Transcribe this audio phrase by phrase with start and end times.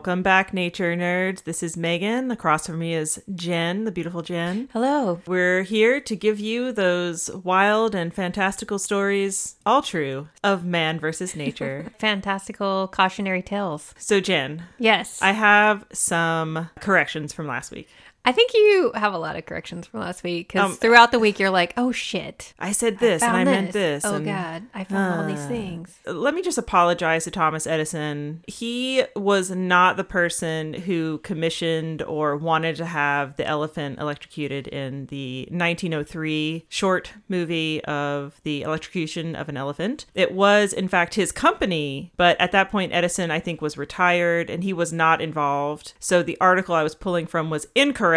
[0.00, 1.44] Welcome back, nature nerds.
[1.44, 2.30] This is Megan.
[2.30, 4.70] Across from me is Jen, the beautiful Jen.
[4.72, 5.20] Hello.
[5.26, 11.36] We're here to give you those wild and fantastical stories, all true, of man versus
[11.36, 11.92] nature.
[11.98, 13.94] Fantastical cautionary tales.
[13.98, 15.20] so, Jen, Yes.
[15.20, 17.86] I have some corrections from last week.
[18.24, 21.18] I think you have a lot of corrections from last week because Um, throughout the
[21.18, 22.52] week you're like, oh shit.
[22.58, 24.04] I said this and I found meant this.
[24.04, 25.98] Oh and- god, I found all these Uh, things.
[26.06, 28.42] Let me just apologize to Thomas Edison.
[28.46, 35.06] He was not the person who commissioned or wanted to have the elephant electrocuted in
[35.06, 40.04] the 1903 short movie of the electrocution of an elephant.
[40.14, 44.50] It was, in fact, his company, but at that point, Edison, I think, was retired
[44.50, 45.94] and he was not involved.
[45.98, 48.09] So the article I was pulling from was incorrect,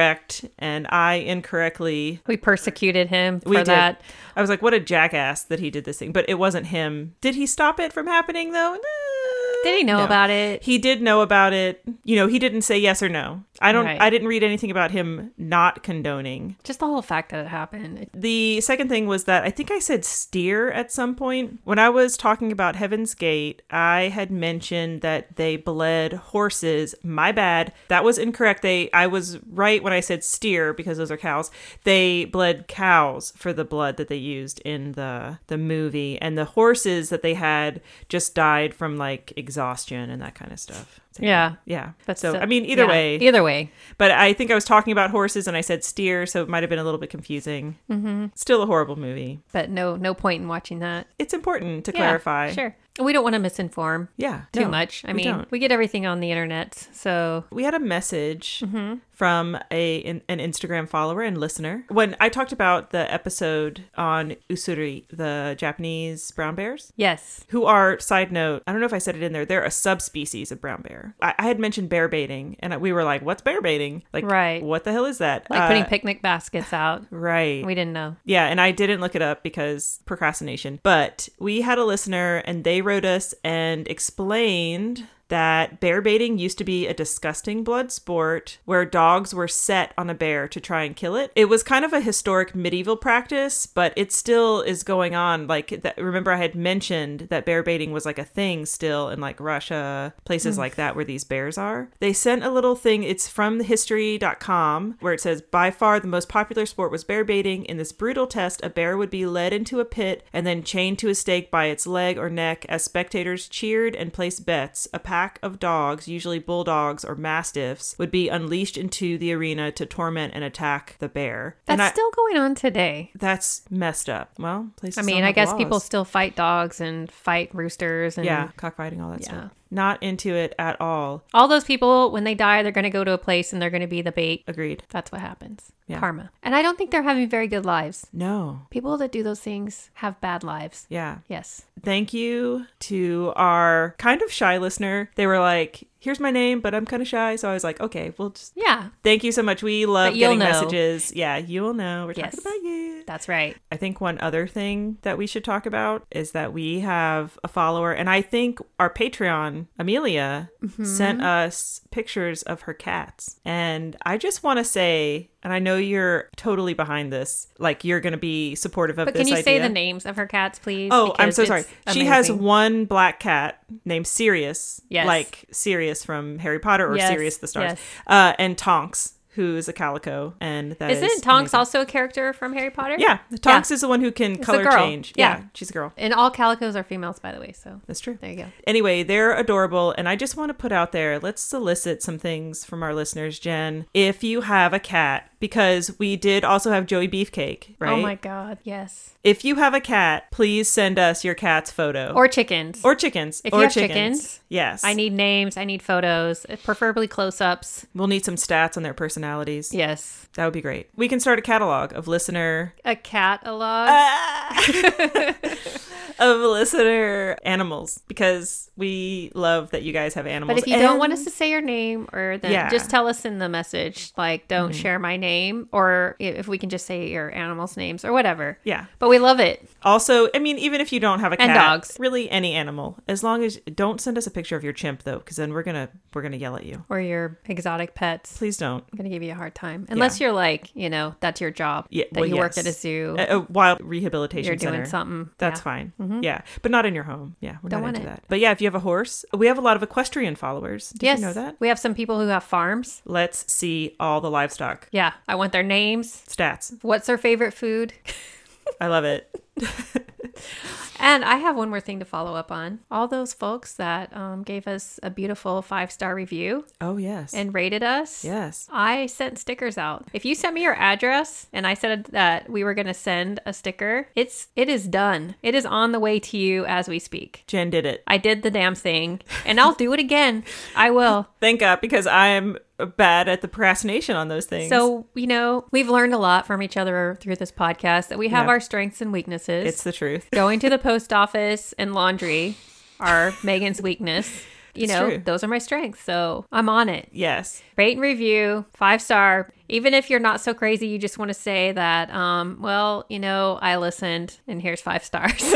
[0.60, 3.68] and I incorrectly We persecuted him for we did.
[3.68, 4.02] that.
[4.36, 6.12] I was like, what a jackass that he did this thing.
[6.12, 7.16] But it wasn't him.
[7.22, 8.78] Did he stop it from happening though?
[9.64, 10.06] Did he know No.
[10.06, 10.62] about it?
[10.64, 11.82] He did know about it.
[12.04, 13.44] You know, he didn't say yes or no.
[13.62, 14.02] I don't Right.
[14.02, 16.58] I didn't read anything about him not condoning.
[16.64, 18.08] Just the whole fact that it happened.
[18.14, 21.60] The second thing was that I think I said steer at some point.
[21.64, 26.94] When I was talking about Heaven's Gate, I had mentioned that they bled horses.
[27.04, 27.72] My bad.
[27.88, 28.64] That was incorrect.
[28.64, 31.50] They I was right when I said steer because those are cows.
[31.86, 36.46] They bled cows for the blood that they used in the the movie and the
[36.46, 41.00] horses that they had just died from like exhaustion and that kind of stuff.
[41.20, 41.56] Yeah.
[41.66, 41.92] Yeah.
[42.06, 43.16] That's so the- I mean either yeah, way.
[43.18, 43.72] Either way.
[44.00, 46.64] But I think I was talking about horses and I said steer, so it might
[46.64, 47.78] have been a little bit confusing.
[47.90, 48.28] Mm-hmm.
[48.34, 49.40] Still a horrible movie.
[49.52, 51.06] But no no point in watching that.
[51.20, 52.52] It's important to Yeah, clarify.
[52.52, 52.76] Sure.
[53.00, 54.42] We don't want to misinform Yeah.
[54.52, 55.04] too no, much.
[55.06, 55.52] I we mean, don't.
[55.52, 56.88] we get everything on the internet.
[56.94, 58.96] So we had a message Mm-hmm.
[59.24, 64.36] From a an, an Instagram follower and listener when I talked about the episode on
[64.50, 66.92] Ussuri, the Japanese brown bears.
[66.98, 67.46] yes.
[67.48, 69.72] Who are, side note, I don't know if I said it in there, they're a
[69.72, 71.16] subspecies of brown bear.
[71.22, 74.04] I, I had mentioned bear baiting, and we were like, what's bear baiting?
[74.12, 74.62] Like, Right.
[74.62, 75.50] what the hell is that?
[75.50, 77.06] Like putting Uh, picnic baskets out.
[77.12, 77.66] Right.
[77.66, 78.18] We didn't know.
[78.26, 80.82] Yeah, and I didn't look it up because procrastination.
[80.84, 86.60] But we had a listener and they wrote us and explained that bear baiting used
[86.60, 90.84] to be a disgusting blood sport where dogs were set on a bear to try
[90.84, 91.32] and kill it.
[91.36, 95.48] It was kind of a historic medieval practice, but it still is going on.
[95.48, 99.20] Like that remember I had mentioned that bear baiting was like a thing still in
[99.20, 100.62] like Russia, places hmm.
[100.62, 101.90] like that where these bears are.
[102.00, 106.30] They sent a little thing, it's from history.com where it says by far the most
[106.30, 107.66] popular sport was bear baiting.
[107.66, 111.00] In this brutal test, a bear would be led into a pit and then chained
[111.00, 114.88] to a stake by its leg or neck as spectators cheered and placed bets.
[114.94, 119.86] A pack of dogs, usually bulldogs or mastiffs, would be unleashed into the arena to
[119.86, 121.58] torment and attack the bear.
[121.66, 123.12] That's I, still going on today.
[123.16, 124.32] that's messed up.
[124.40, 125.58] Well, I mean, I guess laws.
[125.58, 129.28] people still fight dogs and fight roosters and yeah, cockfighting, all that Yeah.
[129.28, 129.52] stuff.
[129.74, 131.24] Not into it at all.
[131.34, 133.70] all those people when they die, they're going to go to a place and they're
[133.70, 134.44] going to be the bait.
[134.48, 134.84] Agreed.
[134.90, 135.72] That's what happens.
[135.88, 136.00] Yeah.
[136.00, 136.30] Karma.
[136.42, 138.08] And I don't think they're having very good lives.
[138.14, 138.62] No.
[138.70, 140.86] People that do those things have bad lives.
[140.90, 141.18] Yeah.
[141.28, 141.64] Yes.
[141.82, 145.10] Thank you to our kind of shy listener.
[145.16, 147.36] They were like, here's my name, but I'm kind of shy.
[147.38, 149.64] So I was like, okay, we'll just Yeah, thank you so much.
[149.64, 150.46] We love getting know.
[150.46, 151.14] messages.
[151.16, 152.06] Yeah, you'll know.
[152.06, 152.36] We're Yes.
[152.36, 153.04] talking about you.
[153.08, 153.56] that's right.
[153.72, 157.48] I think one other thing that we should talk about is that we have a
[157.48, 160.86] follower, and I think our Patreon, Amelia, Mm-hmm.
[160.86, 163.40] sent us pictures of her cats.
[163.44, 168.00] And I just want to say, and I know you're totally behind this, like you're
[168.00, 170.26] going to be supportive of But this But can you say the names of her
[170.26, 170.90] cats, please?
[170.92, 171.66] Oh, I'm so sorry.
[171.86, 174.82] it's She has one black cat named Sirius.
[174.90, 175.06] Yes.
[175.06, 177.72] Like Sirius from Harry Potter or Yes, Sirius the Stars.
[177.72, 177.82] yes.
[178.08, 180.36] Uh, and Tonks, who is a calico.
[180.40, 181.58] And that is Isn't Tonks amazing.
[181.58, 182.98] also a character from Harry Potter?
[183.00, 183.18] Yeah.
[183.42, 185.12] Tonks is the one who can a color change.
[185.16, 185.38] Yeah.
[185.40, 185.44] Yeah.
[185.56, 185.92] She's a girl.
[185.98, 187.52] And all calicos are females, by the way.
[187.52, 188.18] So That's true.
[188.22, 188.46] there you go.
[188.68, 189.94] Anyway, they're adorable.
[189.98, 193.40] And I just want to put out there let's solicit some things from our listeners,
[193.40, 193.88] Jen.
[193.96, 197.92] If you have a cat, because we did also have Joey Beefcake, right?
[197.92, 199.16] Oh my god, yes.
[199.26, 202.14] If you have a cat, please send us your cat's photo.
[202.16, 202.80] Or chickens.
[202.82, 203.42] or chickens.
[203.44, 204.22] If or you have chickens.
[204.22, 204.86] chickens, Yes.
[204.86, 205.58] I need names.
[205.58, 207.88] I need photos, preferably close-ups.
[207.94, 209.74] We'll need some stats on their personalities.
[209.74, 210.30] Yes.
[210.36, 210.90] That would be great.
[210.96, 213.90] We can start a catalog of listener A catalog?
[213.90, 215.36] a ah!
[216.20, 220.62] of listener animals because we love that you guys have animals.
[220.62, 222.70] but if you don't want us to say your name, or then Yeah.
[222.70, 224.82] just tell us in the message, like don't mm-hmm.
[224.82, 225.33] share my name,
[225.72, 228.58] or if we can just say your animals' names or whatever.
[228.64, 228.86] yeah.
[229.00, 229.68] But we love it.
[229.84, 231.96] Also, I mean, even if you don't have a cat, And dogs.
[232.00, 235.18] really any animal, as long as don't send us a picture of your chimp though,
[235.20, 236.84] because then we're gonna we're gonna yell at you.
[236.90, 238.38] Or your exotic pets.
[238.38, 238.84] Please don't.
[238.92, 241.88] I'm gonna give you a hard time, unless you're like, you know, that's your job.
[241.90, 243.16] Yeah, that well, you worked at a zoo.
[243.18, 244.86] A, a wild rehabilitation you're doing center.
[244.86, 245.30] something.
[245.38, 245.64] That's yeah.
[245.64, 245.94] fine.
[246.00, 246.24] Mm-hmm.
[246.24, 247.36] Yeah, but not in your home.
[247.42, 248.12] Yeah, we're Don't not want into it.
[248.12, 248.24] that.
[248.28, 250.90] But yeah, if you have a horse, we have a lot of equestrian followers.
[250.92, 251.56] Did yes, you know that?
[251.60, 253.02] we have some people who have farms.
[253.06, 256.24] Let's see all the livestock Yeah, I want their names.
[256.28, 256.78] stats.
[256.84, 257.94] What's their favorite food?
[258.82, 259.30] I love it.
[261.00, 262.80] And I have one more thing to follow up on.
[262.90, 267.34] All those folks that um, gave us a beautiful five star review Oh yes.
[267.34, 268.24] and rated us.
[268.24, 268.70] yes.
[268.72, 270.08] I sent stickers out.
[270.14, 273.42] If you sent me your address and I said that we were going to send
[273.46, 275.36] a sticker, it's it is done.
[275.44, 277.44] It is on the way to you as we speak.
[277.48, 278.02] Jen did it.
[278.08, 280.46] I did the damn thing and I'll do it again.
[280.74, 281.28] I will.
[281.42, 282.58] Thank God, because I'm
[282.98, 284.70] bad at the procrastination on those things.
[284.70, 288.30] So, you know, we've learned a lot from each other through this podcast that we
[288.30, 288.52] have Yeah.
[288.52, 289.66] our strengths and weaknesses.
[289.68, 290.28] it's the truth.
[290.32, 292.56] Going to the post office and laundry
[293.00, 294.44] are Megan's weakness.
[294.76, 295.18] You It's know, true.
[295.24, 296.02] those are my strengths.
[296.04, 297.10] So I'm on it.
[297.12, 297.62] Yes.
[297.78, 299.52] Rate and review, five star.
[299.70, 303.18] Even if you're not so crazy, you just want to say that, um, well, you
[303.20, 305.42] know, I listened and here's five stars.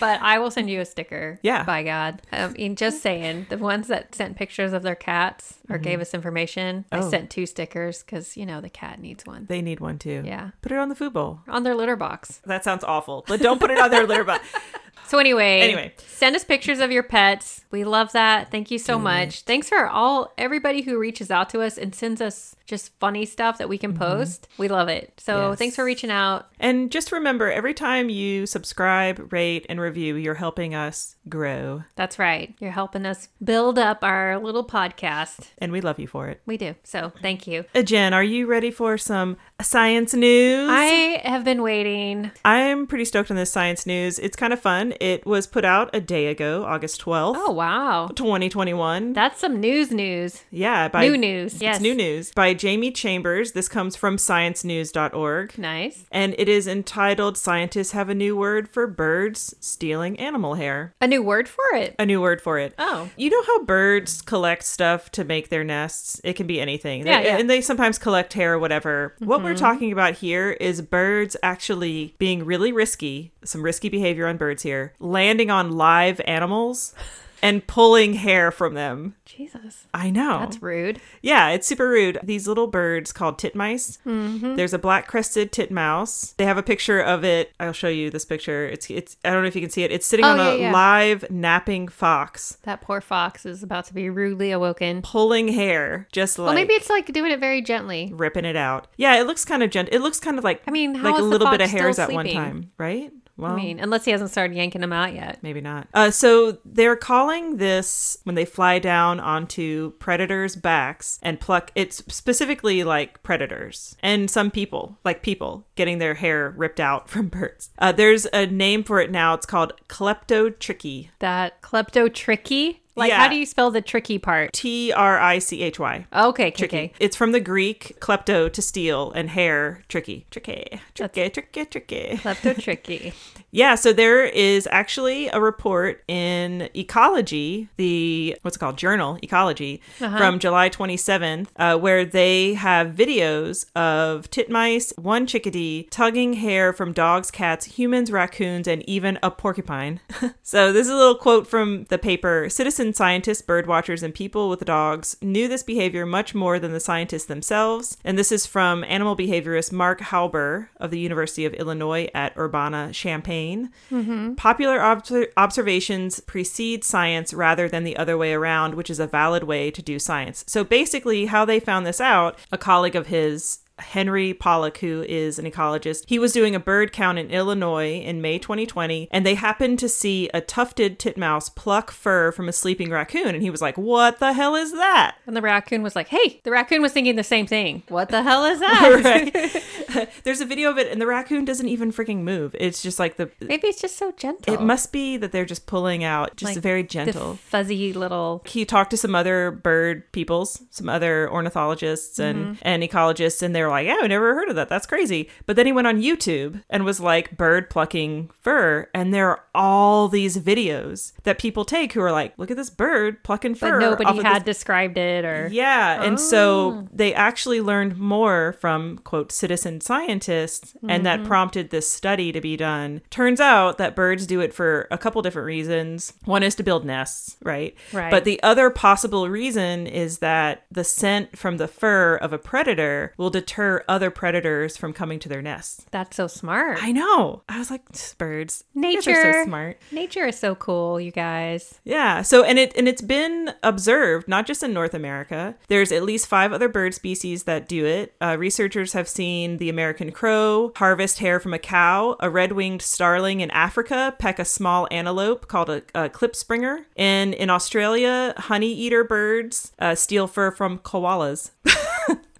[0.00, 1.38] but I will send you a sticker.
[1.42, 1.64] Yeah.
[1.64, 2.22] By God.
[2.32, 6.14] I mean, just saying, the ones that sent pictures of their cats or gave us
[6.14, 7.10] information, I Oh.
[7.10, 9.46] sent two stickers because, you know, the cat needs one.
[9.48, 10.22] They need one too.
[10.24, 10.50] Yeah.
[10.62, 11.40] Put it on the food bowl.
[11.48, 12.40] On their litter box.
[12.44, 14.46] That sounds awful, but don't put it on their litter box.
[15.06, 15.92] So anyway, Anyway.
[16.06, 17.64] send us pictures of your pets.
[17.70, 18.50] We love that.
[18.50, 19.42] Thank you so much.
[19.42, 23.58] Thanks for all everybody who reaches out to us and sends us just funny stuff
[23.58, 24.48] that we can post.
[24.58, 25.12] We love it.
[25.18, 25.50] So Mm-hmm.
[25.50, 25.58] Yes.
[25.58, 26.46] thanks for reaching out.
[26.58, 32.18] And just remember, every time you subscribe, rate, and review, you're helping us grow, That's
[32.18, 32.54] right.
[32.58, 35.50] You're helping us build up our little podcast.
[35.58, 36.40] and we love you for it.
[36.46, 36.74] We do.
[36.82, 37.64] So thank you.
[37.74, 39.36] Uh, Jen, are you ready for some
[39.66, 40.68] science news?
[40.70, 42.30] I have been waiting.
[42.44, 44.18] I'm pretty stoked on this science news.
[44.18, 44.92] It's kind of fun.
[45.00, 48.08] It was put out a day ago, August 12th, Oh wow.
[48.14, 49.14] 2021.
[49.14, 50.42] That's some news news.
[50.50, 51.62] yeah, by New news.
[51.62, 51.80] Yes.
[51.80, 53.52] New news by Jamie Chambers.
[53.52, 55.58] This comes from sciencenews.org.
[55.58, 56.04] Nice.
[56.12, 60.92] And it is entitled Scientists Have a New Word for Birds Stealing Animal Hair.
[61.00, 61.94] A new word for it.
[61.98, 62.74] A new word for it.
[62.78, 63.08] Oh.
[63.16, 66.20] You know how birds collect stuff to make their nests?
[66.24, 67.06] It can be anything.
[67.06, 67.38] Yeah, They- yeah.
[67.38, 69.14] And they sometimes collect hair or whatever.
[69.18, 69.45] What mm-hmm.
[69.46, 69.64] We're mm-hmm.
[69.64, 74.92] talking about here is birds actually being really risky, some risky behavior on birds here,
[74.98, 76.94] landing on live animals
[77.46, 79.14] and pulling hair from them.
[79.24, 79.86] Jesus.
[79.94, 80.40] I know.
[80.40, 81.00] That's rude.
[81.22, 82.18] Yeah, it's super rude.
[82.22, 83.98] These little birds called titmice.
[84.06, 84.54] Mm-hmm.
[84.56, 86.34] There's a black crested titmouse.
[86.36, 87.52] They have a picture of it.
[87.60, 88.66] I'll show you this picture.
[88.66, 89.16] It's it's.
[89.24, 89.92] I don't know if you can see it.
[89.92, 90.72] It's sitting Oh, on yeah, a yeah.
[90.72, 95.02] live napping fox, That poor fox is about to be rudely awoken.
[95.02, 98.10] pulling hair, just like Well, maybe it's like doing it very gently.
[98.14, 98.88] ripping it out.
[98.96, 99.94] Yeah, it looks kind of gentle.
[99.94, 102.26] It looks kind of like I mean, like a little bit of hairs at one
[102.28, 103.12] time, right?
[103.36, 105.40] Well, I mean, unless he hasn't started yanking them out yet.
[105.42, 105.88] Maybe not.
[105.92, 111.70] Uh, so they're calling this when they fly down onto predators' backs and pluck.
[111.74, 117.28] It's specifically like predators and some people, like people, getting their hair ripped out from
[117.28, 117.70] birds.
[117.78, 119.34] Uh, there's a name for it now.
[119.34, 121.10] It's called kleptotrichy.
[121.18, 122.78] That klepto trichy.
[122.96, 123.18] Like, Yeah.
[123.18, 124.52] how do you spell the tricky part?
[124.52, 126.06] T R I C H Y.
[126.12, 126.76] Okay, Tricky.
[126.76, 126.92] okay.
[126.98, 130.26] It's from the Greek klepto to steal and hair tricky.
[130.30, 130.80] Tricky.
[130.94, 131.28] Tricky.
[131.30, 131.64] Tricky.
[131.66, 132.10] Tricky.
[132.22, 133.12] Klepto trichy.
[133.52, 139.80] Yeah, so there is actually a report in Ecology, the what's it called journal Ecology,
[139.96, 146.92] from July 27th, uh, where they have videos of titmice, one chickadee tugging hair from
[146.92, 150.00] dogs, cats, humans, raccoons, and even a porcupine.
[150.42, 152.50] so this is a little quote from the paper:
[152.86, 156.78] Citizen scientists, bird watchers, and people with dogs knew this behavior much more than the
[156.78, 157.96] scientists themselves.
[158.04, 162.92] And this is from animal behaviorist Mark Hauber of the University of Illinois at Urbana
[162.92, 163.72] Champaign.
[163.90, 164.34] Mm-hmm.
[164.34, 169.42] Popular obser- observations precede science rather than the other way around, which is a valid
[169.42, 170.44] way to do science.
[170.46, 175.38] So basically, how they found this out, a colleague of his Henry Pollock, who is
[175.38, 176.04] an ecologist.
[176.06, 179.88] He was doing a bird count in Illinois in May 2020, and they happened to
[179.88, 183.34] see a tufted titmouse pluck fur from a sleeping raccoon.
[183.34, 185.16] And he was like, What the hell is that?
[185.26, 187.82] And the raccoon was like, hey, the raccoon was thinking the same thing.
[187.88, 189.62] What the hell is that?
[189.94, 190.12] right.
[190.24, 192.54] There's a video of it, and the raccoon doesn't even freaking move.
[192.58, 193.30] It's just like the.
[193.40, 194.52] Maybe it's just so gentle.
[194.54, 197.34] It must be that they're just pulling out, just Like very gentle.
[197.34, 198.42] fuzzy little.
[198.46, 202.54] he talked to some other bird peoples, some other ornithologists and, mm-hmm.
[202.62, 204.68] and ecologists, and they were like, Yeah, I never heard of that.
[204.68, 205.28] That's crazy.
[205.46, 208.88] But then he went on YouTube and was like, bird plucking fur.
[208.94, 212.70] And there are all these videos that people take who are like, Look at this
[212.70, 213.78] bird plucking fur.
[213.80, 215.48] But nobody had this described it or.
[215.52, 221.28] yeah, and so they actually learned more from quote citizen scientists and that Mm-hmm.
[221.28, 223.00] prompted this study to be done.
[223.10, 226.12] Turns out that birds do it for a couple different reasons.
[226.26, 227.74] One is to build nests, right?
[227.92, 228.10] Right.
[228.10, 233.14] But the other possible reason is that the scent from the fur of a predator
[233.16, 233.55] will deter
[233.88, 235.86] other predators from coming to their nests.
[235.90, 236.82] That's so smart.
[236.82, 237.42] I know.
[237.48, 237.82] I was like,
[238.18, 238.64] birds.
[238.74, 239.78] Nature are so smart.
[239.92, 241.80] Nature is so cool, you guys.
[241.84, 242.22] Yeah.
[242.22, 245.54] So and it and it's been observed not just in North America.
[245.68, 248.14] There's at least five other bird species that do it.
[248.20, 253.40] Uh, researchers have seen the American crow harvest hair from a cow, a red-winged starling
[253.40, 259.04] in Africa peck a small antelope called a, a klipspringer, and in Australia, honey eater
[259.04, 261.50] birds uh, steal fur from koalas.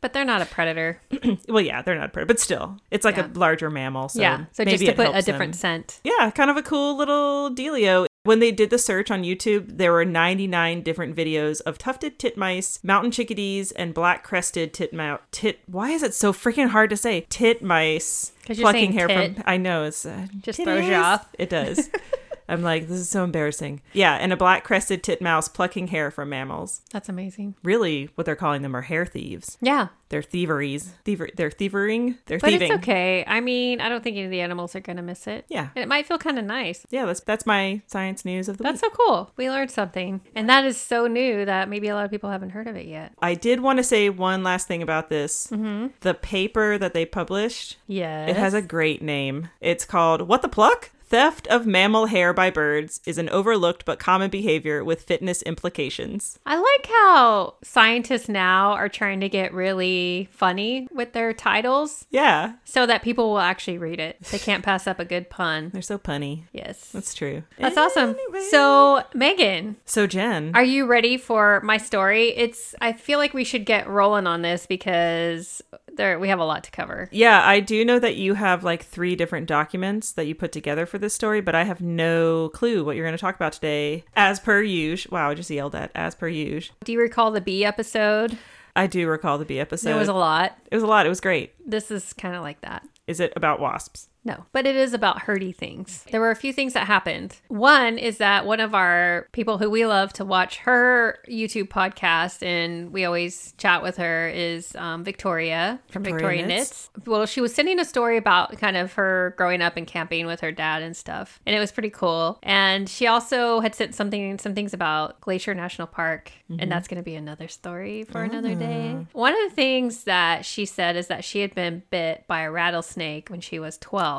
[0.06, 1.00] But they're not a predator.
[1.48, 3.26] well, yeah, they're not a predator, but still, it's like Yeah.
[3.26, 4.08] a larger mammal.
[4.08, 4.44] So yeah.
[4.52, 5.32] So maybe just to put a helps them.
[5.34, 6.00] different scent.
[6.04, 8.06] Yeah, kind of a cool little dealio.
[8.22, 12.78] When they did the search on YouTube, there were 99 different videos of tufted titmice,
[12.84, 15.18] mountain chickadees, and black crested titmouse.
[15.32, 15.58] Tit.
[15.66, 17.26] Why is it so freaking hard to say?
[17.28, 19.34] Titmice 'Cause you're plucking saying hair tit.
[19.34, 19.44] from.
[19.44, 21.26] I know it's uh, Just throws you off.
[21.36, 21.90] It does.
[22.48, 23.82] I'm like, this is so embarrassing.
[23.92, 26.82] Yeah, and a black crested titmouse plucking hair from mammals.
[26.92, 27.54] That's amazing.
[27.62, 29.58] Really, what they're calling them are hair thieves.
[29.60, 29.88] Yeah.
[30.08, 30.92] They're thieveries.
[31.04, 31.34] Thiever.
[31.34, 32.18] They're thievering.
[32.26, 32.70] They're But thieving.
[32.70, 33.24] it's okay.
[33.26, 35.44] I mean, I don't think any of the animals are going to miss it.
[35.48, 35.70] Yeah.
[35.74, 36.86] And it might feel kind of nice.
[36.90, 38.70] Yeah, that's that's my science news of the week.
[38.70, 39.32] That's so cool.
[39.36, 40.20] We learned something.
[40.36, 42.86] And that is so new that maybe a lot of people haven't heard of it
[42.86, 43.14] yet.
[43.20, 45.48] I did want to say one last thing about this.
[45.48, 45.88] Mm-hmm.
[46.02, 48.30] The paper that they published, Yes.
[48.30, 49.48] it has a great name.
[49.60, 50.90] It's called What the Pluck?
[51.08, 56.40] Theft of mammal hair by birds is an overlooked but common behavior with fitness implications.
[56.44, 62.54] I like how scientists now are trying to get really funny with their titles Yeah,
[62.64, 64.20] so that people will actually read it.
[64.32, 65.70] They can't pass up a good pun.
[65.72, 66.42] they're so punny.
[66.52, 66.90] Yes.
[66.90, 67.44] That's true.
[67.56, 68.10] That's awesome.
[68.10, 68.48] Anyway.
[68.50, 72.30] So, Megan, so Jen, are you ready for my story?
[72.36, 75.62] It's I feel like we should get rolling on this because
[75.96, 77.08] there we have a lot to cover.
[77.12, 80.86] yeah, I do know that you have like three different documents that you put together
[80.86, 84.04] for this story, but I have no clue what you're going to talk about today.
[84.14, 85.14] As per usual.
[85.14, 85.90] Wow, I just yelled at.
[85.94, 86.76] As per usual.
[86.84, 88.38] Do you recall the bee episode?
[88.74, 89.90] I do recall the bee episode.
[89.90, 90.56] It was a lot.
[90.70, 91.06] it was a lot.
[91.06, 91.54] It was great.
[91.66, 92.86] This is kind of like that.
[93.06, 94.08] Is it about wasps?
[94.26, 96.04] No, but it is about herdy things.
[96.10, 97.36] There were a few things that happened.
[97.46, 102.44] One is that one of our people who we love to watch her YouTube podcast,
[102.44, 106.90] and we always chat with her, is um, Victoria from Victoria Victoria Knits.
[106.96, 107.06] Knits.
[107.06, 110.40] Well, she was sending a story about kind of her growing up and camping with
[110.40, 112.40] her dad and stuff, and it was pretty cool.
[112.42, 117.00] And she also had sent something, some things about Glacier National Park, and that's going
[117.00, 119.06] to be another story for another day.
[119.12, 122.50] One of the things that she said is that she had been bit by a
[122.50, 124.15] rattlesnake when she was 12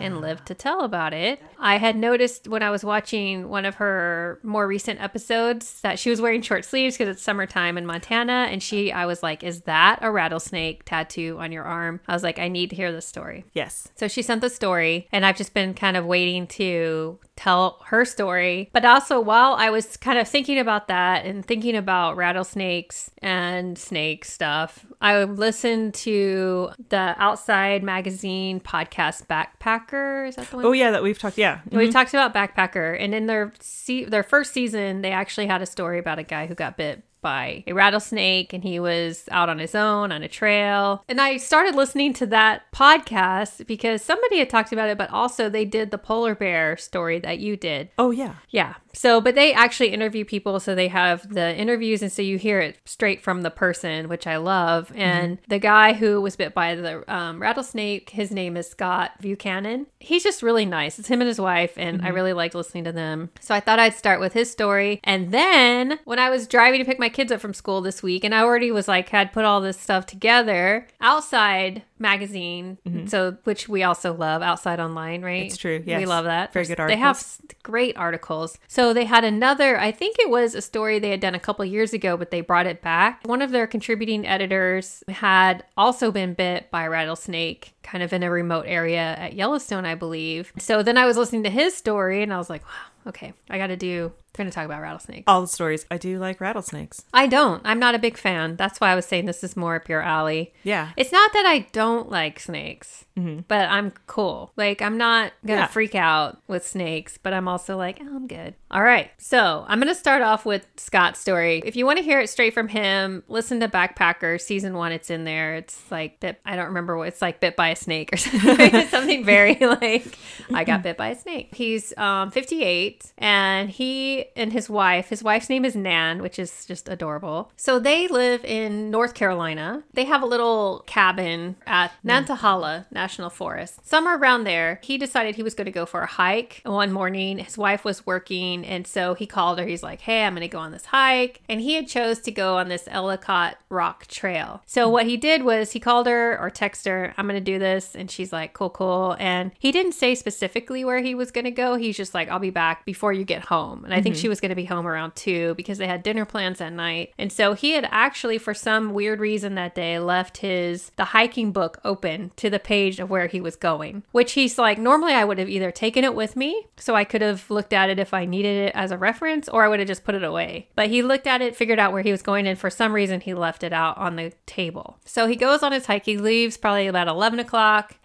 [0.00, 0.18] and ah.
[0.18, 1.40] lived to tell about it.
[1.58, 6.10] I had noticed when I was watching one of her more recent episodes that she
[6.10, 8.48] was wearing short sleeves because it's summertime in Montana.
[8.50, 12.00] And she, I was like, Is that a rattlesnake tattoo on your arm?
[12.06, 13.44] I was like, I need to hear this story.
[13.52, 13.88] Yes.
[13.96, 18.04] So she sent the story, and I've just been kind of waiting to tell her
[18.04, 18.68] story.
[18.72, 23.78] But also, while I was kind of thinking about that and thinking about rattlesnakes and
[23.78, 30.28] snake stuff, I listened to the Outside Magazine podcast Backpacker.
[30.28, 30.64] Is that the one?
[30.64, 31.38] Oh yeah, that we've talked.
[31.38, 31.60] Yeah.
[31.70, 31.92] We mm-hmm.
[31.92, 35.98] talked about Backpacker, and in their se- their first season, they actually had a story
[35.98, 39.74] about a guy who got bit by a rattlesnake, and he was out on his
[39.74, 41.04] own on a trail.
[41.08, 45.48] And I started listening to that podcast because somebody had talked about it, but also
[45.48, 47.90] they did the polar bear story that you did.
[47.98, 48.36] Oh yeah.
[48.50, 48.74] Yeah.
[48.92, 50.60] So, but they actually interview people.
[50.60, 52.02] So they have the interviews.
[52.02, 54.88] And so you hear it straight from the person, which I love.
[54.88, 55.00] Mm-hmm.
[55.00, 59.86] And the guy who was bit by the um, rattlesnake, his name is Scott Buchanan.
[59.98, 60.98] He's just really nice.
[60.98, 61.74] It's him and his wife.
[61.76, 62.14] And I mm-hmm.
[62.14, 63.30] really liked listening to them.
[63.40, 65.00] So I thought I'd start with his story.
[65.04, 68.24] And then when I was driving to pick my kids up from school this week,
[68.24, 73.06] and I already was like, had put all this stuff together, Outside magazine, mm-hmm.
[73.06, 75.46] so which we also love, Outside Online, right?
[75.46, 76.52] It's true, We love that.
[76.52, 77.22] Very good They have
[77.62, 78.58] great articles.
[78.68, 81.38] So So they had another, I think it was a story they had done a
[81.38, 83.20] couple years ago, but they brought it back.
[83.26, 88.22] One of their contributing editors had also been bit by a rattlesnake kind of in
[88.22, 90.52] a remote area at Yellowstone, I believe.
[90.58, 93.58] So then I was listening to his story and I was like, wow, okay, I
[93.58, 95.24] got to do we're going to talk about rattlesnakes.
[95.26, 95.84] All the stories.
[95.90, 97.04] I do like rattlesnakes.
[97.12, 97.60] I don't.
[97.64, 98.54] I'm not a big fan.
[98.54, 100.54] That's why I was saying this is more up your alley.
[100.62, 100.90] Yeah.
[100.96, 103.40] It's not that I don't like snakes, mm-hmm.
[103.48, 104.52] but I'm cool.
[104.56, 105.66] Like, I'm not going to Yeah.
[105.66, 108.54] freak out with snakes, but I'm also like, oh, I'm good.
[108.70, 109.10] All right.
[109.18, 111.60] So I'm going to start off with Scott's story.
[111.64, 114.92] If you want to hear it straight from him, listen to Backpacker season one.
[114.92, 115.56] It's in there.
[115.56, 118.86] It's like, bit, I don't remember what it's like, bit by a snake or something.
[118.88, 120.18] something very like,
[120.52, 121.54] I got bit by a snake.
[121.54, 126.64] He's um, 58 and he and his wife, his wife's name is Nan, which is
[126.66, 127.52] just adorable.
[127.56, 129.82] So they live in North Carolina.
[129.92, 133.86] They have a little cabin at Nantahala National Forest.
[133.86, 137.38] Somewhere around there, he decided he was going to go for a hike one morning.
[137.38, 139.66] His wife was working, and so he called her.
[139.66, 142.32] He's like, "Hey, I'm going to go on this hike." And he had chose to
[142.32, 144.62] go on this Ellicott Rock Trail.
[144.66, 147.58] So what he did was he called her or texted her, "I'm going to do
[147.60, 151.44] this." And she's like, "Cool, cool." And he didn't say specifically where he was going
[151.44, 151.76] to go.
[151.76, 154.22] He's just like, "I'll be back before you get home." And I think mm-hmm.
[154.22, 157.12] she was going to be home around 2 because they had dinner plans that night.
[157.18, 161.52] And so he had actually for some weird reason that day left his the hiking
[161.52, 165.24] book open to the page of where he was going, which he's like, "Normally I
[165.24, 168.14] would have either taken it with me so I could have looked at it if
[168.14, 170.88] I needed it as a reference or I would have just put it away." But
[170.88, 173.34] he looked at it, figured out where he was going and for some reason he
[173.34, 174.98] left it out on the table.
[175.04, 176.06] So he goes on his hike.
[176.06, 177.49] He leaves probably about 11 o'clock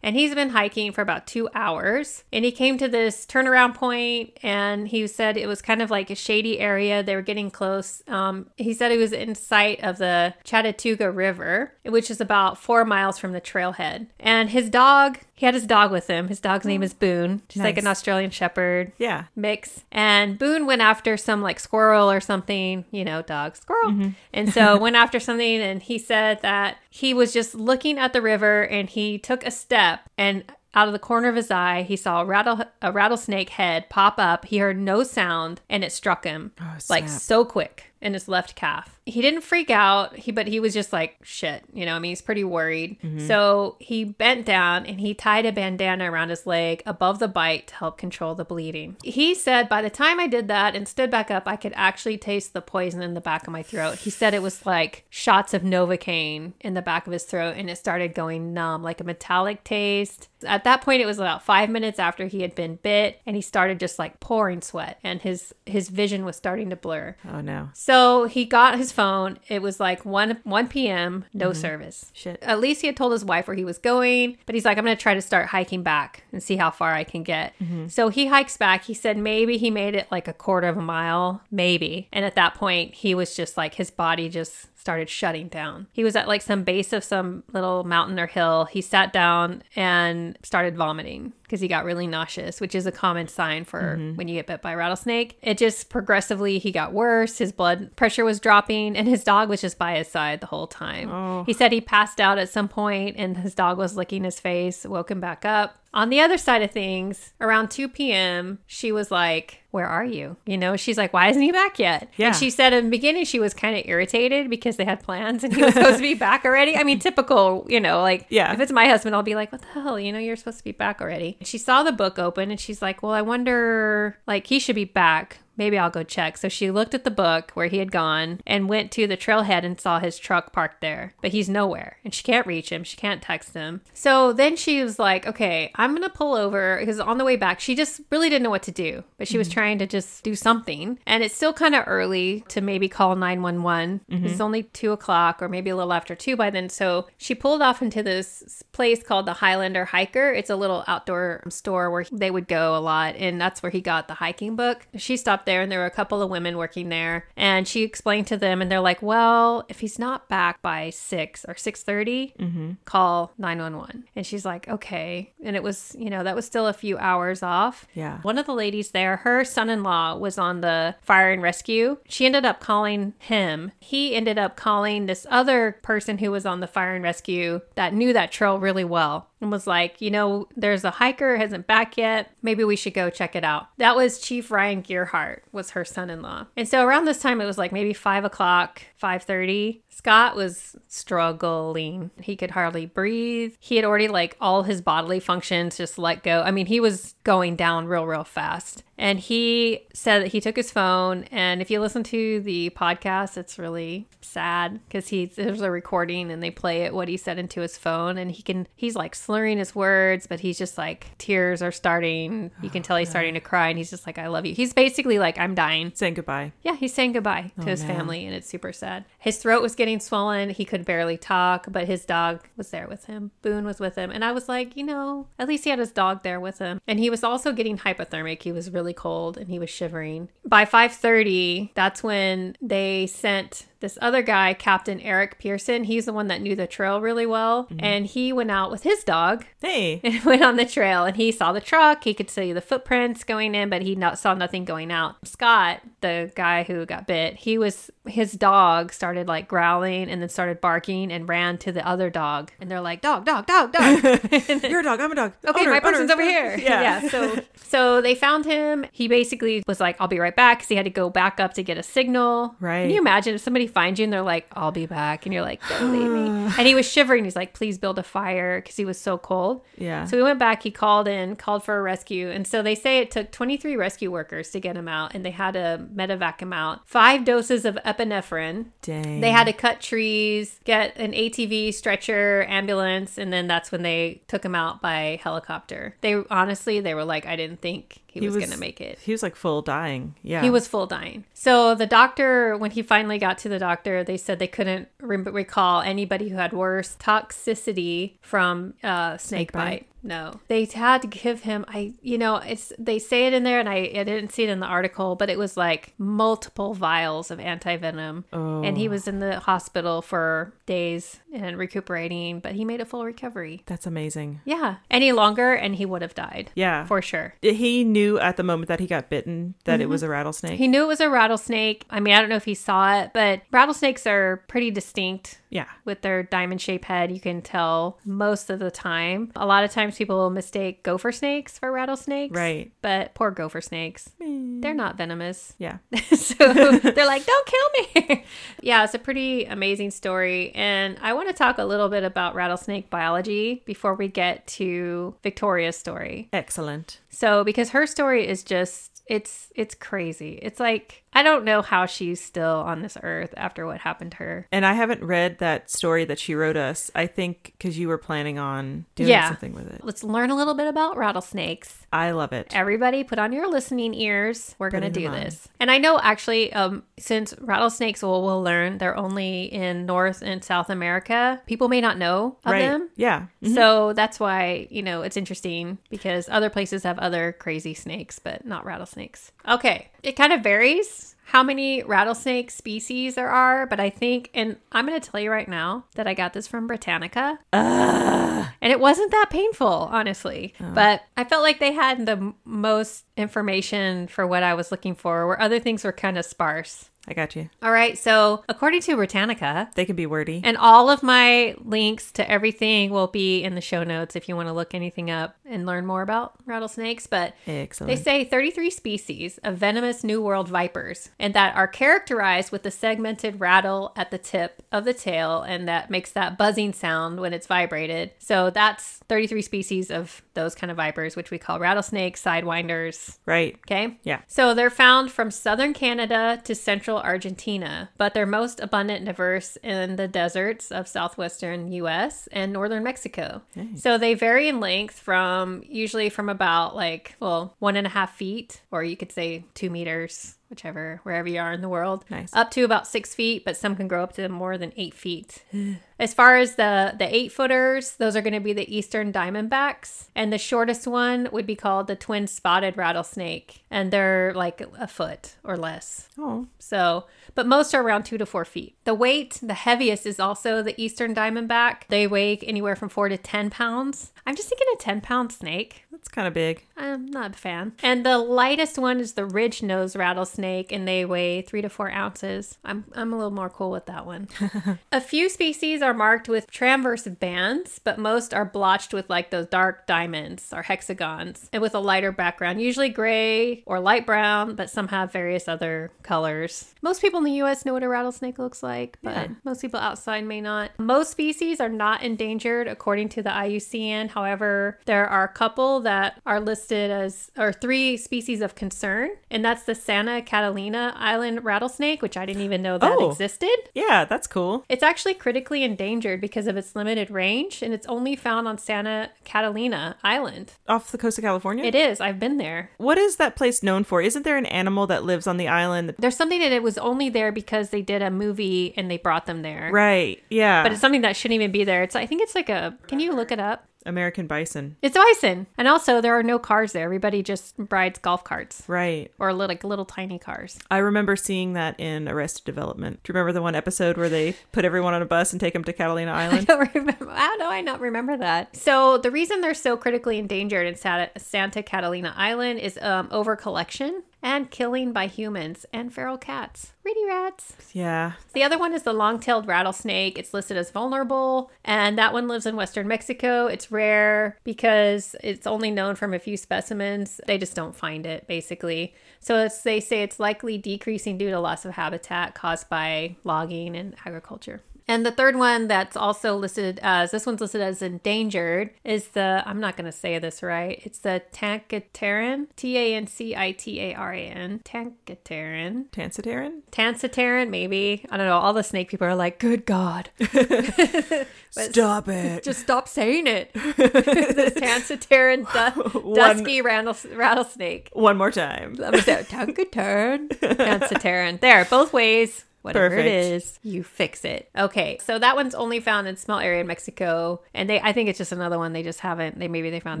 [0.02, 2.24] and he's been hiking for about two hours.
[2.32, 6.10] And he came to this turnaround point and he said it was kind of like
[6.10, 7.02] a shady area.
[7.02, 8.02] They were getting close.
[8.08, 12.84] Um, he said he was in sight of the Chattooga River, which is about four
[12.84, 14.08] miles from the trailhead.
[14.18, 16.28] And his dog, he had his dog with him.
[16.28, 17.42] His dog's name oh, is Boone.
[17.48, 19.24] She's like an Australian Shepherd Yeah.
[19.34, 19.84] mix.
[19.90, 23.90] And Boone went after some like squirrel or something, you know, dog, squirrel.
[23.90, 24.08] Mm-hmm.
[24.32, 28.22] And so went after something and he said that he was just looking at the
[28.22, 31.96] river and he took a step and out of the corner of his eye, he
[31.96, 34.44] saw a rattle a rattlesnake head pop up.
[34.46, 38.56] He heard no sound and it struck him oh, like so quick in his left
[38.56, 39.00] calf.
[39.06, 42.10] He didn't freak out, he but he was just like shit, you know, I mean,
[42.10, 42.98] he's pretty worried.
[43.02, 43.26] Mm-hmm.
[43.26, 47.66] So he bent down and he tied a bandana around his leg above the bite
[47.68, 48.96] to help control the bleeding.
[49.04, 52.16] He said by the time I did that and stood back up, I could actually
[52.16, 53.98] taste the poison in the back of my throat.
[53.98, 57.68] He said it was like shots of Novocaine in the back of his throat and
[57.68, 60.28] it started going numb, like a metallic taste.
[60.46, 63.42] At that point it was about 5 minutes after he had been bit and he
[63.42, 67.16] started just like pouring sweat and his his vision was starting to blur.
[67.30, 67.68] Oh no.
[67.74, 69.38] So he got his phone.
[69.48, 71.60] It was like 1 1 p.m., no mm-hmm.
[71.60, 72.10] service.
[72.14, 72.42] Shit.
[72.42, 74.84] At least he had told his wife where he was going, but he's like, I'm
[74.84, 77.52] going to try to start hiking back and see how far I can get.
[77.62, 77.88] Mm-hmm.
[77.88, 78.84] So he hikes back.
[78.84, 82.08] He said maybe he made it like a quarter of a mile, maybe.
[82.12, 85.86] And at that point, he was just like, his body just started shutting down.
[85.92, 88.66] He was at like some base of some little mountain or hill.
[88.66, 93.26] He sat down and started vomiting because he got really nauseous, which is a common
[93.26, 94.16] sign for mm-hmm.
[94.16, 95.38] when you get bit by a rattlesnake.
[95.40, 97.38] It just progressively he got worse.
[97.38, 100.66] His blood pressure was dropping and his dog was just by his side the whole
[100.66, 101.10] time.
[101.10, 101.44] Oh.
[101.44, 104.84] He said he passed out at some point and his dog was licking his face,
[104.84, 105.78] woke him back up.
[105.94, 110.36] On the other side of things, around 2 p.m., she was like, Where are you?
[110.44, 112.10] You know, she's like, Why isn't he back yet?
[112.16, 112.26] Yeah.
[112.26, 115.44] And she said in the beginning she was kind of irritated because they had plans
[115.44, 116.76] and he was supposed to be back already.
[116.76, 118.52] I mean, typical, you know, like, Yeah.
[118.52, 119.98] if it's my husband, I'll be like, What the hell?
[120.00, 121.38] You know, you're supposed to be back already.
[121.42, 124.84] She saw the book open and she's like, Well, I wonder, like, he should be
[124.84, 125.38] back.
[125.56, 126.36] Maybe I'll go check.
[126.36, 129.64] So she looked at the book where he had gone and went to the trailhead
[129.64, 132.84] and saw his truck parked there, but he's nowhere and she can't reach him.
[132.84, 133.80] She can't text him.
[133.92, 137.36] So then she was like, okay, I'm going to pull over because on the way
[137.36, 139.54] back, she just really didn't know what to do, but she was mm-hmm.
[139.54, 140.98] trying to just do something.
[141.06, 144.00] And it's still kind of early to maybe call 911.
[144.10, 144.26] Mm-hmm.
[144.26, 146.68] It's only two o'clock or maybe a little after two by then.
[146.68, 150.32] So she pulled off into this place called the Highlander Hiker.
[150.32, 153.16] It's a little outdoor store where they would go a lot.
[153.16, 154.86] And that's where he got the hiking book.
[154.96, 157.26] She stopped there and there were a couple of women working there.
[157.36, 161.44] And she explained to them and they're like, well, if he's not back by 6
[161.46, 162.70] or 6.30, mm-hmm.
[162.84, 164.04] call 911.
[164.16, 165.32] And she's like, okay.
[165.42, 167.86] And it was, you know, that was still a few hours off.
[167.94, 168.20] Yeah.
[168.22, 171.98] One of the ladies there, her son in law was on the fire and rescue.
[172.08, 173.72] She ended up calling him.
[173.80, 177.94] He ended up calling this other person who was on the fire and rescue that
[177.94, 181.96] knew that trail really well and was like, you know, there's a hiker hasn't back
[181.96, 182.30] yet.
[182.42, 183.68] Maybe we should go check it out.
[183.76, 186.46] That was Chief Ryan Gearhart, was her son-in-law.
[186.56, 189.82] And so around this time, it was like maybe five o'clock, five thirty.
[189.88, 192.10] Scott was struggling.
[192.20, 193.54] He could hardly breathe.
[193.60, 196.42] He had already like all his bodily functions just let go.
[196.42, 198.82] I mean, he was going down real, real fast.
[198.96, 203.36] And he said that he took his phone, and if you listen to the podcast,
[203.36, 207.38] it's really sad because he there's a recording and they play it what he said
[207.38, 211.08] into his phone, and he can he's like slurring his words, but he's just like
[211.18, 212.50] tears are starting.
[212.62, 214.54] You can tell he's oh, starting to cry, and he's just like, "I love you."
[214.54, 216.52] He's basically like, "I'm dying." Saying goodbye.
[216.62, 217.96] Yeah, he's saying goodbye oh, to his man.
[217.96, 219.04] family, and it's super sad.
[219.24, 220.50] His throat was getting swollen.
[220.50, 223.30] He could barely talk, but his dog was there with him.
[223.40, 224.10] Boone was with him.
[224.10, 226.78] And I was like, you know, at least he had his dog there with him.
[226.86, 228.42] And he was also getting hypothermic.
[228.42, 230.28] He was really cold and he was shivering.
[230.44, 235.84] By 5:30, that's when they sent this other guy, Captain Eric Pearson.
[235.84, 237.78] He's the one that knew the trail really well, mm-hmm.
[237.84, 240.00] and he went out with his dog Hey.
[240.04, 243.24] and went on the trail and he saw the truck he could see the footprints
[243.24, 247.36] going in but he not, saw nothing going out scott the guy who got bit
[247.36, 251.86] he was his dog started like growling and then started barking and ran to the
[251.86, 254.02] other dog and they're like dog dog dog dog
[254.62, 255.00] You're a dog.
[255.00, 255.32] I'm a dog.
[255.46, 256.22] okay Owner, my person's owner.
[256.22, 257.00] over here Yeah.
[257.02, 257.08] Yeah.
[257.08, 260.76] so so they found him he basically was like i'll be right back because he
[260.76, 262.82] had to go back up to get a signal Right.
[262.82, 265.42] can you imagine if somebody finds you and they're like i'll be back and you're
[265.42, 268.76] like don't leave me and he was shivering he's like please build a fire because
[268.76, 270.04] he was so cold Yeah.
[270.04, 270.62] so we went back.
[270.62, 272.28] He called in, called for a rescue.
[272.30, 275.30] And so they say it took 23 rescue workers to get him out, and they
[275.30, 276.80] had to medevac him out.
[276.88, 278.66] Five doses of epinephrine.
[278.82, 279.20] Dang.
[279.20, 284.22] They had to cut trees, get an ATV, stretcher, ambulance, and then that's when they
[284.28, 285.96] took him out by helicopter.
[286.00, 288.98] They honestly, they were like, I didn't think he, was, going to make it.
[289.00, 290.14] He was like full dying.
[290.22, 290.42] Yeah.
[290.42, 291.24] He was full dying.
[291.34, 295.16] So the doctor, when he finally got to the doctor, they said they couldn't re-
[295.16, 299.64] recall anybody who had worse toxicity from uh, snake, bite?
[299.64, 299.86] bite.
[300.04, 301.64] No, they had to give him.
[301.66, 304.50] I, you know, it's they say it in there, and I, I didn't see it
[304.50, 309.08] in the article, but it was like multiple vials of anti venom, and he was
[309.08, 313.62] in the hospital for days and recuperating, but he made a full recovery.
[313.66, 314.40] That's amazing.
[314.44, 316.50] Yeah, any longer, and he would have died.
[316.54, 316.84] Yeah.
[316.84, 317.34] for sure.
[317.40, 320.52] he knew at the moment that he got bitten that it was a rattlesnake.
[320.52, 320.62] Mm-hmm.
[320.62, 321.84] He knew it was a rattlesnake.
[321.88, 325.68] I mean, I don't know if he saw it, but rattlesnakes are pretty distinct yeah.
[325.84, 327.12] with their diamond shaped head.
[327.12, 329.30] You can tell most of the time.
[329.36, 332.36] A lot of times people will mistake gopher snakes for rattlesnakes.
[332.36, 332.72] Right.
[332.82, 335.54] But poor gopher snakes, they're not venomous.
[335.64, 335.78] Yeah.
[336.14, 338.24] so they're like, don't kill me.
[338.60, 340.50] yeah, it's a pretty amazing story.
[340.54, 345.14] And I want to talk a little bit about rattlesnake biology before we get to
[345.22, 346.28] Victoria's story.
[346.32, 347.00] Excellent.
[347.08, 350.38] So because her story is just it's it's crazy.
[350.42, 354.16] It's like I don't know how she's still on this earth after what happened to
[354.18, 354.46] her.
[354.50, 356.90] And I haven't read that story that she wrote us.
[356.94, 359.28] I think because you were planning on doing Yeah.
[359.28, 359.80] something with it.
[359.84, 361.86] Let's learn a little bit about rattlesnakes.
[361.92, 362.48] I love it.
[362.54, 364.54] Everybody put on your listening ears.
[364.58, 365.12] We're going to do on.
[365.12, 365.48] this.
[365.60, 370.42] And I know actually um since rattlesnakes will we'll learn they're only in North and
[370.42, 372.60] South America, people may not know of right.
[372.60, 372.90] them.
[372.96, 373.26] Yeah.
[373.42, 373.54] Mhm.
[373.54, 378.44] So that's why, you know, it's interesting because other places have other crazy snakes, but
[378.44, 379.30] not rattlesnakes.
[379.48, 379.88] Okay.
[380.02, 384.86] It kind of varies how many rattlesnake species there are, but I think, and I'm
[384.86, 387.38] going to tell you right now that I got this from Britannica.
[387.52, 390.54] And it wasn't that painful, honestly.
[390.60, 390.72] Oh.
[390.74, 394.94] But I felt like they had the m- most information for what I was looking
[394.94, 396.90] for, where other things were kind of sparse.
[397.06, 397.50] I got you.
[397.62, 397.98] All right.
[397.98, 400.40] So, according to Britannica, They can be wordy.
[400.42, 404.36] and all of my links to everything will be in the show notes if you
[404.36, 407.06] want to look anything up and learn more about rattlesnakes.
[407.06, 412.62] But they say 33 species of venomous New World vipers, and that are characterized with
[412.62, 417.20] the segmented rattle at the tip of the tail, and that makes that buzzing sound
[417.20, 418.12] when it's vibrated.
[418.18, 423.18] So that's 33 species of those kind of vipers, which we call rattlesnakes, sidewinders.
[423.26, 423.56] right.
[423.66, 423.98] Okay.
[424.04, 424.20] Yeah.
[424.26, 429.56] So they're found from southern Canada to central Argentina, but they're most abundant and diverse
[429.62, 433.42] in the deserts of southwestern US and northern Mexico.
[433.76, 438.14] So they vary in length from usually from about like, well, one and a half
[438.16, 442.30] feet, or you could say two meters, whichever, wherever you are in the world, Nice.
[442.32, 445.42] up to about six feet, but some can grow up to more than eight feet.
[445.98, 450.08] As far as the the eight footers, those are going to be the eastern diamondbacks,
[450.14, 454.86] and the shortest one would be called the twin spotted rattlesnake, and they're like a
[454.88, 456.08] foot or less.
[456.18, 457.04] Oh, So,
[457.34, 458.74] but most are around two to four feet.
[458.84, 461.82] The weight, the heaviest is also the eastern diamondback.
[461.88, 464.12] They weigh anywhere from four to ten pounds.
[464.26, 465.84] I'm just thinking a ten pound snake.
[465.92, 466.64] that's kind of big.
[466.76, 467.72] I'm not a fan.
[467.82, 471.90] And the lightest one is the ridge nose rattlesnake, and they weigh three to four
[471.90, 472.58] ounces.
[472.64, 474.28] I'm, I'm a little more cool with that one.
[474.92, 479.46] a few species are marked with transverse bands, but most are blotched with like those
[479.46, 484.70] dark diamonds or hexagons and with a lighter background, usually gray or light brown, but
[484.70, 486.74] some have various other colors.
[486.82, 489.26] Most people in the US know what a rattlesnake looks like, but Yeah.
[489.44, 490.70] most people outside may not.
[490.78, 494.08] Most species are not endangered according to the IUCN.
[494.10, 499.44] However, there are a couple that are listed as, or three species of concern, and
[499.44, 503.10] that's the Santa Catalina Island rattlesnake, which I didn't even know that Oh.
[503.10, 503.54] existed.
[503.74, 504.64] Yeah, that's cool.
[504.68, 509.10] It's actually critically endangered because of its limited range, and it's only found on Santa
[509.24, 510.52] Catalina Island.
[510.68, 511.64] Off the coast of California?
[511.64, 512.00] It is.
[512.00, 512.70] I've been there.
[512.78, 514.00] what is that place known for?
[514.02, 515.94] Isn't there an animal that lives on the island?
[515.98, 519.26] There's something that it was only there because they did a movie and they brought
[519.26, 519.70] them there.
[519.72, 520.22] Right.
[520.30, 520.62] Yeah.
[520.62, 521.82] But it's something that shouldn't even be there.
[521.82, 523.66] It's I think it's like a can you look it up?
[523.86, 524.76] American bison.
[524.82, 525.46] It's bison.
[525.58, 526.84] And also there are no cars there.
[526.84, 529.10] Everybody just rides golf carts Right.
[529.18, 530.58] or little, like little tiny cars.
[530.70, 533.00] I remember seeing that in Arrested Development.
[533.02, 535.52] Do you remember the one episode where they put everyone on a bus and take
[535.52, 536.40] them to Catalina Island?
[536.50, 537.10] I don't remember.
[537.10, 538.56] How do I not remember that?
[538.56, 543.36] So the reason they're so critically endangered in Santa, Santa Catalina Island is um, over
[543.36, 546.72] collection and killing by humans and feral cats.
[546.82, 547.54] Reedy rats.
[547.74, 548.12] yeah.
[548.32, 550.18] The other one is the long-tailed rattlesnake.
[550.18, 553.46] It's listed as vulnerable, and that one lives in western Mexico.
[553.46, 557.20] It's rare because it's only known from a few specimens.
[557.26, 558.94] They just don't find it, basically.
[559.20, 563.76] So it's, they say it's likely decreasing due to loss of habitat caused by logging
[563.76, 564.62] and agriculture.
[564.86, 569.42] And the third one that's also listed as this one's listed as endangered is the
[569.46, 570.78] I'm not going to say this right.
[570.84, 575.86] It's the Tankataran, T A N C I T A R A N, Tankataran.
[575.90, 576.60] Tancitaran?
[576.70, 578.04] Tancitaran, maybe.
[578.10, 578.36] I don't know.
[578.38, 580.10] All the snake people are like, good God.
[581.50, 582.42] Stop it.
[582.44, 583.52] Just stop saying it.
[583.54, 587.88] this Tancitaran du- One- dusky rattle- rattlesnake.
[587.92, 588.76] One more time.
[588.76, 590.28] Tancitaran.
[590.28, 591.40] Tancitaran.
[591.40, 592.44] There, both ways.
[592.64, 593.14] Whatever it Perfect.
[593.44, 594.48] is, you fix it.
[594.56, 598.08] Okay, so that one's only found in small area in Mexico, and they I think
[598.08, 599.38] it's just another one they just haven't.
[599.38, 600.00] They maybe they found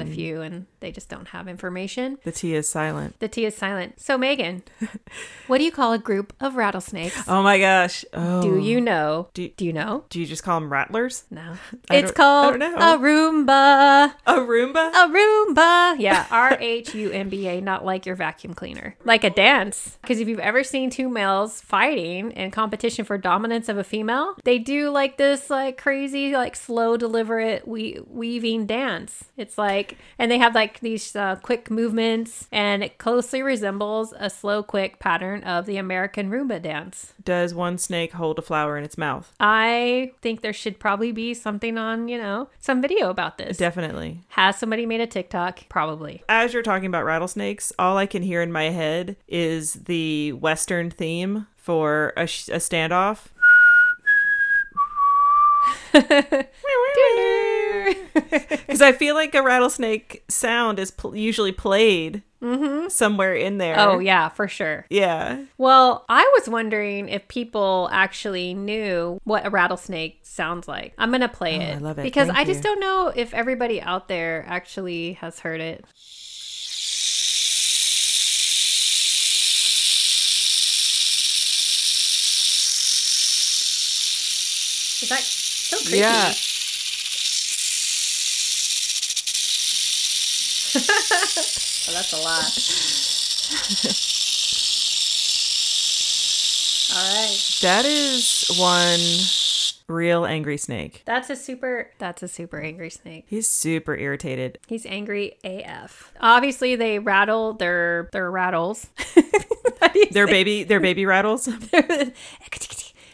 [0.00, 0.10] Mm.
[0.10, 2.18] a few and they just don't have information.
[2.24, 3.20] The T is silent.
[3.20, 4.00] The T is silent.
[4.00, 4.62] So Megan,
[5.46, 7.22] what do you call a group of rattlesnakes?
[7.28, 8.04] Oh my gosh.
[8.14, 8.40] Oh.
[8.40, 9.28] Do you know?
[9.34, 10.04] Do- Do you know?
[10.08, 11.24] Do you just call them rattlers?
[11.30, 11.56] No.
[11.90, 12.58] I It's called a
[12.98, 14.14] Rhumba.
[14.26, 14.90] A Rhumba?
[14.94, 15.96] A Rhumba.
[16.00, 18.96] Yeah, R H U M B A, not like your vacuum cleaner.
[19.04, 19.98] Like a dance.
[20.02, 24.36] Because if you've ever seen two males fighting in competition for dominance of a female,
[24.44, 29.24] they do like this like crazy, like slow, deliberate we- weaving dance.
[29.36, 34.30] It's like, and they have like these uh, quick movements, and it closely resembles a
[34.30, 37.12] slow, quick pattern of the American Rhumba dance.
[37.22, 39.32] Does one snake hold a flower in its mouth?
[39.40, 43.56] I think there should probably be something on, you know, some video about this.
[43.56, 44.20] Definitely.
[44.28, 45.68] Has somebody made a TikTok?
[45.68, 46.22] Probably.
[46.28, 50.90] As you're talking about rattlesnakes, all I can hear in my head is the Western
[50.90, 53.28] theme for a, sh- a standoff.
[58.50, 62.88] Because I feel like a rattlesnake sound is pl- usually played mm-hmm.
[62.88, 63.78] somewhere in there.
[63.78, 64.86] Oh, yeah, for sure.
[64.90, 65.44] yeah.
[65.58, 70.94] Well, I was wondering if people actually knew what a rattlesnake sounds like.
[70.98, 71.74] I'm going to play Oh, it.
[71.76, 72.02] I love it.
[72.02, 72.62] Because Thank I just you.
[72.64, 75.84] don't know if everybody out there actually has heard it.
[85.02, 85.98] Is that so creepy?
[85.98, 86.34] Yeah.
[91.86, 92.44] Oh, that's a lot.
[96.96, 97.58] All right.
[97.60, 99.00] That is one
[99.94, 101.02] real angry snake.
[101.04, 103.24] That's a super that's a super angry snake.
[103.28, 104.58] He's super irritated.
[104.66, 106.12] He's angry AF.
[106.20, 108.86] Obviously they rattle their their rattles.
[109.80, 111.48] How do you Their baby, their baby rattles.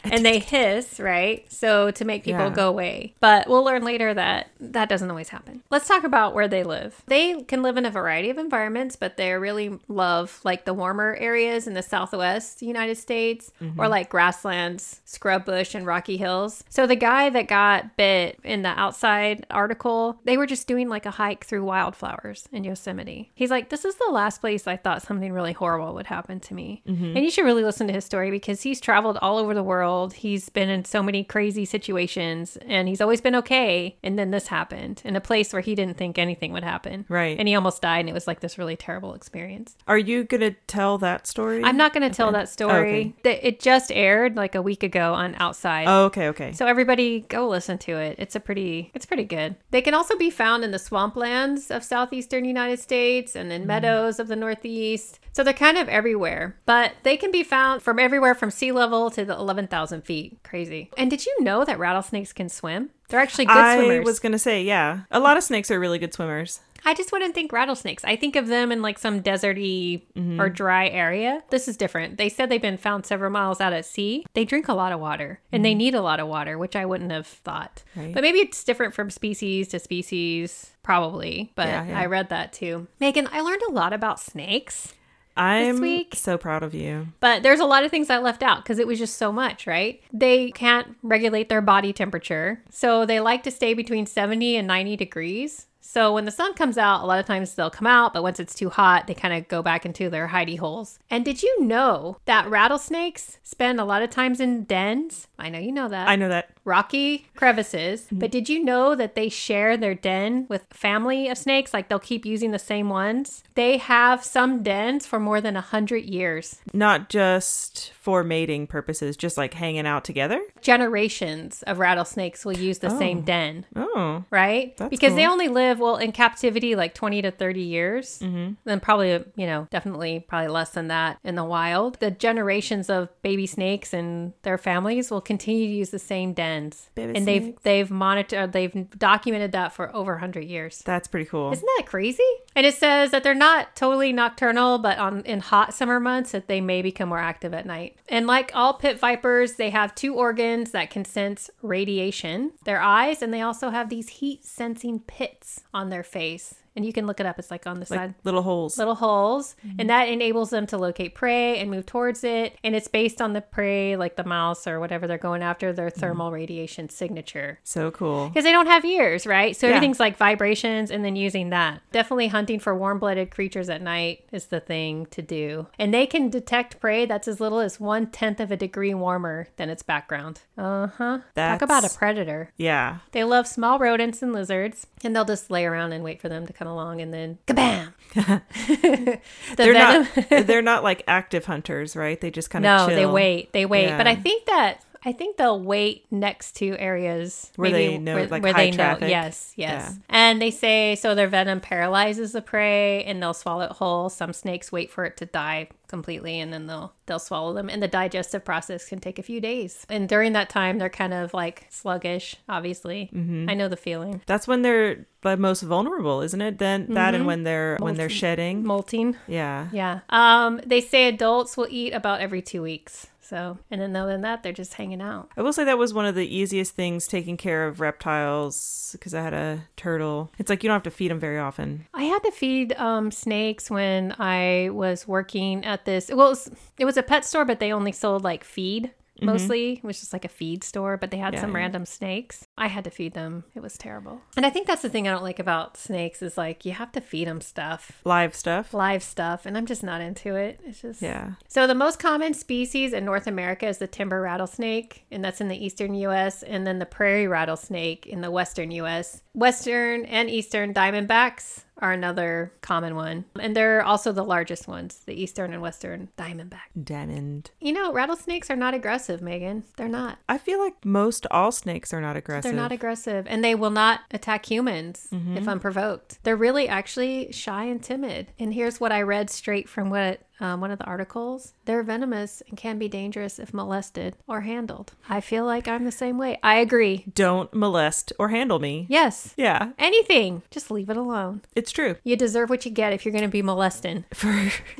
[0.04, 1.50] and they hiss, right?
[1.52, 2.50] So to make people Yeah.
[2.50, 3.14] go away.
[3.20, 5.62] But we'll learn later that that doesn't always happen.
[5.70, 7.02] Let's talk about where they live.
[7.06, 11.16] They can live in a variety of environments, but they really love like the warmer
[11.18, 13.80] areas in the southwest United States or mm-hmm.
[13.80, 16.64] like grasslands, scrub bush, and rocky hills.
[16.68, 21.06] So the guy that got bit in the outside article, they were just doing like
[21.06, 23.30] a hike through wildflowers in Yosemite.
[23.34, 26.54] He's like, This is the last place I thought something really horrible would happen to
[26.54, 26.82] me.
[26.86, 27.16] Mm-hmm.
[27.16, 29.89] And you should really listen to his story because he's traveled all over the world.
[30.14, 33.96] He's been in so many crazy situations and he's always been okay.
[34.02, 37.04] And then this happened in a place where he didn't think anything would happen.
[37.08, 37.38] Right.
[37.38, 38.00] And he almost died.
[38.00, 39.76] And it was like this really terrible experience.
[39.86, 41.62] Are you gonna tell that story?
[41.64, 43.14] I'm not going to tell that story.
[43.16, 45.86] Oh, Th- It just aired like a week ago on Outside.
[45.86, 46.52] Oh, okay, okay.
[46.52, 48.16] So everybody go listen to it.
[48.18, 49.56] It's a pretty it's pretty good.
[49.70, 53.66] They can also be found in the swamplands of southeastern United States and in mm.
[53.66, 55.19] meadows of the northeast.
[55.32, 59.10] So they're kind of everywhere, but they can be found from everywhere from sea level
[59.12, 60.38] to the 11,000 feet.
[60.42, 60.90] Crazy.
[60.96, 62.90] And did you know that rattlesnakes can swim?
[63.08, 64.00] They're actually good I swimmers.
[64.00, 66.60] I was gonna say, yeah, a lot of snakes are really good swimmers.
[66.84, 68.04] I just wouldn't think rattlesnakes.
[68.04, 70.40] I think of them in like some deserty Mm-hmm.
[70.40, 71.42] or dry area.
[71.50, 72.16] This is different.
[72.18, 74.24] They said they've been found several miles out at sea.
[74.34, 76.86] They drink a lot of water and they need a lot of water, which I
[76.86, 77.82] wouldn't have thought.
[77.90, 78.00] Mm-hmm.
[78.00, 78.14] Right.
[78.14, 81.52] But maybe it's different from species to species, probably.
[81.54, 82.00] But Yeah, yeah.
[82.00, 82.86] I read that too.
[82.98, 84.94] Megan, I learned a lot about snakes.
[85.36, 87.08] I'm week- so proud of you.
[87.20, 89.66] But there's a lot of things I left out because it was just so much,
[89.66, 90.02] right?
[90.12, 92.62] They can't regulate their body temperature.
[92.70, 95.66] So they like to stay between 70 and 90 degrees.
[95.80, 98.38] So when the sun comes out, a lot of times they'll come out, but once
[98.38, 100.98] it's too hot, they kind of go back into their hidey holes.
[101.10, 105.26] And did you know that rattlesnakes spend a lot of times in dens?
[105.38, 106.08] I know you know that.
[106.08, 106.50] I know that.
[106.64, 108.02] Rocky crevices.
[108.02, 108.18] Mm-hmm.
[108.18, 111.72] But did you know that they share their den with family of snakes?
[111.72, 113.42] Like they'll keep using the same ones.
[113.54, 116.60] They have some dens for more than a hundred years.
[116.72, 120.40] Not just for mating purposes, just like hanging out together.
[120.60, 123.22] generations of rattlesnakes will use the same oh.
[123.22, 124.76] den, Oh, right?
[124.76, 128.18] That's because they only live well in captivity like 20 to 30 years.
[128.18, 128.54] Mm-hmm.
[128.64, 131.98] Then probably, you know, definitely probably less than that in the wild.
[132.00, 136.90] The generations of baby snakes and their families will continue to use the same dens.
[136.94, 140.82] Baby and they've they've monitored they've documented that for over 100 years.
[140.84, 141.52] that's pretty cool.
[141.52, 142.22] Isn't that crazy?
[142.56, 146.48] And it says that they're not totally nocturnal, but on in hot summer months that
[146.48, 147.96] they may become more active at night.
[148.08, 153.22] And like all pit vipers, they have two organs that can sense radiation, their eyes,
[153.22, 156.59] and they also have these heat sensing pits on their face.
[156.76, 157.38] And you can look it up.
[157.38, 158.78] It's like on the like side little holes.
[158.78, 162.86] little holes and that enables them to locate prey and move towards it and it's
[162.88, 166.88] based on the prey like the mouse or whatever they're going after their thermal radiation
[166.88, 168.28] signature so cool.
[168.28, 169.56] because they don't have ears, right?
[169.56, 169.74] So Yeah.
[169.74, 171.80] everything's like vibrations and then using that.
[171.92, 175.66] Definitely hunting for warm blooded creatures at night is the thing to do.
[175.78, 179.48] And they can detect prey that's as little as one tenth of a degree warmer
[179.56, 180.40] than its background.
[180.56, 181.18] Uh huh.
[181.34, 182.52] Talk about a predator.
[182.56, 182.98] Yeah.
[183.12, 186.46] They love small rodents and lizards, and they'll just lay around and wait for them
[186.46, 187.92] to come along and then kabam!
[188.14, 189.20] the
[189.56, 190.08] They're venom.
[190.14, 192.20] not they're not like active hunters, right?
[192.20, 193.52] They just kind of no, of they wait.
[193.52, 193.96] They wait.
[193.96, 198.42] But I think that I think they'll wait next to areas Where they know, like,
[198.42, 198.76] where high they know.
[198.76, 199.08] traffic.
[199.08, 199.92] Yes, yes.
[199.92, 199.96] Yeah.
[200.10, 204.10] And they say so their venom paralyzes the prey and they'll swallow it whole.
[204.10, 207.68] Some snakes wait for it to die completely and then they'll they'll swallow them.
[207.68, 209.84] And the digestive process can take a few days.
[209.88, 213.10] And during that time they're kind of like sluggish, obviously.
[213.14, 213.48] Mm-hmm.
[213.50, 214.20] I know the feeling.
[214.26, 216.58] That's when they're the most vulnerable, isn't it?
[216.58, 217.14] Then that Mm-hmm.
[217.14, 218.64] and when they're when they're shedding.
[218.64, 219.16] Molting.
[219.26, 219.68] Yeah.
[219.72, 220.00] Yeah.
[220.10, 223.06] Um, they say adults will eat about every two weeks.
[223.30, 225.30] So, and then other than that, they're just hanging out.
[225.36, 229.14] I will say that was one of the easiest things taking care of reptiles because
[229.14, 230.32] I had a turtle.
[230.36, 231.86] It's like you don't have to feed them very often.
[231.94, 236.10] I had to feed um, snakes when I was working at this.
[236.12, 238.90] Well, it was, it was a pet store, but they only sold like feed
[239.20, 239.26] Mm-hmm.
[239.26, 239.72] mostly.
[239.74, 241.56] It was just like a feed store, but they had Yeah, some yeah.
[241.58, 242.46] random snakes.
[242.58, 243.44] I had to feed them.
[243.54, 244.20] It was terrible.
[244.36, 246.92] And I think that's the thing I don't like about snakes is like you have
[246.92, 248.72] to feed them stuff, Live stuff.
[248.74, 250.60] live stuff, and I'm just not into it.
[250.64, 251.32] It's just Yeah.
[251.48, 255.48] So the most common species in North America is the timber rattlesnake, and that's in
[255.48, 259.22] the eastern U.S., and then the prairie rattlesnake in the western U.S.
[259.34, 265.20] Western and eastern diamondbacks are another common one, and they're also the largest ones, the
[265.20, 266.68] eastern and western diamondback.
[266.82, 267.50] Diamond.
[267.60, 269.64] You know, rattlesnakes are not aggressive, Megan.
[269.76, 270.18] They're not.
[270.28, 272.44] I feel like most all snakes are not aggressive.
[272.50, 275.48] They're not aggressive, and they will not attack humans if mm-hmm.
[275.48, 276.18] unprovoked.
[276.22, 278.32] They're really actually shy and timid.
[278.38, 282.42] And here's what I read straight from what um, one of the articles: they're venomous
[282.48, 284.92] and can be dangerous if molested or handled.
[285.08, 286.38] I feel like I'm the same way.
[286.42, 287.04] I agree.
[287.14, 288.86] Don't molest or handle me.
[288.88, 289.34] Yes.
[289.36, 291.42] Yeah, Anything, just leave it alone.
[291.54, 291.96] it's true.
[292.04, 294.04] You deserve what you get if you're going to be molesting.
[294.14, 294.28] For,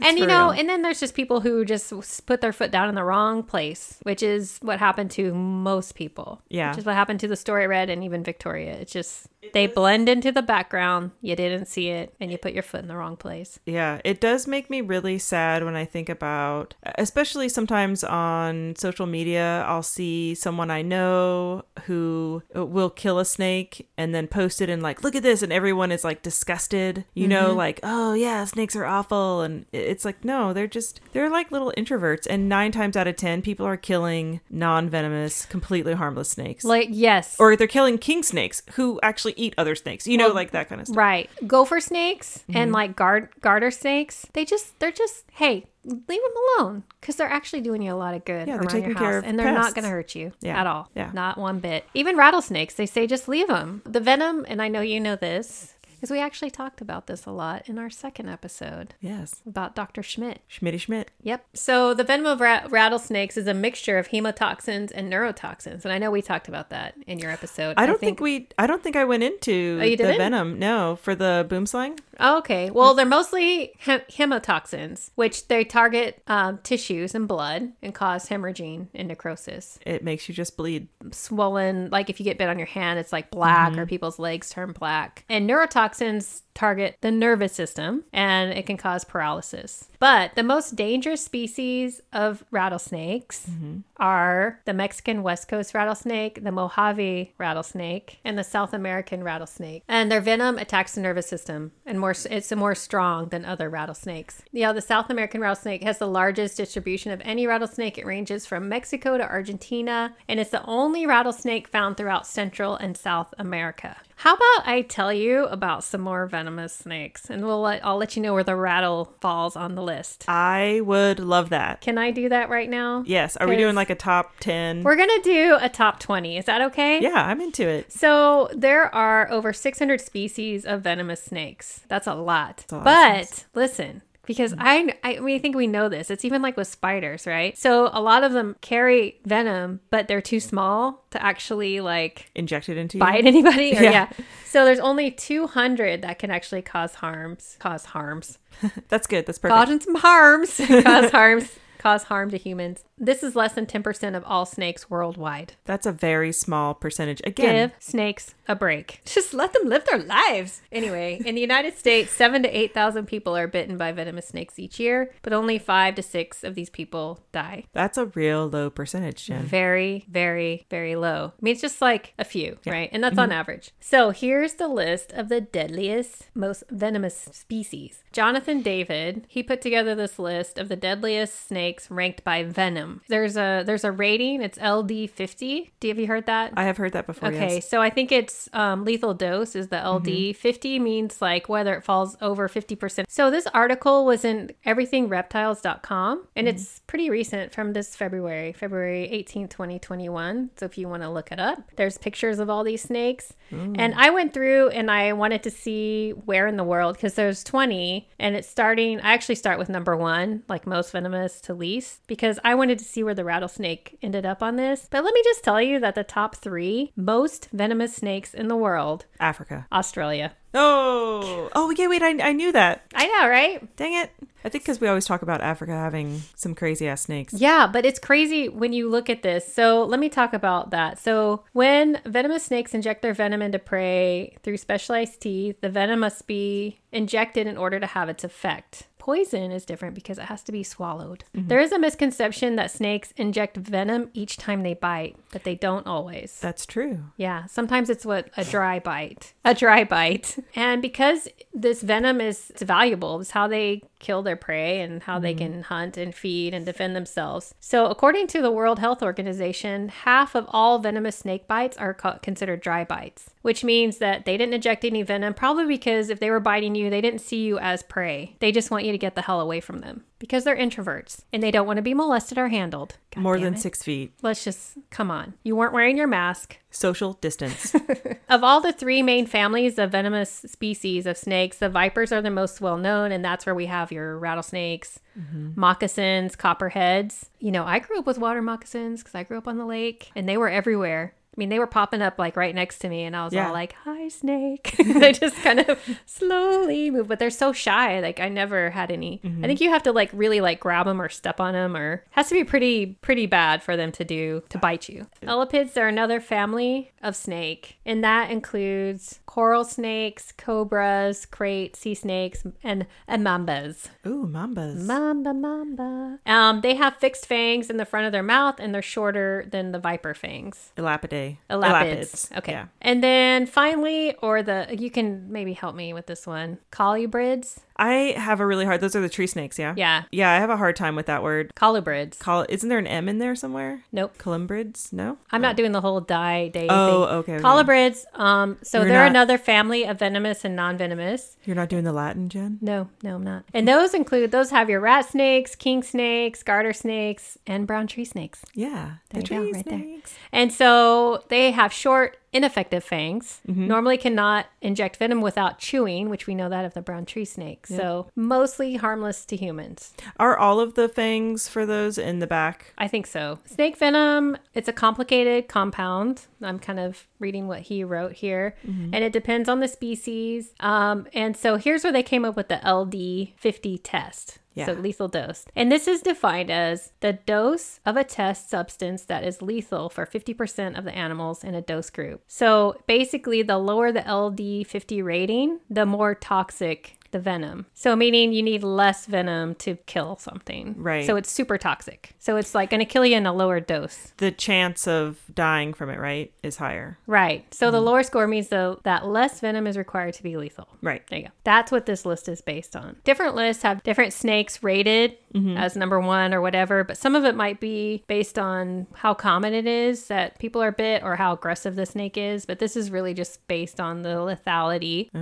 [0.02, 0.60] And you know, real.
[0.60, 1.92] and then there's just people who just
[2.26, 6.40] put their foot down in the wrong place, which is what happened to most people.
[6.48, 6.70] Yeah.
[6.70, 8.72] Which is what happened to the story I read and even Victoria.
[8.74, 11.12] It's just they blend into the background.
[11.20, 13.58] You didn't see it and you put your foot in the wrong place.
[13.66, 19.06] Yeah, it does make me really sad when I think about, especially sometimes on social
[19.06, 24.68] media, I'll see someone I know who will kill a snake and then post it
[24.68, 27.58] and like, look at this, and everyone is like disgusted, you know, mm-hmm.
[27.58, 31.72] like, oh yeah, snakes are awful, and it's like, no, they're just they're like little
[31.76, 36.88] introverts, and nine times out of ten, people are killing non-venomous, completely harmless snakes, Like,
[36.90, 37.36] yes.
[37.38, 40.68] or they're killing king snakes who actually eat other snakes, you know, Well, like that
[40.68, 40.96] kind of stuff.
[40.96, 41.30] Right.
[41.46, 42.56] Gopher snakes Mm-hmm.
[42.56, 47.28] and like guard garter snakes, they just they're just hey, leave them alone because they're
[47.30, 49.52] actually doing you a lot of good Yeah, they're around your care house, and they're
[49.52, 50.88] not going to hurt you Yeah, at all.
[50.94, 51.10] yeah.
[51.12, 51.84] not one bit.
[51.94, 53.82] Even rattlesnakes, they say just leave them.
[53.84, 55.74] The venom, and I know you know this.
[56.00, 59.42] Because we actually talked about this a lot in our second episode Yes.
[59.46, 60.02] about Dr.
[60.02, 60.40] Schmidt.
[60.50, 61.10] Schmitty Schmidt.
[61.22, 61.44] Yep.
[61.52, 65.98] So the venom of ra- rattlesnakes is a mixture of hemotoxins and neurotoxins, and I
[65.98, 67.74] know we talked about that in your episode.
[67.76, 68.48] I don't think, we.
[68.58, 70.58] I don't think I went into Oh, the venom.
[70.58, 71.98] No, for the boomslang.
[72.18, 72.70] Oh, okay.
[72.70, 78.88] Well, they're mostly hem- hemotoxins, which they target um, tissues and blood and cause hemorrhaging
[78.94, 79.78] and necrosis.
[79.84, 80.88] It makes you just bleed.
[81.12, 84.50] Swollen, like if you get bit on your hand, it's like black, or people's legs
[84.50, 85.24] turn black.
[85.28, 89.88] And neurotoxins toxins target the nervous system and it can cause paralysis.
[89.98, 93.80] But the most dangerous species of rattlesnakes mm-hmm.
[93.96, 99.84] are the Mexican West Coast rattlesnake, the Mojave rattlesnake, and the South American rattlesnake.
[99.88, 104.42] And their venom attacks the nervous system and more it's more strong than other rattlesnakes.
[104.52, 107.98] Yeah, the South American rattlesnake has the largest distribution of any rattlesnake.
[107.98, 112.96] It ranges from Mexico to Argentina, and it's the only rattlesnake found throughout Central and
[112.96, 113.96] South America.
[114.16, 118.16] How about I tell you about some more venomous snakes, and we'll let, I'll let
[118.16, 120.24] you know where the rattle falls on the list.
[120.28, 121.80] I would love that.
[121.80, 123.04] Can I do that right now?
[123.06, 123.36] Yes.
[123.36, 124.82] Are we doing like a top ten?
[124.82, 126.36] We're gonna do a top twenty.
[126.36, 127.00] Is that okay?
[127.00, 127.92] Yeah, I'm into it.
[127.92, 131.82] So there are over 600 species of venomous snakes.
[131.88, 132.64] That's a lot.
[132.70, 136.08] a lot of but listen, because I, I mean, I think we know this.
[136.08, 137.58] It's even like with spiders, right?
[137.58, 142.68] So a lot of them carry venom, but they're too small to actually like inject
[142.68, 143.00] it into you.
[143.00, 143.72] bite anybody.
[143.76, 143.90] Or, Yeah.
[143.90, 144.12] yeah.
[144.44, 147.56] So there's only 200 that can actually cause harms.
[147.58, 148.38] Cause harms.
[148.88, 149.26] That's good.
[149.26, 149.56] That's perfect.
[149.58, 150.56] Causing some harms.
[150.84, 151.58] cause harms.
[151.78, 152.84] Cause harm to humans.
[153.02, 155.54] This is less than 10% of all snakes worldwide.
[155.64, 157.22] That's a very small percentage.
[157.24, 159.00] Again, Give snakes a break.
[159.06, 160.60] Just let them live their lives.
[160.70, 164.78] Anyway, in the United States, seven to 8,000 people are bitten by venomous snakes each
[164.78, 167.64] year, but only five to six of these people die.
[167.72, 169.44] that's a real low percentage, Jen.
[169.44, 171.32] Very, very, very low.
[171.34, 172.90] I mean, it's just like a few, right?
[172.92, 173.38] And that's on mm-hmm.
[173.38, 173.70] average.
[173.80, 178.04] So here's the list of the deadliest, most venomous species.
[178.12, 182.89] Jonathan David, he put together this list of the deadliest snakes ranked by venom.
[182.90, 184.42] Um, there's a there's a rating.
[184.42, 185.70] It's LD50.
[185.80, 186.52] Do you have you heard that?
[186.56, 187.28] I have heard that before.
[187.28, 187.68] Okay, Yes.
[187.68, 190.30] so I think it's um, lethal dose is the mm-hmm.
[190.30, 190.36] LD.
[190.36, 193.04] 50 means like whether it falls over 50%.
[193.08, 196.56] So this article was in everythingreptiles.com and mm-hmm.
[196.56, 200.50] it's pretty recent from this February, February 18, 2021.
[200.56, 203.34] So if you want to look it up, there's pictures of all these snakes.
[203.52, 207.42] And I went through and I wanted to see where in the world because there's
[207.42, 209.00] 20 and it's starting.
[209.00, 212.84] I actually start with number one, like most venomous to least, because I wanted to
[212.84, 214.88] see where the rattlesnake ended up on this.
[214.90, 218.56] But let me just tell you that the top three most venomous snakes in the
[218.56, 219.66] world Africa.
[219.72, 220.32] Australia.
[220.52, 221.86] Oh, oh yeah.
[221.86, 222.84] Wait, I, I knew that.
[222.94, 223.76] I know, right?
[223.76, 224.10] Dang it.
[224.44, 227.34] I think because we always talk about Africa having some crazy ass snakes.
[227.34, 229.52] Yeah, but it's crazy when you look at this.
[229.52, 230.98] So let me talk about that.
[230.98, 236.26] So when venomous snakes inject their venom into prey through specialized teeth, the venom must
[236.26, 238.86] be injected in order to have its effect.
[239.00, 241.24] Poison is different because it has to be swallowed.
[241.34, 241.48] Mm-hmm.
[241.48, 245.86] There is a misconception that snakes inject venom each time they bite, but they don't
[245.86, 246.38] always.
[246.40, 247.04] That's true.
[247.16, 250.36] Yeah, sometimes it's what a dry bite, a dry bite.
[250.54, 255.18] And because this venom is it's valuable, it's how they kill their prey and how
[255.18, 255.52] they mm-hmm.
[255.52, 257.54] can hunt and feed and defend themselves.
[257.60, 262.18] So, according to the World Health Organization, half of all venomous snake bites are co-
[262.22, 266.30] considered dry bites, which means that they didn't inject any venom, probably because if they
[266.30, 268.36] were biting you, they didn't see you as prey.
[268.40, 271.42] They just want you to get the hell away from them because they're introverts and
[271.42, 272.96] they don't want to be molested or handled.
[273.12, 273.58] God More than it.
[273.58, 274.12] six feet.
[274.22, 275.34] Let's just come on.
[275.42, 276.58] You weren't wearing your mask.
[276.70, 277.74] Social distance.
[278.30, 282.30] Of all the three main families of venomous species of snakes, the vipers are the
[282.30, 285.50] most well known, and that's where we have your rattlesnakes, mm-hmm.
[285.56, 287.28] moccasins, copperheads.
[287.40, 290.12] You know, I grew up with water moccasins because I grew up on the lake,
[290.14, 291.14] and they were everywhere.
[291.36, 293.46] I mean, they were popping up like right next to me, and I was Yeah.
[293.46, 298.00] all like, "Hi, snake." they just kind of slowly move, but they're so shy.
[298.00, 299.20] Like I never had any.
[299.22, 299.42] I mm-hmm.
[299.42, 302.02] think you have to like really like grab them or step on them, or it
[302.10, 305.06] has to be pretty pretty bad for them to do to bite you.
[305.22, 312.42] Elapids are another family of snake, and that includes coral snakes, cobras, krait, sea snakes,
[312.64, 313.86] and and mambas.
[314.04, 314.84] Ooh, mambas.
[314.84, 316.18] Mamba, mamba.
[316.26, 319.70] Um, they have fixed fangs in the front of their mouth, and they're shorter than
[319.70, 320.72] the viper fangs.
[320.76, 321.36] Elapidae.
[321.48, 322.36] Elapids.
[322.36, 322.52] Okay.
[322.52, 322.66] Yeah.
[322.82, 326.58] And then finally, or the you can maybe help me with this one.
[326.72, 327.60] Colubrids.
[327.80, 328.80] I have a really hard.
[328.80, 329.58] Those are the tree snakes.
[329.58, 329.72] Yeah.
[329.76, 330.02] Yeah.
[330.12, 331.50] Yeah, I have a hard time with that word.
[331.56, 332.18] Colubrids.
[332.18, 333.82] Col- isn't there an M in there somewhere?
[333.90, 334.18] Nope.
[334.18, 334.92] Colubrids.
[334.92, 335.16] No.
[335.32, 337.14] I'm not doing the whole die day Oh, thing.
[337.16, 337.42] okay, okay.
[337.42, 338.04] Colubrids.
[338.18, 341.36] Um, so You're they're not- another family of venomous and non-venomous.
[341.46, 342.58] You're not doing the Latin, Jen.
[342.60, 343.44] No, no, I'm not.
[343.54, 348.04] And those include those have your rat snakes, king snakes, garter snakes, and brown tree
[348.04, 348.44] snakes.
[348.54, 348.96] Yeah.
[349.10, 349.78] There the you go, right there.
[349.78, 350.14] snakes.
[350.32, 353.40] And so they have short ineffective fangs.
[353.46, 357.66] Normally cannot inject venom without chewing, which we know that of the brown tree snake.
[357.66, 359.94] So mostly harmless to humans.
[360.18, 362.72] Are all of the fangs for those in the back?
[362.78, 363.38] I think so.
[363.44, 366.26] Snake venom, it's a complicated compound.
[366.42, 370.54] I'm kind of reading what he wrote here, and it depends on the species.
[370.60, 374.38] Um, and so here's where they came up with the LD50 test.
[374.60, 374.66] Yeah.
[374.66, 375.44] So lethal dose.
[375.56, 380.06] And this is defined as the dose of a test substance that is lethal for
[380.06, 382.22] 50% of the animals in a dose group.
[382.28, 387.66] So basically, the lower the LD50 rating, the more toxic the venom.
[387.74, 390.74] So meaning you need less venom to kill something.
[390.78, 391.06] Right.
[391.06, 392.14] So it's super toxic.
[392.18, 394.12] So it's like going to kill you in a lower dose.
[394.18, 396.98] The chance of dying from it, right, is higher.
[397.06, 397.52] Right.
[397.54, 397.72] So Mm-hmm.
[397.74, 400.68] the lower score means though that less venom is required to be lethal.
[400.82, 401.02] Right.
[401.08, 401.30] There you go.
[401.44, 402.96] That's what this list is based on.
[403.04, 405.56] Different lists have different snakes rated Mm-hmm.
[405.58, 409.54] as number one or whatever, but some of it might be based on how common
[409.54, 412.44] it is that people are bit or how aggressive the snake is.
[412.46, 415.18] But this is really just based on the lethality Oh,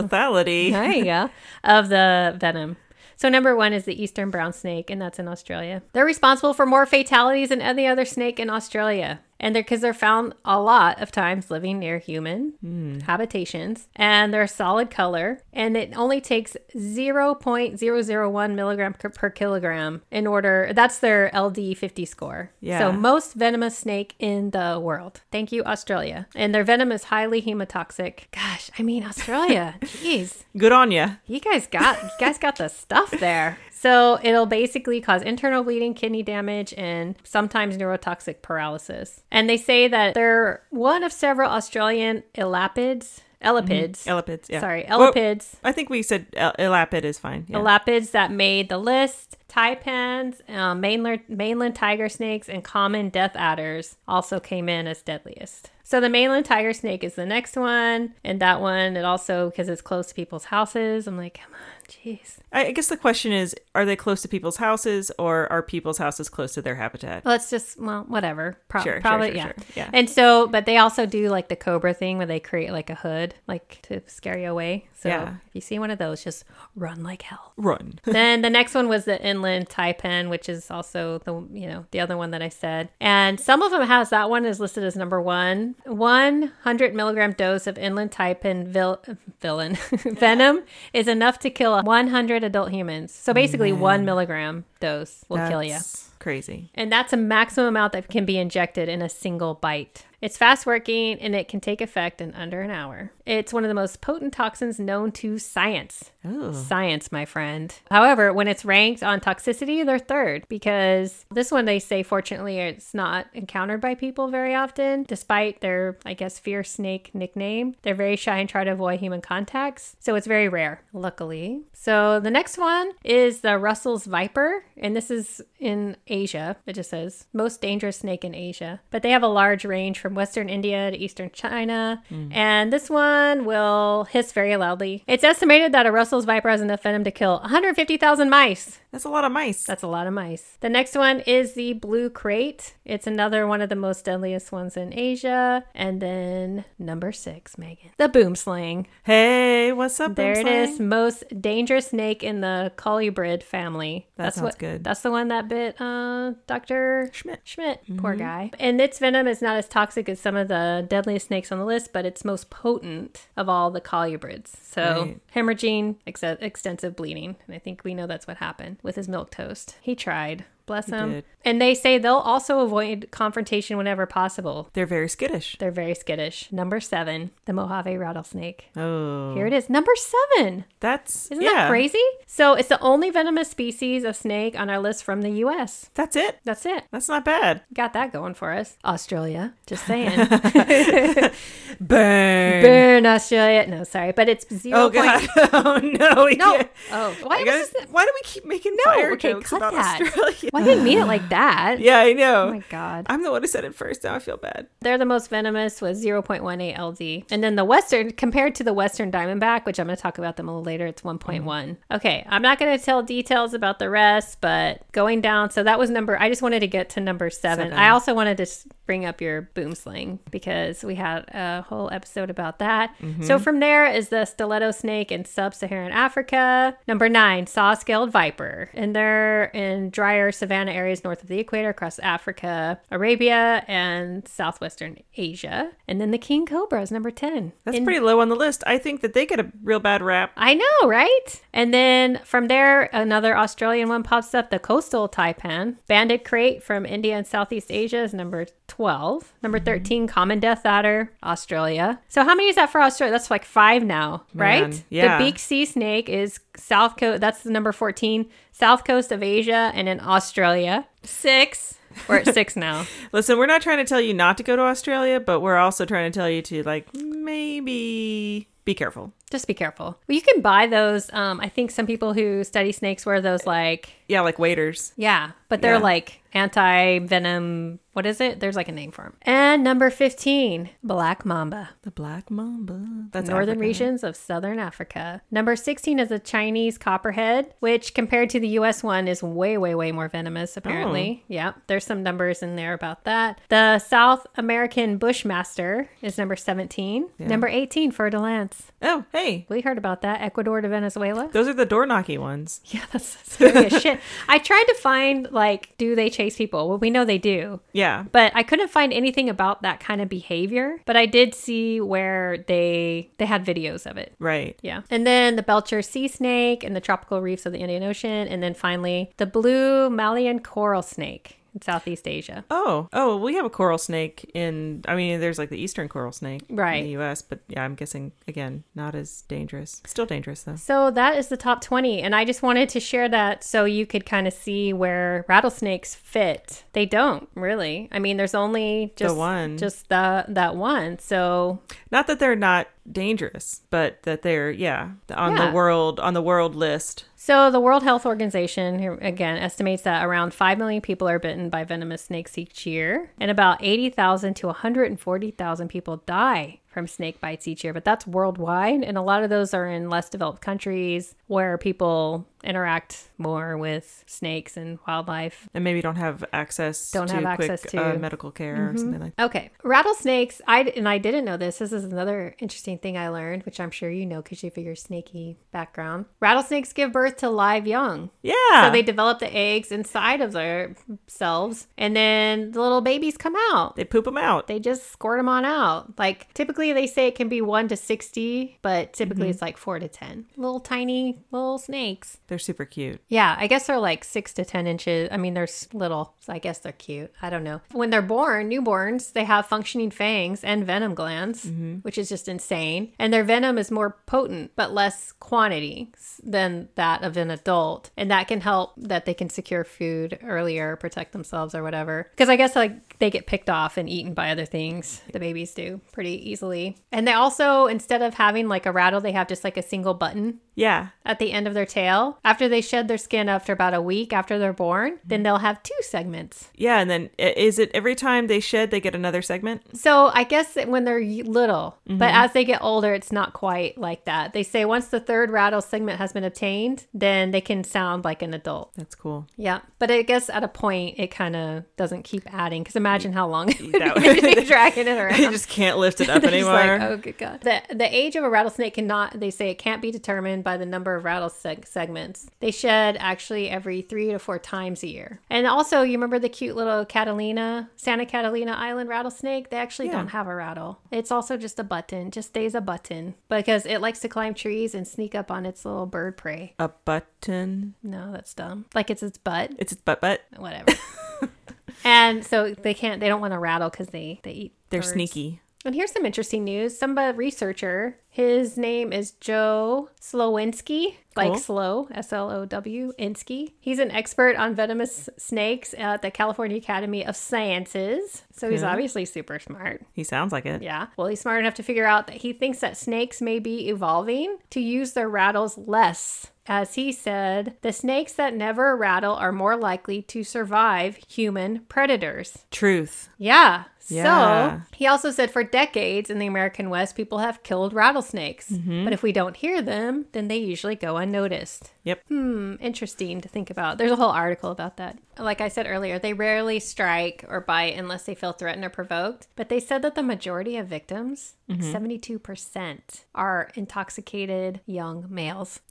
[0.00, 0.70] lethality.
[0.72, 1.27] there you go.
[1.64, 2.76] Of the venom.
[3.16, 5.82] So number one is the eastern brown snake, and that's in Australia.
[5.92, 9.20] They're responsible for more fatalities than any other snake in Australia.
[9.40, 13.00] And they're because they're found a lot of times living near human hmm.
[13.00, 20.26] habitations, and they're a solid color, and it only takes 0.001 milligram per, kilogram in
[20.26, 20.72] order.
[20.74, 22.50] That's their LD50 score.
[22.60, 22.78] Yeah.
[22.78, 25.20] So most venomous snake in the world.
[25.30, 26.26] Thank you, Australia.
[26.34, 28.30] And their venom is highly hemotoxic.
[28.32, 29.76] Gosh, I mean Australia.
[29.82, 31.16] Jeez Good on ya.
[31.26, 33.58] you guys got you guys got the stuff there.
[33.80, 39.22] So it'll basically cause internal bleeding, kidney damage, and sometimes neurotoxic paralysis.
[39.30, 44.04] And they say that they're one of several Australian elapids, elapids.
[44.04, 44.46] Elapids.
[44.48, 44.58] Yeah.
[44.58, 45.54] Sorry, Well, elapids.
[45.62, 47.46] I think we said el- elapid is fine.
[47.48, 47.58] Yeah.
[47.58, 49.36] Elapids that made the list.
[49.48, 55.70] Taipans, um, mainland, mainland tiger snakes, and common death adders also came in as deadliest.
[55.90, 59.70] So the mainland tiger snake is the next one, and that one it also because
[59.70, 61.06] it's close to people's houses.
[61.06, 62.36] I'm like, come on, jeez.
[62.52, 65.96] I I guess the question is are they close to people's houses or are people's
[65.96, 67.24] houses close to their habitat?
[67.24, 68.58] Well, it's just well, whatever.
[68.68, 69.44] Pro- Sure, sure, probably sure, yeah.
[69.46, 69.54] sure.
[69.76, 69.90] Yeah.
[69.94, 72.94] And so, but they also do like the cobra thing where they create like a
[72.94, 74.88] hood, like to scare you away.
[74.94, 75.34] So Yeah.
[75.46, 77.52] if you see one of those, just run like hell.
[77.56, 77.98] Run.
[78.04, 82.00] then the next one was the inland taipan, which is also the you know the
[82.00, 82.90] other one that I said.
[83.00, 85.76] And some of them has that one is listed as number one.
[85.84, 89.02] One hundred milligram dose of inland taipan vil-
[89.40, 93.12] villain venom is enough to kill one hundred adult humans.
[93.14, 95.72] So basically, one milligram dose will kill you.
[95.72, 96.70] That's crazy.
[96.74, 100.04] And that's a maximum amount that can be injected in a single bite.
[100.20, 103.12] It's fast working and it can take effect in under an hour.
[103.24, 106.10] It's one of the most potent toxins known to science.
[106.24, 106.52] Oh.
[106.52, 107.72] Science, my friend.
[107.90, 112.94] However, when it's ranked on toxicity, they're third because this one they say, fortunately, it's
[112.94, 117.76] not encountered by people very often, despite their, I guess, fierce snake nickname.
[117.82, 119.96] They're very shy and try to avoid human contacts.
[120.00, 121.62] So it's very rare, luckily.
[121.72, 126.56] So the next one is the Russell's Viper, and this is in Asia.
[126.66, 128.80] It just says most dangerous snake in Asia.
[128.90, 132.02] But they have a large range from western India to eastern China.
[132.10, 132.34] Mm.
[132.34, 135.04] And this one will hiss very loudly.
[135.06, 138.78] It's estimated that a Russell's Viper has enough venom to kill 150,000 mice.
[138.90, 139.64] That's a lot of mice.
[139.64, 140.56] That's a lot of mice.
[140.60, 142.72] The next one is the blue krait.
[142.86, 145.64] It's another one of the most deadliest ones in Asia.
[145.74, 148.86] And then number six, Megan, the boomslang.
[149.04, 150.14] hey, what's up?
[150.14, 154.08] There it is, most dangerous snake in the colubrid family.
[154.16, 154.84] That that's sounds what, good.
[154.84, 157.10] That's the one that bit uh, Dr.
[157.12, 157.40] Schmidt.
[157.44, 158.50] Schmidt, poor guy.
[158.58, 161.64] And its venom is not as toxic as some of the deadliest snakes on the
[161.66, 164.48] list, but it's most potent of all the colubrids.
[164.62, 165.20] So Right.
[165.34, 169.30] hemorrhaging, ex- extensive bleeding, and I think we know that's what happened with his milk
[169.30, 169.76] toast.
[169.80, 170.44] He tried.
[170.68, 171.24] Bless them, did.
[171.44, 174.68] And they say they'll also avoid confrontation whenever possible.
[174.74, 175.56] They're very skittish.
[175.58, 176.50] They're very skittish.
[176.52, 178.68] Number seven, the Mojave rattlesnake.
[178.76, 179.34] Oh.
[179.34, 180.64] Here it is, number seven.
[180.80, 181.54] That's Isn't yeah.
[181.54, 182.02] that crazy?
[182.26, 185.90] So it's the only venomous species of snake on our list from the U.S.
[185.94, 186.38] That's it.
[186.44, 186.84] That's it.
[186.92, 187.62] That's not bad.
[187.72, 188.76] Got that going for us.
[188.84, 189.54] Australia.
[189.66, 190.10] Just saying.
[191.80, 192.62] Burn.
[192.62, 193.66] Burn Australia.
[193.66, 194.78] No, sorry, but it's zero.
[194.84, 196.28] Oh point- oh no.
[196.28, 196.62] No.
[196.92, 197.74] Oh, why I this?
[197.90, 198.92] why do we keep making No.
[198.92, 200.00] fire Okay, jokes cut about that.
[200.02, 200.50] Australia?
[200.58, 201.78] Why didn't mean it like that?
[201.80, 202.48] Yeah, I know.
[202.48, 203.06] Oh my god.
[203.08, 204.04] I'm the one who said it first.
[204.04, 204.66] Now I feel bad.
[204.80, 207.24] They're the most venomous with 0.18 LD.
[207.30, 210.36] And then the Western, compared to the Western Diamondback, which I'm going to talk about
[210.36, 211.42] them a little later, it's 1.1.
[211.42, 211.72] Mm-hmm.
[211.94, 215.78] Okay, I'm not going to tell details about the rest, but going down, so that
[215.78, 217.66] was number, I just wanted to get to number seven.
[217.66, 217.78] Seven.
[217.78, 222.30] I also wanted to s- bring up your boomslang because we had a whole episode
[222.30, 222.94] about that.
[223.02, 223.22] Mm-hmm.
[223.22, 226.74] So from there is the stiletto snake in sub-Saharan Africa.
[226.88, 231.98] Number nine, saw-scaled viper, and they're in drier savanna areas north of the equator across
[231.98, 235.72] Africa, Arabia, and southwestern Asia.
[235.86, 237.52] And then the king cobra is number ten.
[237.64, 238.64] That's in- pretty low on the list.
[238.66, 240.32] I think that they get a real bad rap.
[240.34, 241.42] I know, right?
[241.52, 245.76] And then from there, another Australian one pops up the coastal taipan.
[245.86, 249.34] Banded krait from India and Southeast Asia is number 12.
[249.42, 249.64] Number mm-hmm.
[249.64, 252.00] 13, common death adder, Australia.
[252.08, 253.10] So how many is that for Australia?
[253.10, 254.68] That's like five now, right?
[254.68, 255.18] Man, yeah.
[255.18, 257.20] The beak sea snake is south coast.
[257.20, 260.86] That's the number 14, south coast of Asia and in Australia.
[261.02, 261.74] Six.
[262.06, 262.86] We're at six now.
[263.12, 265.84] Listen, we're not trying to tell you not to go to Australia, but we're also
[265.84, 269.12] trying to tell you to like maybe be careful.
[269.30, 269.98] Just be careful.
[270.08, 271.12] Well, you can buy those.
[271.12, 274.92] Um, I think some people who study snakes wear those like Yeah, like waiters.
[274.96, 275.78] Yeah, but they're Yeah.
[275.80, 277.78] like anti venom.
[277.92, 278.38] What is it?
[278.38, 279.14] There's like a name for them.
[279.22, 281.70] And number 15, black mamba.
[281.82, 283.08] The black mamba.
[283.10, 283.60] That's Northern Africa.
[283.60, 285.20] regions of southern Africa.
[285.32, 289.74] Number 16 is a Chinese copperhead, which compared to the US one is way, way,
[289.74, 291.24] way more venomous, apparently.
[291.28, 293.40] Yeah, there's some numbers in there about that.
[293.48, 297.08] The South American Bushmaster is number 17.
[297.18, 298.70] Number 18, Fer de Lance.
[298.80, 299.17] Oh, hey.
[299.48, 300.20] We heard about that.
[300.22, 301.28] Ecuador to Venezuela.
[301.32, 302.60] Those are the door knocky ones.
[302.68, 303.98] Yeah, that's scary as shit.
[304.28, 306.68] I tried to find, like, do they chase people?
[306.68, 307.60] Well, we know they do.
[307.72, 308.04] Yeah.
[308.12, 310.80] but I couldn't find anything about that kind of behavior.
[310.86, 314.14] But I did see where they they had videos of it.
[314.18, 314.58] Right.
[314.62, 314.82] Yeah.
[314.90, 318.28] And then the Belcher sea snake in the tropical reefs of the Indian Ocean.
[318.28, 322.44] And then finally, the blue Malayan coral snake in Southeast Asia.
[322.50, 324.82] Oh, oh, we have a coral snake in.
[324.86, 326.76] I mean, there's like the eastern coral snake Right.
[326.78, 329.82] in the U.S., but yeah, I'm guessing again not as dangerous.
[329.86, 330.56] Still dangerous though.
[330.56, 332.02] So that is the top 20.
[332.02, 335.94] And I just wanted to share that so you could kind of see where rattlesnakes
[335.94, 336.64] fit.
[336.72, 337.88] They don't really.
[337.92, 339.56] I mean, there's only just one.
[339.58, 340.98] just the, that one.
[340.98, 345.46] So Not that they're not dangerous, but that they're yeah on Yeah.
[345.46, 347.04] the world on the world list.
[347.16, 351.50] So, the World Health Organization, here again, estimates that around 5 million people are bitten
[351.50, 357.48] by venomous snakes each year, and about 80,000 to 140,000 people die from snake bites
[357.48, 357.72] each year.
[357.72, 362.26] But that's worldwide, and a lot of those are in less developed countries where people
[362.44, 365.48] interact more with snakes and wildlife.
[365.54, 367.96] and maybe don't have access Don't to have quick access to- Mm-hmm.
[367.96, 370.40] uh, medical care or something like Okay, rattlesnakes.
[370.46, 371.58] I and I didn't know this.
[371.58, 374.64] This is another interesting thing I learned, which I'm sure you know because you have
[374.64, 376.04] your snaky background.
[376.20, 378.10] Rattlesnakes give birth to live young.
[378.22, 380.74] yeah So they develop the eggs inside of their
[381.06, 383.76] selves, and then the little babies come out.
[383.76, 385.98] they poop them out They just squirt them on out.
[385.98, 389.30] Like typically they say it can be one to sixty, but typically mm-hmm.
[389.30, 390.26] it's like four to ten.
[390.36, 392.18] Little tiny little snakes.
[392.26, 395.08] they're super cute Yeah, I guess they're like six to ten inches.
[395.12, 397.12] I mean, they're little, so I guess they're cute.
[397.22, 397.60] I don't know.
[397.72, 401.76] When they're born, newborns, they have functioning fangs and venom glands, mm-hmm.
[401.76, 402.92] which is just insane.
[402.98, 405.92] And their venom is more potent, but less quantity
[406.22, 410.76] than that of an adult, and that can help that they can secure food earlier,
[410.76, 412.08] protect themselves, or whatever.
[412.10, 415.02] Because I guess like they get picked off and eaten by other things.
[415.12, 416.47] The babies do pretty easily.
[416.92, 419.94] And they also, instead of having like a rattle, they have just like a single
[419.94, 422.18] button yeah at the end of their tail.
[422.22, 425.62] After they shed their skin after about a week after they're born, then they'll have
[425.62, 426.50] two segments.
[426.54, 430.24] yeah and then is it every time they shed they get another segment So I
[430.24, 431.00] guess when they're
[431.40, 431.98] little, Mm-hmm.
[431.98, 434.32] but as they get older, it's not quite like that.
[434.34, 438.20] They say once the third rattle segment has been obtained, then they can sound like
[438.20, 438.72] an adult.
[438.76, 442.62] that's cool Yeah, but I guess at a point it kind of doesn't keep adding
[442.62, 445.18] because imagine how long it That would be dragging it around.
[445.18, 447.40] they just can't lift it up anymore like, oh, good God.
[447.40, 450.64] The, the age of a rattlesnake cannot, they say it can't be determined by the
[450.64, 452.26] number of rattle seg- segments.
[452.40, 455.20] They shed actually every three to four times a year.
[455.28, 459.50] And also, you remember the cute little Catalina, Santa Catalina Island rattlesnake?
[459.50, 459.96] They actually Yeah.
[459.96, 460.78] don't have a rattle.
[460.90, 464.74] It's also just a button, just stays a button because it likes to climb trees
[464.74, 466.54] and sneak up on its little bird prey.
[466.58, 468.64] a button No, that's dumb.
[468.74, 470.72] Like it's its butt, it's its butt butt whatever.
[471.84, 474.52] and so they can't, they don't want to rattle because they, they eat.
[474.70, 474.92] they're birds.
[474.92, 476.78] sneaky And here's some interesting news.
[476.78, 481.38] Some researcher, his name is Joe Slowinski, like Cool.
[481.38, 483.52] slow, S L O W, Insky.
[483.60, 488.22] He's an expert on venomous snakes at the California Academy of Sciences.
[488.32, 489.82] So he's obviously super smart.
[489.92, 490.86] he sounds like it Yeah.
[490.96, 494.38] Well, he's smart enough to figure out that he thinks that snakes may be evolving
[494.50, 499.56] to use their rattles less as he said, the snakes that never rattle are more
[499.56, 502.38] likely to survive human predators.
[502.50, 503.10] Truth.
[503.18, 503.64] Yeah.
[503.90, 504.60] Yeah.
[504.60, 508.50] So he also said for decades in the American West, people have killed rattlesnakes.
[508.50, 511.72] But if we don't hear them, then they usually go unnoticed.
[511.84, 512.06] Yep.
[512.08, 513.78] Hmm, interesting to think about.
[513.78, 514.98] There's a whole article about that.
[515.18, 519.26] Like I said earlier, they rarely strike or bite unless they feel threatened or provoked.
[519.36, 525.60] But they said that the majority of victims, like 72%, are intoxicated young males.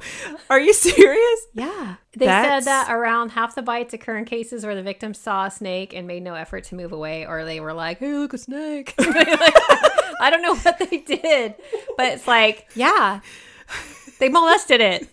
[0.50, 1.46] Are you serious?
[1.54, 1.96] Yeah.
[2.16, 5.46] They That's- said that around half the bites occur in cases where the victim saw
[5.46, 8.32] a snake and made no effort to move away, or they were like, hey, look,
[8.34, 8.94] a snake.
[8.98, 11.54] I don't know what they did,
[11.96, 13.20] but it's like, yeah,
[14.18, 15.08] they molested it.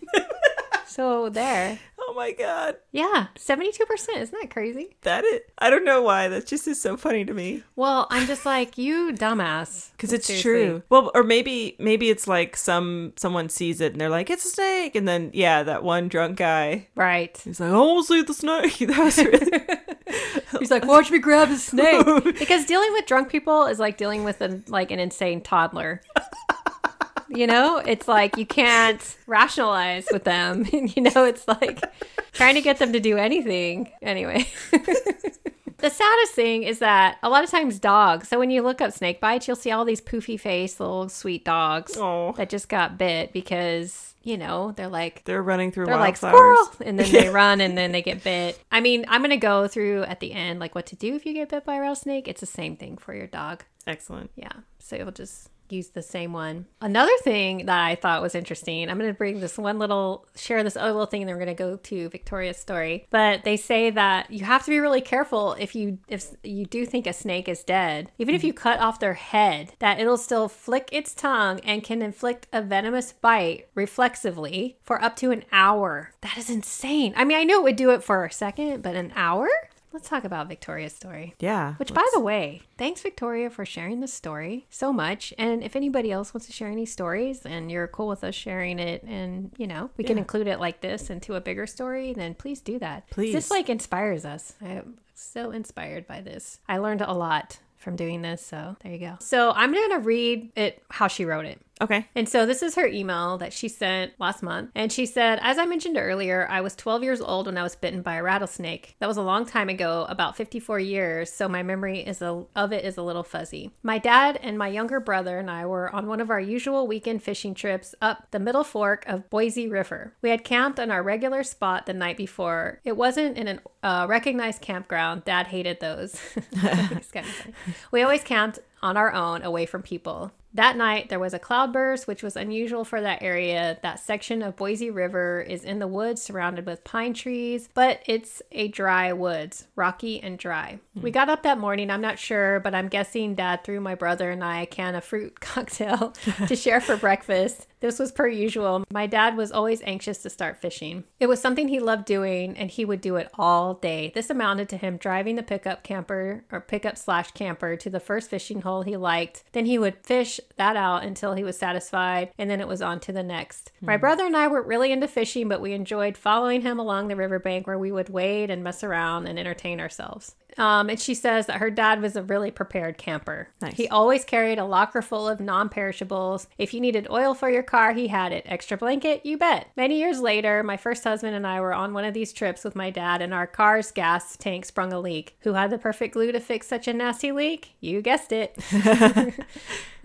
[0.86, 1.78] So there.
[2.06, 2.76] Oh my god.
[2.92, 3.78] Yeah, 72%.
[4.16, 4.96] Isn't that crazy?
[5.02, 5.50] That it.
[5.58, 6.28] I don't know why.
[6.28, 7.62] That just is so funny to me.
[7.76, 9.90] Well, I'm just like, you dumbass.
[9.96, 10.50] Because it's Seriously.
[10.52, 10.82] true.
[10.90, 14.48] Well, or maybe maybe it's like some someone sees it and they're like, "It's a
[14.48, 17.40] snake," and then yeah, that one drunk guy, Right.
[17.42, 21.48] he's like, "I almost see the snake." That was really He's like, watch me grab
[21.50, 22.04] a snake.
[22.38, 26.02] because dealing with drunk people is like dealing with an like an insane toddler.
[27.28, 30.66] You know, it's like you can't rationalize with them.
[30.72, 31.82] you know, it's like
[32.32, 33.90] trying to get them to do anything.
[34.02, 34.46] Anyway.
[35.84, 38.28] The saddest thing is that a lot of times dogs.
[38.28, 41.44] So when you look up snake bites, you'll see all these poofy face little sweet
[41.44, 45.98] dogs oh, that just got bit because you know they're like they're running through they're
[45.98, 48.58] like squirrel, and then they run, and then they get bit.
[48.72, 51.34] I mean, I'm gonna go through at the end like what to do if you
[51.34, 52.28] get bit by a rattlesnake.
[52.28, 53.64] It's the same thing for your dog.
[53.86, 54.30] Excellent.
[54.36, 56.66] Yeah, so you'll just use the same one.
[56.80, 58.88] Another thing that I thought was interesting.
[58.88, 61.54] I'm gonna bring this one little share this other little thing, and then we're gonna
[61.54, 63.06] go to Victoria's story.
[63.10, 66.86] But they say that you have to be really careful if you if you do
[66.86, 70.48] think a snake is dead, even if you cut off their head, that it'll still
[70.48, 76.12] flick its tongue and can inflict a venomous bite reflexively for up to an hour.
[76.20, 77.12] That is insane.
[77.16, 79.48] I mean, I knew it would do it for a second, but an hour?
[79.94, 81.36] Let's talk about Victoria's story.
[81.38, 81.74] Yeah.
[81.76, 85.32] Which, by the way, thanks Victoria for sharing this story so much.
[85.38, 88.80] And if anybody else wants to share any stories and you're cool with us sharing
[88.80, 90.22] it, and you know we can Yeah.
[90.22, 93.08] include it like this into a bigger story, then please do that.
[93.10, 93.32] Please.
[93.34, 94.54] this like inspires us.
[94.60, 96.58] I'm so inspired by this.
[96.68, 99.16] I learned a lot from doing this, so there you go.
[99.20, 101.60] So I'm gonna read it how she wrote it.
[101.80, 102.06] Okay.
[102.14, 104.70] And so this is her email that she sent last month.
[104.74, 107.76] And she said, As I mentioned earlier, I was 12 years old when I was
[107.76, 108.96] bitten by a rattlesnake.
[109.00, 112.72] That was a long time ago, about 54 years, so my memory is a, of
[112.72, 113.70] it is a little fuzzy.
[113.82, 117.22] My dad and my younger brother and I were on one of our usual weekend
[117.22, 120.14] fishing trips up the middle fork of Boise River.
[120.22, 122.80] We had camped on our regular spot the night before.
[122.84, 125.24] It wasn't in a uh, recognized campground.
[125.24, 126.20] Dad hated those.
[127.90, 130.32] We always camped on our own away from people.
[130.54, 133.76] That night, there was a cloudburst, which was unusual for that area.
[133.82, 138.40] That section of Boise River is in the woods surrounded with pine trees, but it's
[138.52, 140.78] a dry woods, rocky and dry.
[140.94, 144.30] We got up that morning, I'm not sure, but I'm guessing Dad threw my brother
[144.30, 146.14] and I a can of fruit cocktail
[146.46, 147.66] to share for breakfast.
[147.84, 148.82] This was per usual.
[148.90, 151.04] My dad was always anxious to start fishing.
[151.20, 154.10] It was something he loved doing, and he would do it all day.
[154.14, 158.30] This amounted to him driving the pickup camper or pickup slash camper to the first
[158.30, 159.44] fishing hole he liked.
[159.52, 163.00] Then he would fish that out until he was satisfied, and then it was on
[163.00, 163.72] to the next.
[163.80, 164.00] My hmm.
[164.00, 167.66] brother and I weren't really into fishing, but we enjoyed following him along the riverbank
[167.66, 170.34] where we would wade and mess around and entertain ourselves.
[170.58, 173.48] Um, and she says that her dad was a really prepared camper.
[173.60, 173.76] Nice.
[173.76, 176.46] He always carried a locker full of non perishables.
[176.58, 178.44] If you needed oil for your car, he had it.
[178.46, 179.68] Extra blanket, you bet.
[179.76, 182.76] Many years later, my first husband and I were on one of these trips with
[182.76, 185.36] my dad, and our car's gas tank sprung a leak.
[185.40, 187.74] Who had the perfect glue to fix such a nasty leak?
[187.80, 188.56] You guessed it.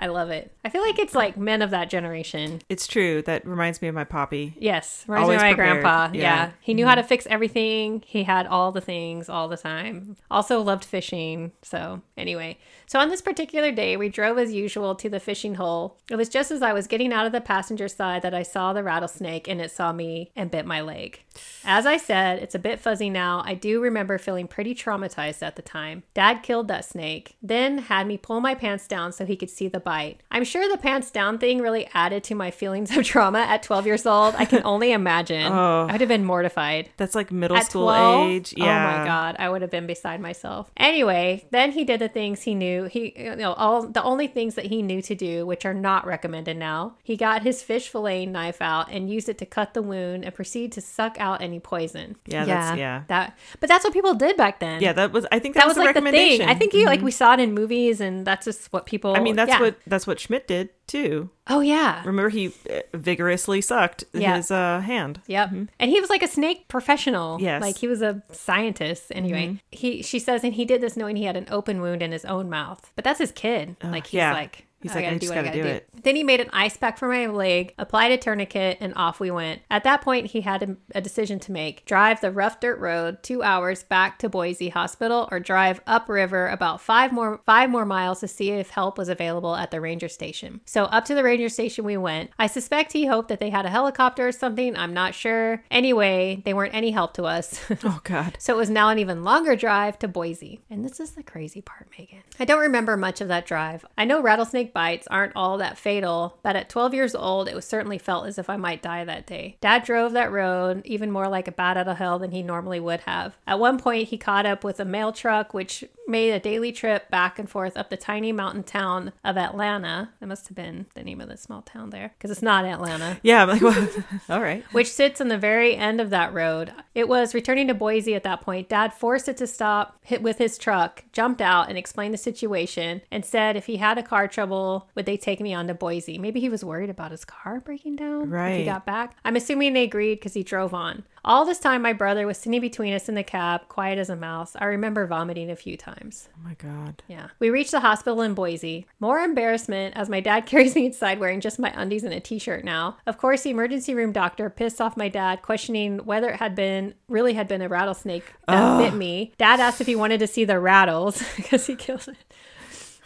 [0.02, 0.54] I love it.
[0.64, 2.62] I feel like it's like men of that generation.
[2.70, 3.22] It's true.
[3.24, 4.54] That reminds me of my poppy.
[4.58, 5.82] Yes, reminds Always me of my prepared.
[5.84, 6.10] grandpa.
[6.14, 6.22] Yeah.
[6.22, 6.52] Yeah.
[6.62, 8.02] He knew how to fix everything.
[8.06, 10.16] He had all the things all the time.
[10.40, 11.52] Also loved fishing.
[11.64, 12.58] So, anyway.
[12.88, 15.98] So, on this particular day, we drove as usual to the fishing hole.
[16.10, 18.72] It was just as I was getting out of the passenger side that I saw
[18.72, 21.26] the rattlesnake and it saw me and bit my leg.
[21.66, 23.44] As I said, it's a bit fuzzy now.
[23.46, 26.04] I do remember feeling pretty traumatized at the time.
[26.14, 29.68] Dad killed that snake, then had me pull my pants down so he could see
[29.68, 30.22] the bite.
[30.32, 33.86] I'm sure the pants down thing really added to my feelings of trauma at 12
[33.86, 34.36] years old.
[34.36, 35.52] I can only imagine.
[35.52, 35.88] Oh.
[35.88, 36.90] I would have been mortified.
[36.98, 38.30] That's like middle At school 12?
[38.30, 38.54] age.
[38.56, 38.64] Yeah.
[38.66, 40.72] Oh my god, I would have been beside myself.
[40.78, 42.86] Anyway, then he did the things he knew.
[42.86, 46.06] He you know all the only things that he knew to do, which are not
[46.06, 46.96] recommended now.
[47.04, 50.34] He got his fish fillet knife out and used it to cut the wound and
[50.34, 52.16] proceed to suck out out any poison.
[52.26, 53.04] Yeah, that's- yeah.
[53.08, 54.82] That, but that's what people did back then.
[54.82, 55.26] Yeah, that was.
[55.32, 56.42] I think that, that was the like the thing.
[56.42, 59.16] I think you like we saw it in movies, and that's just what people.
[59.16, 59.60] I mean, that's yeah.
[59.60, 61.30] what that's what Schmidt did too.
[61.48, 62.02] Oh yeah.
[62.04, 64.38] Remember, he uh, vigorously sucked Yeah.
[64.38, 65.22] his uh, hand.
[65.28, 65.52] Yep.
[65.80, 67.40] And he was like a snake professional.
[67.40, 67.62] Yes.
[67.62, 69.62] Like he was a scientist anyway.
[69.72, 72.26] He she says and he did this knowing he had an open wound in his
[72.26, 72.92] own mouth.
[72.96, 73.78] But that's his kid.
[73.84, 74.34] like he's yeah.
[74.34, 75.70] like He's I like, I just gotta gotta do do.
[75.70, 75.90] it.
[76.04, 79.30] Then he made an ice pack for my leg, applied a tourniquet, and off we
[79.32, 79.62] went.
[79.70, 83.22] At that point, he had a, a decision to make: drive the rough dirt road
[83.22, 88.22] two hours back to Boise Hospital, or drive upriver about five more five more miles
[88.22, 90.62] to see if help was available at the ranger station.
[90.66, 92.32] So up to the ranger station we went.
[92.40, 94.76] I suspect he hoped that they had a helicopter or something.
[94.78, 95.64] I'm not sure.
[95.70, 97.60] Anyway, they weren't any help to us.
[97.82, 98.36] Oh God.
[98.40, 100.60] So it was now an even longer drive to Boise.
[100.70, 102.24] And this is the crazy part, Megan.
[102.40, 103.86] I don't remember much of that drive.
[103.98, 107.66] I know rattlesnake bites aren't all that fatal, but at 12 years old, it was
[107.66, 109.58] certainly felt as if I might die that day.
[109.62, 112.80] Dad drove that road even more like a bat out of hell than he normally
[112.80, 113.36] would have.
[113.48, 117.10] At one point, he caught up with a mail truck, which made a daily trip
[117.12, 120.10] back and forth up the tiny mountain town of Atlanta.
[120.20, 123.20] That must have been the name of the small town there, because it's not Atlanta
[123.24, 123.88] Yeah, I'm like, well,
[124.30, 124.64] all right.
[124.72, 126.74] which sits on the very end of that road.
[126.96, 128.70] It was returning to Boise at that point.
[128.70, 133.02] Dad forced it to stop hit with his truck, jumped out and explained the situation,
[133.12, 134.59] and said if he had a car trouble,
[134.96, 136.18] would they take me on to Boise?
[136.18, 139.16] Maybe he was worried about his car breaking down if he got back.
[139.24, 141.04] I'm assuming they agreed because he drove on.
[141.26, 144.16] All this time, my brother was sitting between us in the cab, quiet as a
[144.16, 144.56] mouse.
[144.58, 146.30] I remember vomiting a few times.
[146.36, 147.04] Oh my God.
[147.08, 147.28] Yeah.
[147.40, 148.88] We reached the hospital in Boise.
[149.00, 152.40] More embarrassment as my dad carries me inside wearing just my undies and a t
[152.40, 152.98] shirt now.
[153.06, 156.94] Of course, the emergency room doctor pissed off my dad, questioning whether it had been
[157.08, 159.34] really had been a rattlesnake that bit me.
[159.38, 162.34] Dad asked if he wanted to see the rattles because he killed it.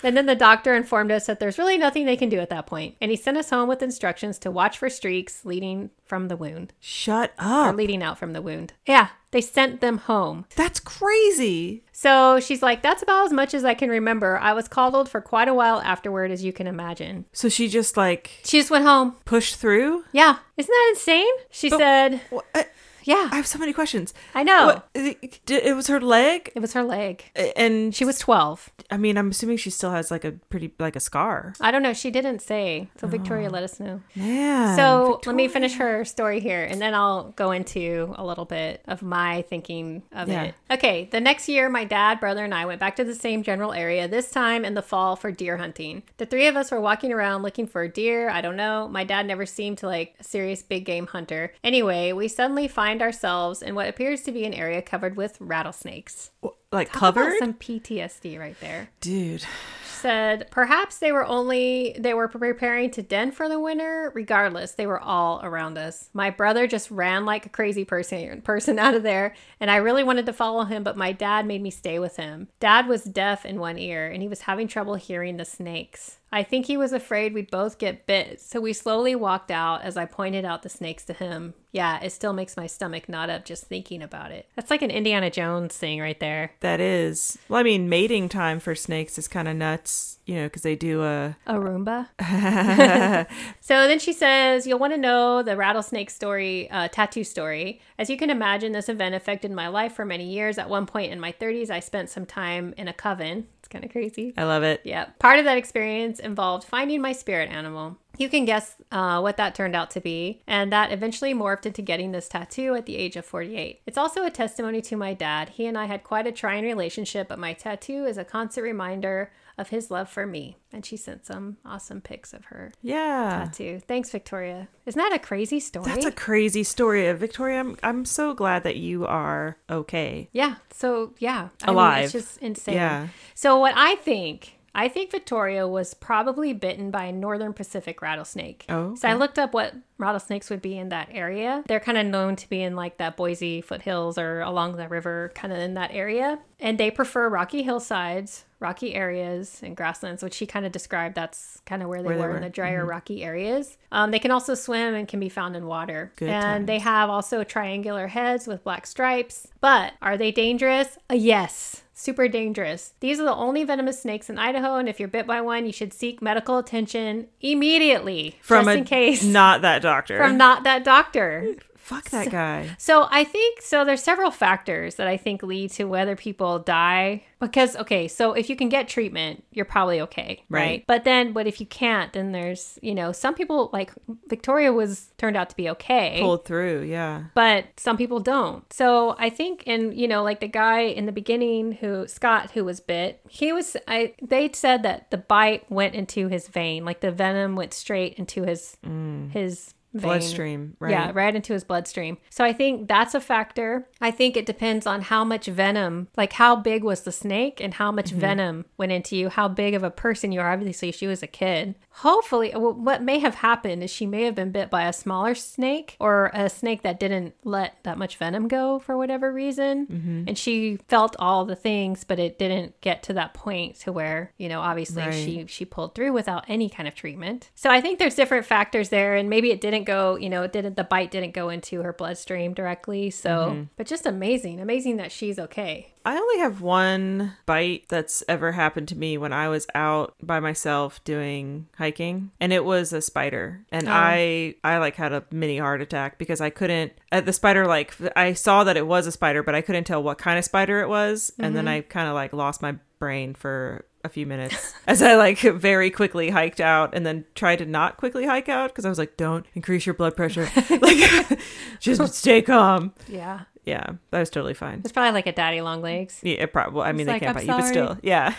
[0.03, 2.65] And then the doctor informed us that there's really nothing they can do at that
[2.67, 6.35] point, and he sent us home with instructions to watch for streaks leading from the
[6.37, 7.75] wound Shut or up.
[7.75, 8.73] leading out from the wound.
[8.85, 10.45] Yeah, they sent them home.
[10.55, 11.83] That's crazy.
[11.91, 14.37] So she's like, that's about as much as I can remember.
[14.37, 17.25] I was coddled for quite a while afterward, as you can imagine.
[17.31, 19.15] So she just like She just went home.
[19.25, 20.03] pushed through.
[20.11, 20.37] Yeah.
[20.57, 21.33] Isn't that insane?
[21.49, 22.45] She said, What?
[22.53, 22.63] Uh,
[23.05, 24.13] Yeah, I have so many questions.
[24.33, 24.65] I know.
[24.67, 24.89] What?
[24.93, 27.23] It, it was her leg, It was her leg.
[27.55, 28.69] and She was 12.
[28.91, 31.53] I mean, I'm assuming she still has like a pretty like a scar.
[31.61, 31.93] I don't know.
[31.93, 32.89] She didn't say.
[32.97, 34.01] So Victoria let us know.
[34.13, 34.75] Yeah.
[34.75, 38.81] So let me finish her story here and then I'll go into a little bit
[38.87, 40.43] of my thinking of Yeah.
[40.43, 40.55] it.
[40.71, 43.73] Okay, the next year, my dad, brother, and I went back to the same general
[43.73, 46.03] area, this time in the fall for deer hunting.
[46.17, 48.29] The three of us were walking around looking for a deer.
[48.29, 48.87] I don't know.
[48.87, 51.53] My dad never seemed to like a serious big game hunter.
[51.63, 56.31] Anyway, we suddenly find ourselves in what appears to be an area covered with rattlesnakes.
[56.71, 59.45] like Talk covered, some PTSD right there dude.
[59.85, 64.87] said perhaps they were only they were preparing to den for the winter regardless they
[64.87, 69.03] were all around us my brother just ran like a crazy person person out of
[69.03, 72.17] there and i really wanted to follow him but my dad made me stay with
[72.17, 76.17] him dad was deaf in one ear and he was having trouble hearing the snakes
[76.31, 79.95] I think he was afraid we'd both get bit, so we slowly walked out as
[79.95, 81.53] I pointed out the snakes to him.
[81.73, 84.47] Yeah, it still makes my stomach knot up just thinking about it.
[84.55, 86.51] That's like an Indiana Jones thing right there.
[86.59, 87.39] That is.
[87.49, 90.75] Well, I mean, mating time for snakes is kind of nuts, you know, because they
[90.75, 91.35] do a.
[91.47, 92.09] A Rhumba?
[93.59, 97.81] so then she says, You'll want to know the rattlesnake story, uh, tattoo story.
[97.97, 100.59] As you can imagine, this event affected my life for many years.
[100.59, 103.47] At one point in my 30s, I spent some time in a coven.
[103.57, 104.33] It's kind of crazy.
[104.37, 104.81] I love it.
[104.83, 105.05] Yeah.
[105.17, 107.97] Part of that experience involved finding my spirit animal.
[108.17, 111.81] You can guess uh, what that turned out to be, and that eventually morphed into
[111.81, 113.81] getting this tattoo at the age of 48.
[113.87, 115.49] It's also a testimony to my dad.
[115.49, 119.31] He and I had quite a trying relationship, but my tattoo is a constant reminder
[119.57, 120.57] of his love for me.
[120.71, 123.45] And she sent some awesome pics of her Yeah.
[123.45, 123.79] tattoo.
[123.87, 124.67] Thanks, Victoria.
[124.87, 125.85] Isn't that a crazy story?
[125.85, 127.07] That's a crazy story.
[127.07, 130.29] Uh, Victoria, I'm, I'm so glad that you are okay.
[130.31, 130.55] yeah.
[130.71, 131.49] So, yeah.
[131.61, 132.03] I mean, Alive.
[132.05, 132.75] it's just insane.
[132.75, 133.07] Yeah.
[133.35, 138.65] So what I think, I think Victoria was probably bitten by a northern Pacific rattlesnake.
[138.69, 141.63] Oh, So I looked up what rattlesnakes would be in that area.
[141.67, 145.31] They're kind of known to be in like that Boise foothills or along the river,
[145.35, 146.39] kind of in that area.
[146.59, 151.13] And they prefer rocky hillsides, rocky areas, and grasslands, which he kind of described.
[151.15, 152.37] That's kind of where they Where they were, were.
[152.37, 153.77] in the drier, rocky areas.
[153.91, 156.11] Um, they can also swim and can be found in water.
[156.15, 159.47] Good and they have also triangular heads with black stripes.
[159.61, 160.97] But are they dangerous?
[161.11, 161.81] Uh, yes.
[161.95, 162.93] Super dangerous.
[163.01, 165.71] These are the only venomous snakes in Idaho, and if you're bit by one, you
[165.71, 170.17] should seek medical attention immediately, From just in case not that doctor.
[170.17, 171.55] from not that doctor.
[171.83, 172.69] Fuck that guy.
[172.77, 173.83] So I think so.
[173.83, 177.23] There's several factors that I think lead to whether people die.
[177.41, 180.61] Because okay, so if you can get treatment, you're probably okay, right?
[180.61, 180.83] Right.
[180.87, 183.91] But then, but if you can't, then there's you know some people like
[184.27, 187.25] Victoria was turned out to be okay, Pulled through, yeah.
[187.35, 188.71] but some people don't.
[188.71, 192.63] So I think, and you know, like the guy in the beginning who Scott who
[192.63, 193.75] was bit, he was.
[193.89, 198.13] I they said that the bite went into his vein, like the venom went straight
[198.13, 199.29] into his mm.
[199.31, 200.01] his vein.
[200.01, 200.91] Bloodstream, right?
[200.91, 202.17] Yeah, right into his bloodstream.
[202.29, 203.87] So I think that's a factor.
[204.01, 207.73] I think it depends on how much venom, like how big was the snake and
[207.75, 208.19] how much mm-hmm.
[208.19, 210.51] venom went into you, how big of a person you are.
[210.51, 211.75] Obviously, she was a kid.
[211.97, 215.95] Hopefully, what may have happened is she may have been bit by a smaller snake
[215.99, 219.87] or a snake that didn't let that much venom go for whatever reason.
[219.87, 220.23] Mm-hmm.
[220.27, 224.31] And she felt all the things, but it didn't get to that point to where,
[224.37, 225.13] you know, obviously Right.
[225.13, 227.49] she she pulled through without any kind of treatment.
[227.55, 230.51] So I think there's different factors there, and maybe it didn't go, you know, it
[230.51, 233.09] didn't the bite didn't go into her bloodstream directly.
[233.09, 235.93] So, but just amazing, amazing that she's okay.
[236.05, 240.39] I only have one bite that's ever happened to me when I was out by
[240.39, 243.65] myself doing hiking and it was a spider.
[243.71, 247.65] And I I like had a mini heart attack because I couldn't uh, the spider
[247.65, 250.45] like I saw that it was a spider but I couldn't tell what kind of
[250.45, 251.31] spider it was.
[251.39, 255.15] And then I kind of like lost my brain for a few minutes as I
[255.15, 258.89] like very quickly hiked out and then tried to not quickly hike out because I
[258.89, 260.49] was like don't increase your blood pressure
[260.81, 261.39] like
[261.79, 265.81] just stay calm Yeah, yeah that was totally fine it's probably like a daddy long
[265.81, 266.19] legs.
[266.21, 266.81] yeah, probably.
[266.81, 268.33] I mean, It's they like, can't bite you, but still, yeah.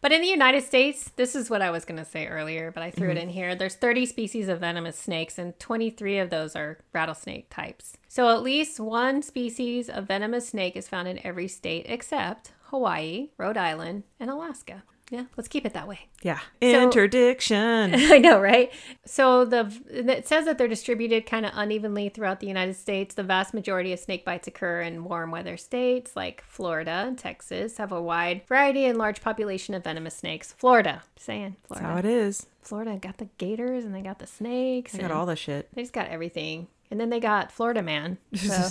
[0.00, 2.82] But in the United States, this is what I was going to say earlier, but
[2.82, 3.16] I threw Mm-hmm.
[3.16, 3.54] it in here.
[3.56, 7.96] There's 30 species of venomous snakes, and 23 of those are rattlesnake types.
[8.08, 13.30] So at least one species of venomous snake is found in every state except Hawaii,
[13.36, 14.84] Rhode Island, and Alaska.
[15.10, 16.08] Yeah, let's keep it that way.
[16.22, 16.38] yeah.
[16.62, 17.94] So- Interdiction.
[17.96, 18.72] I know, right?
[19.04, 23.14] So the it says that they're distributed kind of unevenly throughout the United States.
[23.16, 27.76] The vast majority of snake bites occur in warm weather states like Florida and Texas
[27.78, 30.52] have a wide variety and large population of venomous snakes.
[30.56, 31.88] Florida, saying That's Florida.
[31.92, 32.46] how it is.
[32.62, 34.92] Florida got the gators and they got the snakes.
[34.92, 35.68] They got all the shit.
[35.74, 36.68] they just got everything.
[36.92, 38.18] And then they got Florida man.
[38.36, 38.68] So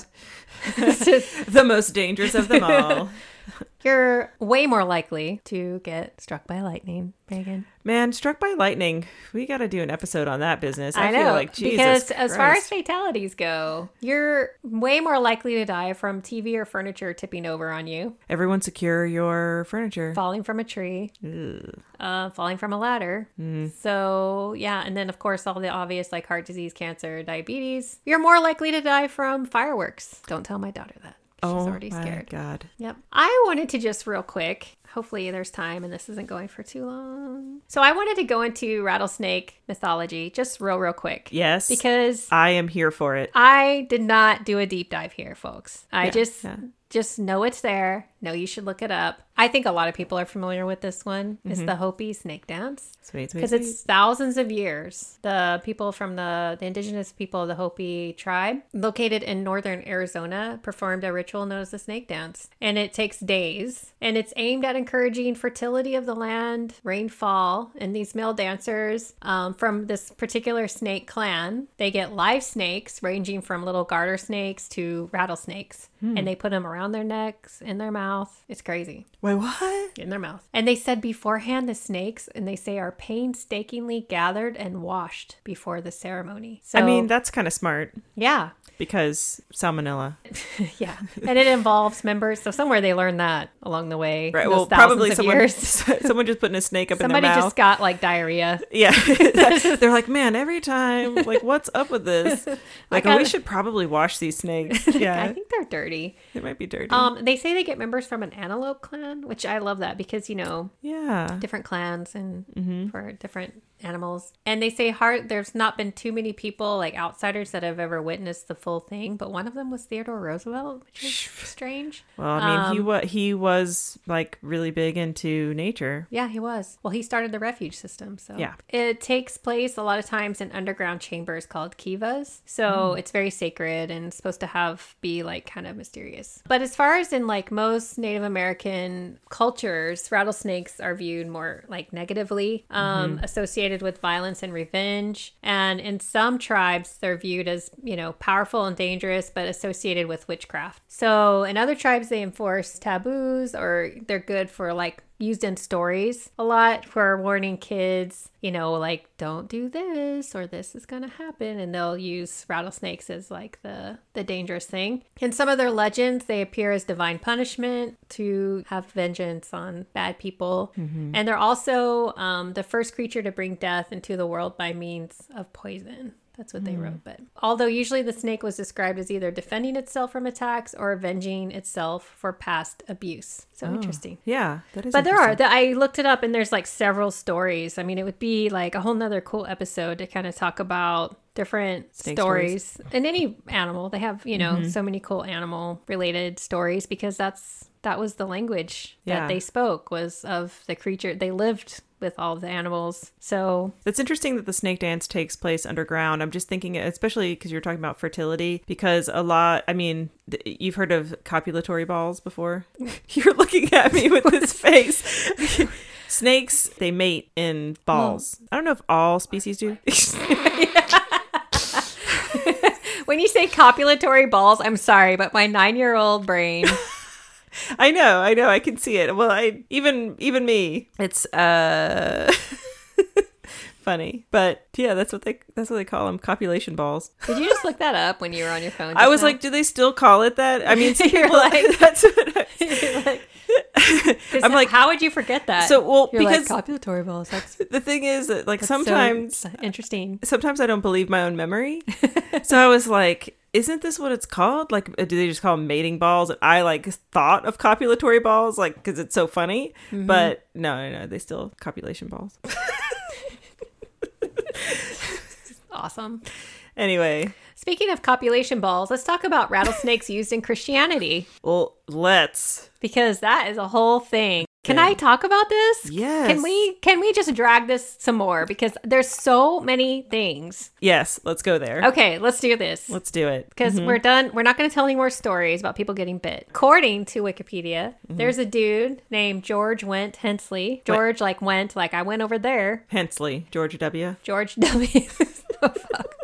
[0.78, 3.10] The most dangerous of them all.
[3.84, 7.66] you're way more likely to get struck by lightning, Megan.
[7.84, 9.06] Man, struck by lightning.
[9.34, 10.96] We got to do an episode on that business.
[10.96, 15.20] I, I, know feel like Jesus because as far as fatalities go, you're way more
[15.20, 20.14] likely to die from TV or furniture tipping over on you, everyone secure your furniture.
[20.14, 21.12] falling from a tree,
[22.00, 23.30] uh, falling from a ladder.
[23.40, 23.72] Mm.
[23.72, 28.00] So yeah, and then of course all the obvious like heart disease, cancer, diabetes.
[28.06, 30.22] You're more likely to die from fireworks.
[30.28, 31.19] Don't tell my daughter that.
[31.44, 32.30] She's oh already my scared.
[32.30, 32.66] God.
[32.78, 32.98] Yep.
[33.14, 34.78] I wanted to just real quick.
[34.90, 37.62] Hopefully there's time and this isn't going for too long.
[37.68, 41.30] So I wanted to go into rattlesnake mythology just real real quick.
[41.32, 41.70] Yes.
[41.70, 43.32] Because I am here for it.
[43.36, 45.86] I did not do a deep dive here, folks.
[45.92, 46.56] I Yeah, just yeah.
[46.90, 48.08] Just know it's there.
[48.22, 49.22] Know you should look it up.
[49.38, 51.38] I think a lot of people are familiar with this one.
[51.46, 55.18] It's the Hopi snake dance Sweet, sweet, because it's thousands of years.
[55.22, 60.60] The people from the, the indigenous people of the Hopi tribe, located in northern Arizona,
[60.62, 62.50] performed a ritual known as the snake dance.
[62.60, 63.94] And it takes days.
[64.02, 67.72] And it's aimed at encouraging fertility of the land, rainfall.
[67.78, 73.42] And these male dancers um, from this particular snake clan, they get live snakes ranging
[73.42, 75.89] from little garter snakes to rattlesnakes.
[76.02, 76.26] And hmm.
[76.26, 78.44] they put them around their necks, in their mouth.
[78.48, 79.98] It's crazy Wait, what?
[79.98, 80.48] in their mouth.
[80.54, 85.82] And they said beforehand the snakes, and they say are painstakingly gathered and washed before
[85.82, 86.62] the ceremony.
[86.64, 90.16] So I mean, that's kind of smart yeah, because salmonella.
[90.80, 90.98] yeah,
[91.28, 92.42] and it involves members.
[92.42, 94.32] So somewhere they learned that along the way.
[94.32, 94.50] Right.
[94.50, 95.56] Well, probably someone, years.
[96.02, 97.36] someone just putting a snake up Somebody in their mouth.
[97.36, 98.62] Somebody just got like diarrhea.
[98.72, 98.92] Yeah.
[99.76, 102.48] They're like, man, every time, like, what's up with this?
[102.90, 104.88] Like, oh, we should probably wash these snakes.
[104.88, 105.24] Yeah.
[105.24, 105.89] I think they're dirty.
[106.34, 106.90] It might be dirty.
[106.92, 110.30] Um, they say they get members from an antelope clan, which I love that because
[110.30, 111.38] you know yeah.
[111.40, 112.90] different clans and Mm-hmm.
[112.90, 114.34] for different animals.
[114.46, 118.02] And they say hard there's not been too many people like outsiders that have ever
[118.02, 121.16] witnessed the full thing, but one of them was Theodore Roosevelt, which is
[121.48, 122.04] strange.
[122.18, 126.08] Well, I mean, he Um, was he was like really big into nature.
[126.10, 126.78] Yeah, he was.
[126.84, 128.56] Well, he started the refuge system, so Yeah.
[128.70, 132.42] It takes place a lot of times in underground chambers called kivas.
[132.46, 132.98] So Hmm.
[133.00, 136.42] it's very sacred and supposed to have be like kind of mysterious.
[136.48, 141.94] But as far as in like most Native American cultures, rattlesnakes are viewed more like
[141.94, 143.24] negatively, um, Mm-hmm.
[143.24, 145.36] associated with violence and revenge.
[145.44, 150.28] And in some tribes, they're viewed as you know powerful and dangerous, but associated with
[150.28, 150.82] witchcraft.
[150.88, 156.30] So in other tribes, they enforce taboos or they're good for like used in stories
[156.40, 161.02] a lot for warning kids, you know, like don't do this or this is going
[161.02, 165.04] to happen and they'll use rattlesnakes as like the the dangerous thing.
[165.20, 170.18] In some of their legends, they appear as divine punishment to have vengeance on bad
[170.18, 170.72] people.
[171.16, 175.28] And they're also um, the first creature to bring death into the world by means
[175.36, 176.14] of poison.
[176.40, 177.04] That's what they wrote.
[177.04, 181.52] But although usually the snake was described as either defending itself from attacks or avenging
[181.52, 183.46] itself for past abuse.
[183.52, 184.20] So interesting.
[184.24, 184.94] Yeah, that is.
[184.94, 185.36] But there are.
[185.38, 187.78] I looked it up, and there's like several stories.
[187.78, 190.62] I mean, it would be like a whole nother cool episode to kind of talk
[190.62, 193.90] about different Snake stories and any animal.
[193.90, 194.70] They have you know Mm-hmm.
[194.70, 199.22] so many cool animal related stories because that's that was the language Yeah.
[199.22, 201.16] that they spoke was of the creature.
[201.16, 203.12] They lived with all the animals.
[203.20, 206.22] So It's interesting that the snake dance takes place underground.
[206.22, 210.58] I'm just thinking, especially because you're talking about fertility, because a lot, I mean, th-
[210.62, 212.66] you've heard of copulatory balls before?
[213.10, 215.04] you're looking at me with this face.
[216.08, 218.40] Snakes, they mate in balls.
[218.52, 219.78] I don't know if all species do.
[223.06, 226.66] when you say copulatory balls, I'm sorry, but my nine year old brain.
[227.78, 229.16] I know, I know, I can see it.
[229.16, 232.32] Well, I even even me, it's uh
[233.90, 237.10] funny, but yeah, that's what they that's what they call them, copulation balls.
[237.26, 238.96] Did you just look that up when you were on your phone?
[238.96, 239.28] I was now?
[239.28, 240.68] like, do they still call it that?
[240.68, 243.22] I mean, people, like- that's what I, You're like,
[244.44, 245.68] I'm like, how would you forget that?
[245.68, 247.30] so well You're because like copulatory balls.
[247.30, 250.20] That's, the thing is that like that's so sometimes interesting.
[250.24, 251.82] sometimes I don't believe my own memory.
[252.44, 254.72] so I was like, isn't this what it's called?
[254.72, 256.30] Like, uh, do they just call them mating balls?
[256.30, 259.74] And I like thought of copulatory balls, like, because it's so funny.
[259.88, 260.06] Mm-hmm.
[260.06, 262.38] But no, no, no, they still copulation balls.
[265.72, 266.22] Awesome.
[266.76, 272.70] anyway, Speaking of copulation balls, let's talk about rattlesnakes used in Christianity well, let's.
[272.80, 274.46] because that is a whole thing.
[274.64, 274.78] Can.
[274.78, 275.90] I talk about this?
[275.90, 276.28] Yes.
[276.28, 280.72] Can we can we just drag this some more because there's so many things.
[280.82, 281.86] Yes, let's go there.
[281.86, 282.90] Okay, let's do this.
[282.90, 283.48] Let's do it.
[283.50, 283.86] because mm-hmm.
[283.86, 284.32] we're done.
[284.34, 286.48] We're not going to tell any more stories about people getting bit.
[286.50, 288.18] According to Wikipedia, mm-hmm.
[288.18, 290.82] there's a dude named George Went Hensley.
[290.86, 292.86] George, like, went, like, I went over there.
[292.90, 294.18] Hensley, George W.
[294.24, 294.88] George W.
[295.62, 296.16] oh, fuck.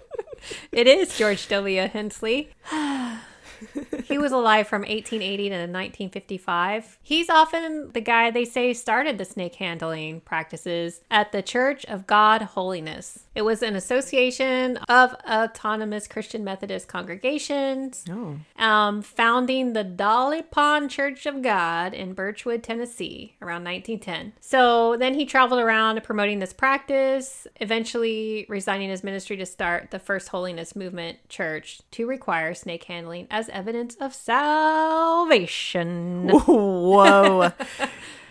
[0.73, 1.87] It is George W.
[1.87, 2.49] Hensley.
[4.05, 6.99] he was alive from 1880 to 1955.
[7.01, 12.07] He's often the guy they say started the snake handling practices at the Church of
[12.07, 13.25] God Holiness.
[13.35, 20.89] It was an association of autonomous Christian Methodist congregations Oh, um, founding the Dolly Pond
[20.89, 24.33] Church of God in Birchwood, Tennessee, around 1910.
[24.39, 29.99] So then he traveled around promoting this practice, eventually resigning his ministry to start the
[29.99, 36.29] First Holiness Movement Church to require snake handling as evidence of salvation.
[36.29, 37.51] whoa.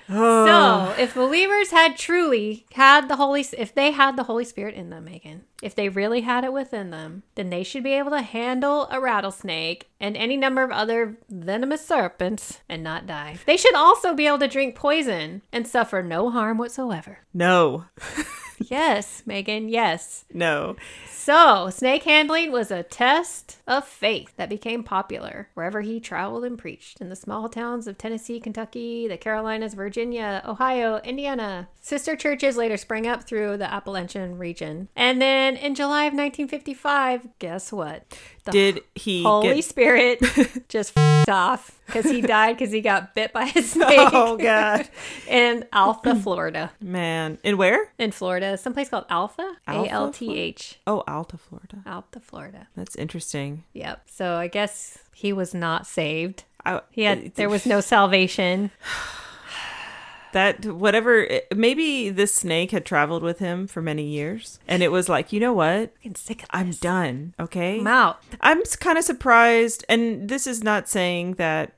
[0.07, 4.91] So, if believers had truly had the Holy, if they had the Holy Spirit in
[4.91, 8.21] them, Megan, if they really had it within them, then they should be able to
[8.21, 13.39] handle a rattlesnake and any number of other venomous serpents and not die.
[13.47, 17.21] They should also be able to drink poison and suffer no harm whatsoever.
[17.33, 17.87] no,
[18.71, 20.25] Yes, Megan, yes.
[20.33, 20.77] no.
[21.11, 26.59] So, snake handling was a test of faith that became popular wherever he traveled and
[26.59, 31.69] preached in the small towns of Tennessee, Kentucky, the Carolinas, Virginia, Ohio, Indiana.
[31.81, 34.89] Sister churches later sprang up through the Appalachian region.
[34.95, 38.19] And then in July of 1955, guess what?
[38.45, 39.65] The Did he Holy get?
[39.65, 40.21] Spirit
[40.69, 44.87] just f***ed off because he died because he got bit by a snake Oh God,
[45.29, 46.71] in Alpha, Florida.
[46.81, 47.39] man!
[47.43, 47.89] And where?
[47.99, 50.79] In Florida, someplace called Alpha, Alpha, A L T H.
[50.87, 51.83] Oh, Alta, Florida.
[51.87, 52.69] Alta, Florida.
[52.77, 53.65] That's interesting.
[53.73, 54.03] Yep.
[54.11, 56.45] So I guess he was not saved.
[56.67, 58.71] I, He had there was no salvation.
[60.35, 65.09] That whatever maybe this snake had traveled with him for many years and it was
[65.09, 65.93] like you know what?
[66.05, 67.79] I'm sick of i'm done okay?
[67.79, 68.21] I'm out.
[68.41, 71.73] i'm kind of surprised and this is not saying that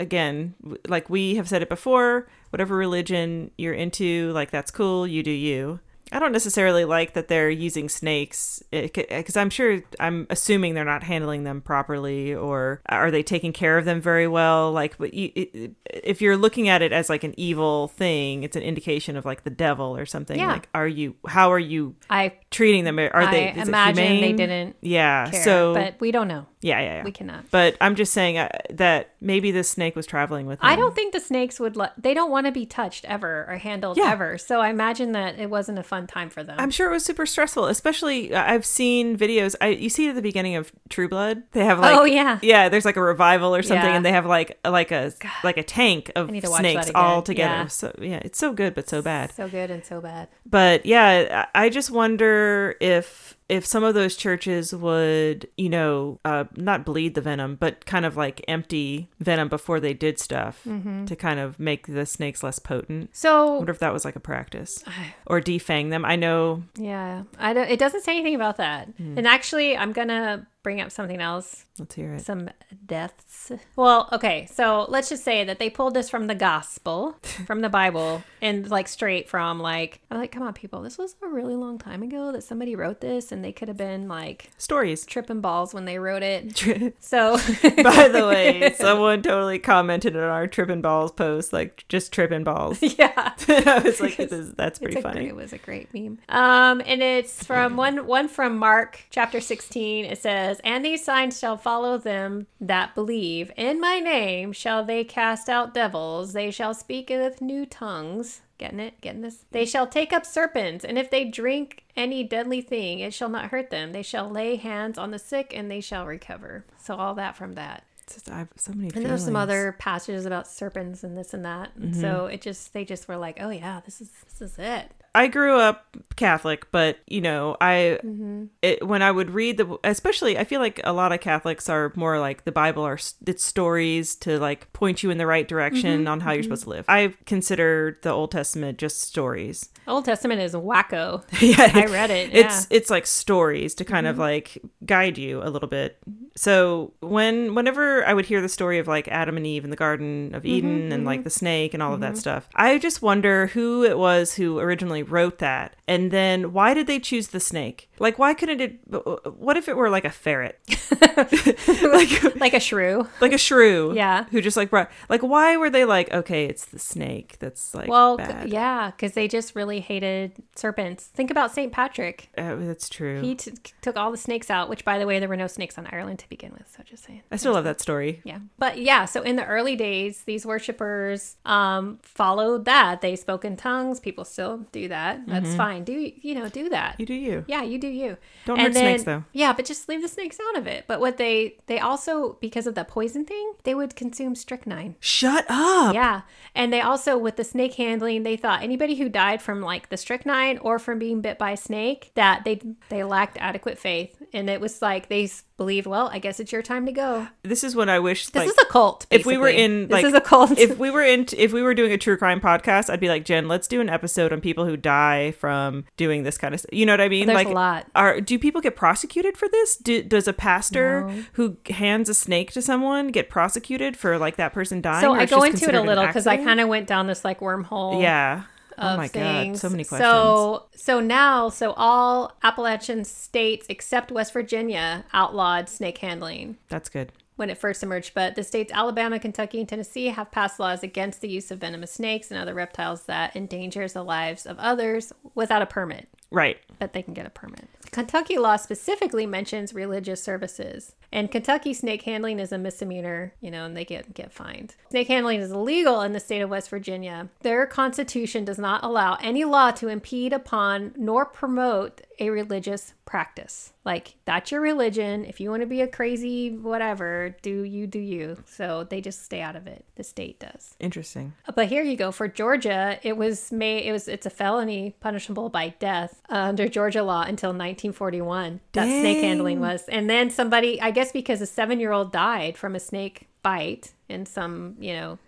[0.00, 0.54] again
[0.88, 5.30] like we have said it before whatever religion you're into like that's cool you do
[5.30, 5.78] you
[6.12, 11.02] I don't necessarily like that they're using snakes because I'm sure I'm assuming they're not
[11.02, 14.72] handling them properly or are they taking care of them very well.
[14.72, 18.56] Like, but you, it, if you're looking at it as like an evil thing, it's
[18.56, 20.38] an indication of like the devil or something.
[20.38, 20.52] Yeah.
[20.52, 21.16] Like, are you?
[21.26, 22.98] How are you I treating them?
[22.98, 23.48] Are they?
[23.48, 25.30] I is imagine they didn't Yeah.
[25.30, 26.46] care, so but we don't know.
[26.60, 27.04] yeah, yeah, yeah.
[27.04, 27.50] We cannot.
[27.50, 30.66] But I'm just saying uh, that maybe this snake was traveling with him.
[30.68, 31.92] I don't think the snakes would let.
[32.00, 34.10] They don't want to be touched ever or handled Yeah.
[34.12, 34.36] ever.
[34.38, 36.56] So I imagine that it wasn't a fun fun time for them.
[36.58, 39.54] I'm sure it was super stressful, especially uh, I've seen videos.
[39.60, 42.38] I you see at the beginning of True Blood, they have like Oh, yeah.
[42.42, 42.68] yeah.
[42.68, 43.96] There's like a revival or something, Yeah.
[43.96, 45.12] and they have like like a
[45.44, 47.54] like a tank of need to watch snakes all together.
[47.54, 47.66] Yeah.
[47.66, 49.32] So yeah, it's so good but so bad.
[49.32, 50.28] so good and so bad.
[50.46, 56.44] But yeah, I just wonder if if some of those churches would, you know, uh,
[56.56, 61.04] not bleed the venom, but kind of like empty venom before they did stuff Mm-hmm.
[61.04, 63.04] to kind of make the snakes less potent.
[63.04, 64.82] I So wonder if that was like a practice
[65.26, 66.04] or defang them.
[66.04, 66.62] I know.
[66.76, 67.68] yeah, I don't.
[67.68, 68.88] It doesn't say anything about that.
[68.96, 69.18] Hmm.
[69.18, 71.66] And actually, I'm gonna bring up something else.
[71.78, 72.20] Let's hear it.
[72.20, 72.50] Some
[72.86, 73.50] deaths.
[73.76, 77.68] Well, okay, so let's just say that they pulled this from the gospel, from the
[77.68, 81.56] Bible, and like straight from like I'm like, come on, people, this was a really
[81.56, 85.04] long time ago that somebody wrote this, and they could have been like Stories.
[85.06, 86.94] tripping balls when they wrote it.
[87.00, 92.44] So By the way, someone totally commented on our tripping balls post, like just tripping
[92.44, 92.78] balls.
[92.82, 93.32] yeah.
[93.48, 95.20] I was like, this is, that's pretty funny.
[95.20, 96.18] great- it was a great meme.
[96.28, 100.04] Um, and it's from one one from Mark chapter sixteen.
[100.04, 104.52] It says, "And these signs shall follow them that believe in my name.
[104.52, 106.32] Shall they cast out devils?
[106.32, 109.00] They shall speak with new tongues." Getting it?
[109.00, 109.44] Getting this?
[109.50, 113.46] They shall take up serpents, and if they drink any deadly thing, it shall not
[113.46, 113.90] hurt them.
[113.90, 116.64] They shall lay hands on the sick, and they shall recover.
[116.78, 117.82] So all that from that.
[118.06, 121.44] Just- I have so many And there's some other passages about serpents and this and
[121.44, 121.74] that.
[121.76, 122.34] And so mm-hmm.
[122.34, 124.92] it just they just were like, oh yeah, this is this is it.
[125.14, 128.44] I grew up Catholic, but you know, I Mm-hmm.
[128.62, 131.92] it, when I would read the, especially, I feel like a lot of Catholics are
[131.96, 136.00] more like the Bible are it's stories to like point you in the right direction
[136.00, 136.08] Mm-hmm.
[136.08, 136.84] on how you're supposed to live.
[136.88, 139.68] I consider the Old Testament just stories.
[139.88, 141.24] Old Testament is wacko.
[141.40, 142.30] yeah, I read it.
[142.32, 142.48] It's yeah.
[142.48, 142.74] Mm-hmm.
[142.74, 145.98] it's like stories to kind of like guide you a little bit.
[146.36, 149.76] So when whenever I would hear the story of like Adam and Eve in the
[149.76, 153.02] Garden of Eden Mm-hmm, and like the snake and all of that stuff, I just
[153.02, 157.40] wonder who it was who originally wrote that, and then why did they choose the
[157.40, 157.90] snake?
[157.98, 158.78] Like, why couldn't it?
[159.36, 160.58] What if it were like a ferret,
[161.82, 163.06] like like a shrew.
[163.20, 163.94] like a shrew?
[163.94, 164.24] Yeah.
[164.30, 167.88] who just like brought like why were they like okay, it's the snake that's like
[167.88, 168.48] Well, bad.
[168.50, 171.04] yeah, because they just really hated serpents.
[171.06, 172.28] Think about Saint Patrick.
[172.36, 173.20] Uh, that's true.
[173.20, 175.78] He t- took all the snakes out, which, by the way, there were no snakes
[175.78, 176.70] on Ireland to begin with.
[176.76, 177.22] So just saying.
[177.30, 178.20] I still love that story.
[178.24, 178.38] Yeah.
[178.58, 183.00] But yeah, so in the early days, these worshippers um, followed that.
[183.00, 184.00] They spoke in tongues.
[184.00, 185.26] People still do that.
[185.26, 185.56] That's mm-hmm.
[185.56, 185.84] fine.
[185.84, 186.48] Do you know?
[186.48, 187.00] Do that.
[187.00, 187.44] You do you.
[187.48, 188.16] Yeah, you do you.
[188.44, 189.24] Don't hurt snakes, though.
[189.32, 190.84] Yeah, but just leave the snakes out of it.
[190.86, 194.96] But what they they also because of the poison thing, they would consume strychnine.
[195.00, 195.94] Shut up.
[195.94, 196.22] Yeah,
[196.54, 199.96] and they also with the snake handling, they thought anybody who died from like the
[199.96, 204.48] strychnine or from being bit by a snake that they they lacked adequate faith, and
[204.48, 205.30] it was like they
[205.62, 207.28] believed, well, I guess it's your time to go.
[207.42, 209.06] This is when I wish This like is a cult.
[209.10, 209.64] if we were basically.
[209.64, 210.58] in this like is a cult.
[210.58, 213.24] if we were in if we were doing a true crime podcast, I'd be like,
[213.24, 216.72] Jen, let's do an episode on people who die from doing this kind of stuff.
[216.72, 217.26] You know what I mean?
[217.26, 217.86] There's like a lot.
[217.94, 219.76] Are do people get prosecuted for this?
[219.76, 221.22] Do, does a pastor No.
[221.34, 225.02] who hands a snake to someone get prosecuted for like that person dying?
[225.02, 227.40] so I go into it a little because I kind of went down this like
[227.40, 228.02] wormhole.
[228.02, 228.42] yeah.
[228.82, 229.60] Oh my things.
[229.60, 230.10] god, so many questions.
[230.10, 237.12] So so now so all Appalachian states except West Virginia outlawed snake handling That's good.
[237.36, 241.20] when it first emerged, but the states Alabama, Kentucky, and Tennessee have passed laws against
[241.20, 245.62] the use of venomous snakes and other reptiles that endangers the lives of others without
[245.62, 246.08] a permit.
[246.30, 246.58] Right.
[246.78, 247.68] But they can get a permit.
[247.92, 250.94] Kentucky law specifically mentions religious services.
[251.12, 254.74] And Kentucky snake handling is a misdemeanor, you know, and they get get fined.
[254.88, 257.28] Snake handling is illegal in the state of West Virginia.
[257.42, 263.72] Their constitution does not allow any law to impede upon nor promote a religious practice.
[263.84, 265.24] Like that's your religion.
[265.24, 268.42] If you want to be a crazy whatever, do you do you.
[268.46, 269.84] So they just stay out of it.
[269.96, 270.76] The state does.
[270.78, 271.34] Interesting.
[271.54, 272.98] But here you go for Georgia.
[273.02, 273.86] It was made.
[273.86, 274.06] It was.
[274.06, 278.60] It's a felony punishable by death uh, under Georgia law until 1941.
[278.72, 282.80] That snake handling was, and then somebody, I guess, because a seven-year-old died from a
[282.80, 285.18] snake bite in some, you know,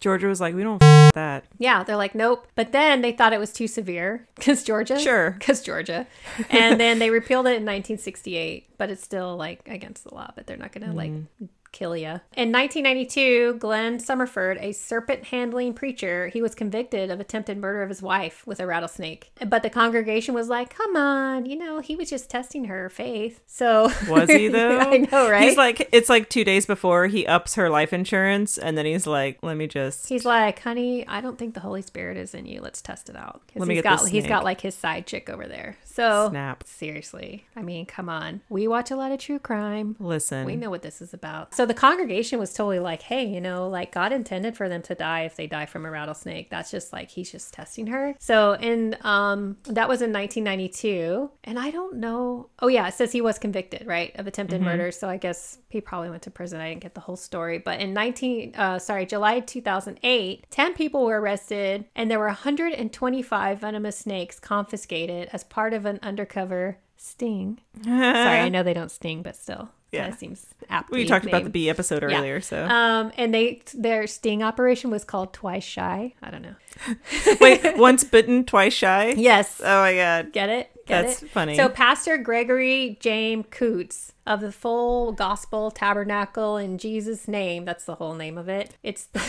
[0.00, 1.44] Georgia was like, we don't f- that.
[1.58, 2.46] yeah, they're like, nope.
[2.54, 5.32] But then they thought it was too severe because Georgia, Sure.
[5.32, 6.06] because Georgia,
[6.50, 8.76] and then they repealed it in 1968.
[8.78, 10.30] But it's still like against the law.
[10.34, 11.44] But they're not gonna like mm-hmm.
[11.72, 12.20] Kill you.
[12.36, 17.88] In 1992, Glenn Summerford, a serpent handling preacher, he was convicted of attempted murder of
[17.88, 19.32] his wife with a rattlesnake.
[19.46, 23.40] But the congregation was like, come on, you know, he was just testing her faith.
[23.46, 24.78] So Was he though?
[24.78, 25.42] I know, right?
[25.42, 29.06] He's like, it's like two days before he ups her life insurance, and then he's
[29.06, 30.08] like, let me just.
[30.08, 32.60] He's like, honey, I don't think the Holy Spirit is in you.
[32.60, 35.06] Let's test it out." Let me he's get got this he's got like his side
[35.06, 35.76] chick over there.
[35.92, 36.64] So Snap.
[36.66, 38.40] seriously, I mean, come on.
[38.48, 39.94] We watch a lot of true crime.
[40.00, 40.46] Listen.
[40.46, 41.54] We know what this is about.
[41.54, 44.94] So the congregation was totally like, hey, you know, like God intended for them to
[44.94, 46.48] die if they die from a rattlesnake.
[46.48, 48.14] That's just like he's just testing her.
[48.18, 52.48] So and um that was in 1992, and I don't know.
[52.60, 54.92] Oh yeah, it says he was convicted, right, of attempted murder.
[54.92, 56.60] So I guess he probably went to prison.
[56.60, 61.04] I didn't get the whole story, but in 19 uh sorry, July 2008, 10 people
[61.04, 67.60] were arrested and there were 125 venomous snakes confiscated as part of an undercover sting.
[67.84, 67.98] Sorry,
[68.40, 69.70] I know they don't sting, but still.
[69.90, 70.02] Yeah.
[70.04, 70.90] Kind of seems apt.
[70.90, 75.04] we talked about the bee episode earlier, so Um, and they their sting operation was
[75.04, 76.14] called Twice Shy.
[76.22, 76.54] I don't know.
[77.42, 79.12] wait, once bitten, twice shy.
[79.18, 80.32] Yes, Oh my god.
[80.32, 80.70] get it?
[80.86, 81.28] Get That's it?
[81.30, 81.56] funny.
[81.56, 87.66] So Pastor Gregory James Coots of the Full Gospel Tabernacle in Jesus' name.
[87.66, 88.74] That's the whole name of it.
[88.82, 89.20] It's the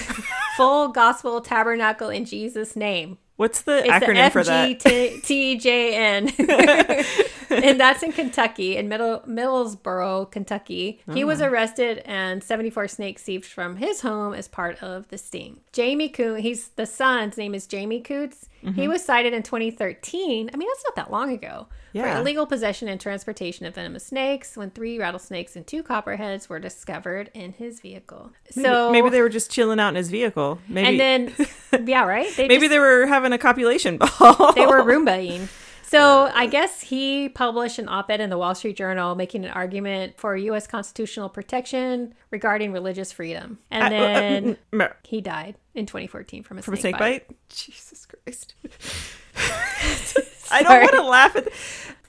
[0.56, 3.18] Full Gospel Tabernacle in Jesus' name.
[3.44, 4.80] What's the It's acronym for the that?
[4.80, 6.40] FGTJN.
[7.64, 11.02] and that's in Kentucky, in Middle Middlesboro, Kentucky.
[11.14, 11.28] He Oh.
[11.28, 15.60] was arrested and 74 snakes seized from his home as part of the sting.
[15.74, 18.48] Jamie Coots, he's the son's name is Jamie Coots.
[18.64, 18.80] Mm-hmm.
[18.82, 20.50] He was cited in 2013.
[20.54, 21.68] I mean, that's not that long ago.
[21.92, 22.16] Yeah.
[22.16, 26.60] For illegal possession and transportation of venomous snakes when three rattlesnakes and two copperheads were
[26.60, 28.32] discovered in his vehicle.
[28.56, 30.60] Maybe, so maybe they were just chilling out in his vehicle.
[30.68, 31.48] Maybe and then
[31.88, 32.34] yeah, right?
[32.36, 34.54] They maybe just- they were having a copulation ball.
[34.54, 35.48] they were Roombaing.
[35.84, 40.18] So I guess he published an op-ed in the Wall Street Journal making an argument
[40.18, 40.66] for U.S.
[40.66, 46.74] constitutional protection regarding religious freedom, and then Mer- he died in 2014 from a from
[46.74, 47.28] a snake, snake bite.
[47.28, 47.38] bite.
[47.50, 48.56] Jesus Christ.
[50.52, 51.48] I don't want to laugh at.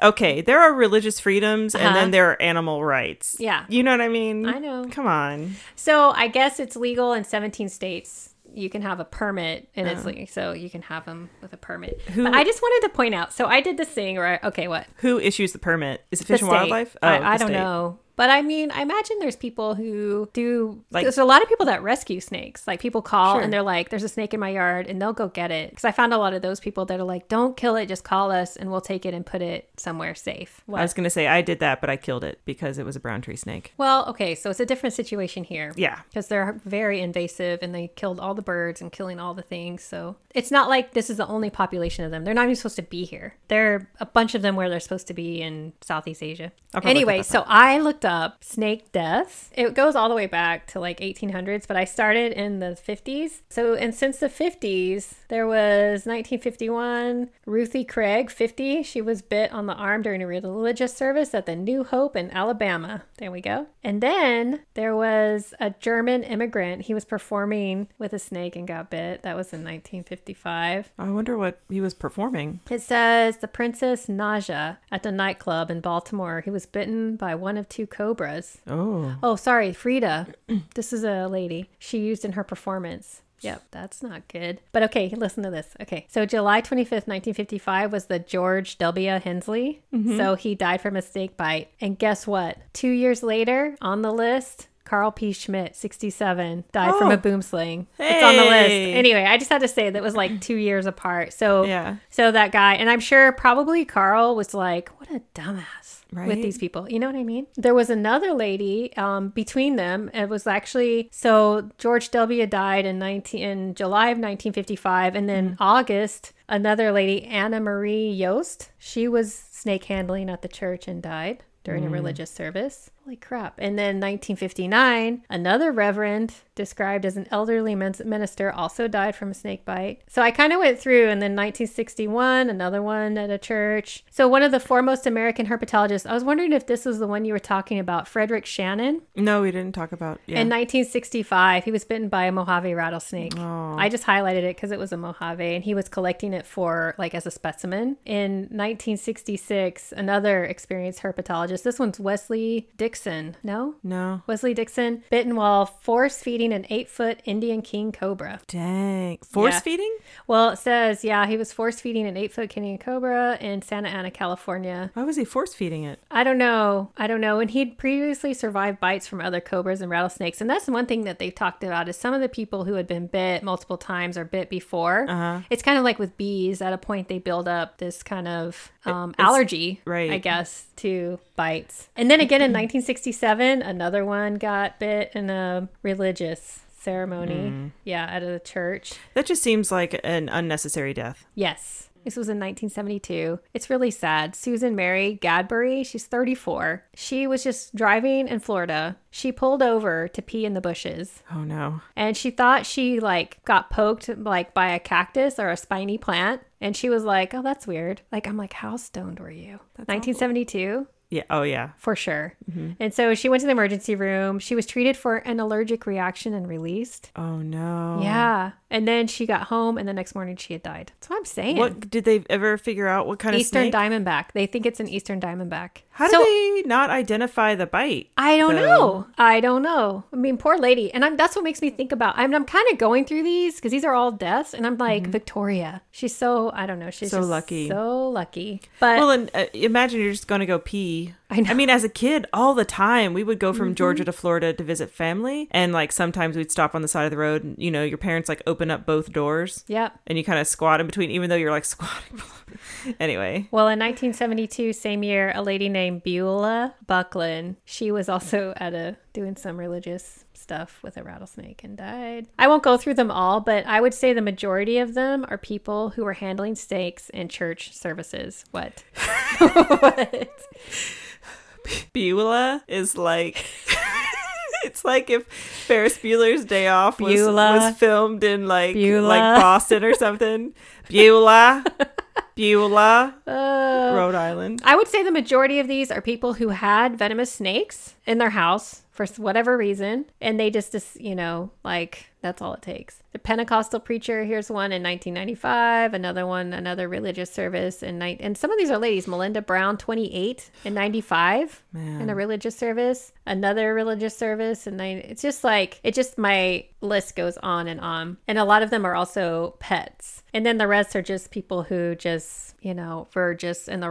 [0.02, 1.94] Okay, there are religious freedoms, and Uh-huh.
[1.94, 3.36] then there are animal rights.
[3.38, 3.64] Yeah.
[3.68, 4.44] you know what I mean.
[4.46, 4.86] I know.
[4.90, 5.54] Come on.
[5.76, 8.34] So I guess it's legal in 17 states.
[8.52, 11.56] You can have a permit, and it's legal, so you can have them with a
[11.56, 12.00] permit.
[12.08, 12.12] Oh.
[12.12, 13.32] Who- But I just wanted to point out.
[13.32, 14.86] So I did this thing where, I, okay, what?
[14.96, 16.04] Who issues the permit?
[16.10, 16.50] Is it Fish and.
[16.50, 16.96] Wildlife?
[17.02, 17.54] Oh, I, I don't state.
[17.58, 17.98] know.
[18.16, 21.66] But I mean, I imagine there's people who do Like- there's a lot of people
[21.66, 22.66] that rescue snakes.
[22.66, 23.42] Like people call Sure.
[23.42, 25.70] and they're like, "There's a snake in my yard," and they'll go get it.
[25.70, 28.04] Because I found a lot of those people that are like, "Don't kill it, just
[28.04, 31.26] call us, and we'll take it and put it somewhere safe." I was gonna say
[31.26, 33.72] I did that, but I killed it because it was a brown tree snake.
[33.76, 35.72] Well, okay, so it's a different situation here.
[35.76, 36.00] Yeah.
[36.08, 39.82] Because they're very invasive and they killed all the birds and killing all the things.
[39.82, 42.24] So it's not like this is the only population of them.
[42.24, 43.34] They're not even supposed to be here.
[43.48, 46.52] There are a bunch of them where they're supposed to be in Southeast Asia.
[46.82, 49.50] Anyway, so I looked up snake deaths.
[49.54, 53.42] It goes all the way back to like 1800s, but I started in the 50s.
[53.48, 58.82] So, and since the 50s, there was 1951, Ruthie Craig, 50.
[58.82, 62.30] She was bit on the arm during a religious service at the New Hope in
[62.30, 63.04] Alabama.
[63.18, 63.66] There we go.
[63.82, 66.82] And then there was a German immigrant.
[66.82, 69.22] He was performing with a snake and got bit.
[69.22, 70.92] That was in 1955.
[70.98, 72.60] I wonder what he was performing.
[72.70, 76.40] It says the Princess Naja at the nightclub in Baltimore.
[76.40, 78.58] He was bitten by one of two cobras.
[78.66, 80.26] Oh, Oh, sorry, Frida.
[80.74, 83.22] this is a lady she used in her performance.
[83.40, 84.60] Yep, that's not good.
[84.72, 85.68] But okay, listen to this.
[85.82, 89.10] Okay, so July 25th, 1955 was the George W.
[89.18, 89.82] Hensley.
[89.92, 90.16] Mm-hmm.
[90.16, 91.68] So he died from a snake bite.
[91.80, 92.56] And guess what?
[92.72, 95.32] Two years later, on the list, Karl P.
[95.32, 97.12] Schmidt, 67, died from Oh.
[97.14, 97.86] a boomslang.
[97.98, 98.70] It's on the list.
[98.70, 101.34] Anyway, I just had to say that was like two years apart.
[101.34, 101.96] So Yeah.
[102.08, 106.28] so that guy, and I'm sure probably Karl was like, what a dumbass Right.
[106.28, 106.88] with these people.
[106.88, 107.48] You know what I mean?
[107.56, 110.10] There was another lady um, between them.
[110.14, 112.46] It was actually, so George W.
[112.46, 115.16] died in 19, in July of 1955.
[115.16, 120.86] And then August, another lady, Anna Marie Yost, she was snake handling at the church
[120.86, 122.90] and died during a religious service.
[123.04, 123.58] Holy crap.
[123.58, 129.34] And then 1959, another reverend described as an elderly min- minister also died from a
[129.34, 130.00] snake bite.
[130.08, 134.04] So I kind of went through and then 1961, another one at a church.
[134.10, 137.26] So one of the foremost American herpetologists, I was wondering if this was the one
[137.26, 139.02] you were talking about, Frederick Shannon.
[139.14, 140.18] no, we didn't talk about.
[140.26, 140.40] Yeah.
[140.40, 143.34] In 1965, he was bitten by a Mojave rattlesnake.
[143.36, 143.76] Oh.
[143.76, 146.94] I just highlighted it because it was a Mojave, and he was collecting it for
[146.96, 147.98] like as a specimen.
[148.06, 151.64] In 1966, another experienced herpetologist.
[151.64, 153.34] This one's Wesley Dixon.
[153.42, 154.22] No, no.
[154.28, 158.38] Wesley Dixon bitten while force feeding an eight-foot Indian king cobra.
[158.46, 159.18] Dang.
[159.18, 159.60] Force Yeah.
[159.60, 159.96] feeding?
[160.28, 164.12] Well, it says yeah, he was force feeding an eight-foot Indian cobra in Santa Ana,
[164.12, 164.92] California.
[164.94, 165.98] Why was he force feeding it?
[166.08, 166.90] I don't know.
[166.96, 167.40] I don't know.
[167.40, 170.40] And he'd previously survived bites from other cobras and rattlesnakes.
[170.40, 172.86] And that's one thing that they've talked about is some of the people who had
[172.86, 175.06] been bit multiple times or bit before.
[175.10, 175.40] Uh-huh.
[175.50, 176.62] It's kind of like with bees.
[176.62, 180.10] At a point, they build up this kind of um, allergy, right.
[180.10, 181.88] I guess, to bites.
[181.96, 187.48] And then again in 1967, another one got bit in a religious ceremony.
[187.48, 187.66] Hmm.
[187.84, 188.94] Yeah, at a church.
[189.14, 191.26] That just seems like an unnecessary death.
[191.34, 191.88] Yes.
[192.04, 193.38] This was in 1972.
[193.54, 194.34] It's really sad.
[194.36, 196.84] Susan Mary Gadbury, she's 34.
[196.94, 198.96] She was just driving in Florida.
[199.10, 201.80] She pulled over to pee in the bushes Oh no.
[201.96, 206.42] and she thought she like got poked like by a cactus or a spiny plant
[206.60, 210.86] and she was like, "Oh, that's weird." Like I'm like, "How stoned were you?" 1972?
[211.14, 211.22] Yeah.
[211.30, 211.70] Oh yeah.
[211.76, 212.34] For sure.
[212.50, 212.72] Mm-hmm.
[212.80, 214.40] And so she went to the emergency room.
[214.40, 217.12] She was treated for an allergic reaction and released.
[217.14, 218.00] Oh no.
[218.02, 218.50] Yeah.
[218.68, 220.90] And then she got home and the next morning she had died.
[220.96, 221.56] That's what I'm saying.
[221.56, 223.06] What did they ever figure out?
[223.06, 223.74] What kind Eastern of snake?
[223.74, 224.32] diamondback.
[224.32, 225.82] They think it's an eastern diamondback.
[225.94, 228.10] How So- do they not identify the bite?
[228.18, 228.62] I don't though?
[228.64, 229.06] know.
[229.16, 230.04] I don't know.
[230.12, 230.92] I mean, poor lady.
[230.92, 232.14] And I'm, that's what makes me think about.
[232.18, 235.06] I'm, I'm kind of going through these because these are all deaths, and I'm like
[235.06, 235.82] Victoria.
[235.92, 236.90] She's so I don't know.
[236.90, 237.22] She's Mm-hmm.
[237.22, 237.68] So lucky.
[237.68, 238.60] So lucky.
[238.80, 241.14] But Well, and uh, imagine you're just going to go pee.
[241.30, 241.42] I know.
[241.44, 241.56] Mm-hmm.
[241.56, 244.64] mean, as a kid, all the time, we would go from Georgia to Florida to
[244.64, 247.70] visit family, and like sometimes we'd stop on the side of the road, and you
[247.70, 249.98] know, your parents like open up both doors, yep.
[250.06, 252.20] and you kind of squat in between, even though you're like squatting.
[253.00, 258.74] anyway, Well, in 1972, same year, a lady named Beulah Buckland, she was also at
[258.74, 262.26] a doing some religious stuff with a rattlesnake and died.
[262.38, 265.38] I won't go through them all, but I would say the majority of them are
[265.38, 268.44] people who were handling snakes in church services.
[268.50, 268.84] What?
[269.38, 270.30] what?
[271.92, 273.44] Beulah is like.
[274.64, 279.06] It's like if Ferris Bueller's Day Off was, was filmed in like Beulah.
[279.06, 280.54] like Boston or something.
[280.88, 281.64] Beulah,
[282.34, 284.60] Beulah, Uh, Rhode Island.
[284.64, 288.30] I would say the majority of these are people who had venomous snakes in their
[288.30, 293.02] house for whatever reason, and they just, just you know, like that's all it takes.
[293.12, 298.36] The Pentecostal preacher, here's one in 1995, another one, another religious service in night, and
[298.36, 299.06] some of these are ladies.
[299.06, 304.80] Melinda Brown, 28 in 95, in a religious service, another religious service, and.
[304.94, 308.70] It's just like it just my list goes on and on, and a lot of
[308.70, 313.06] them are also pets, and then the rest are just people who just you know
[313.14, 313.90] were just in the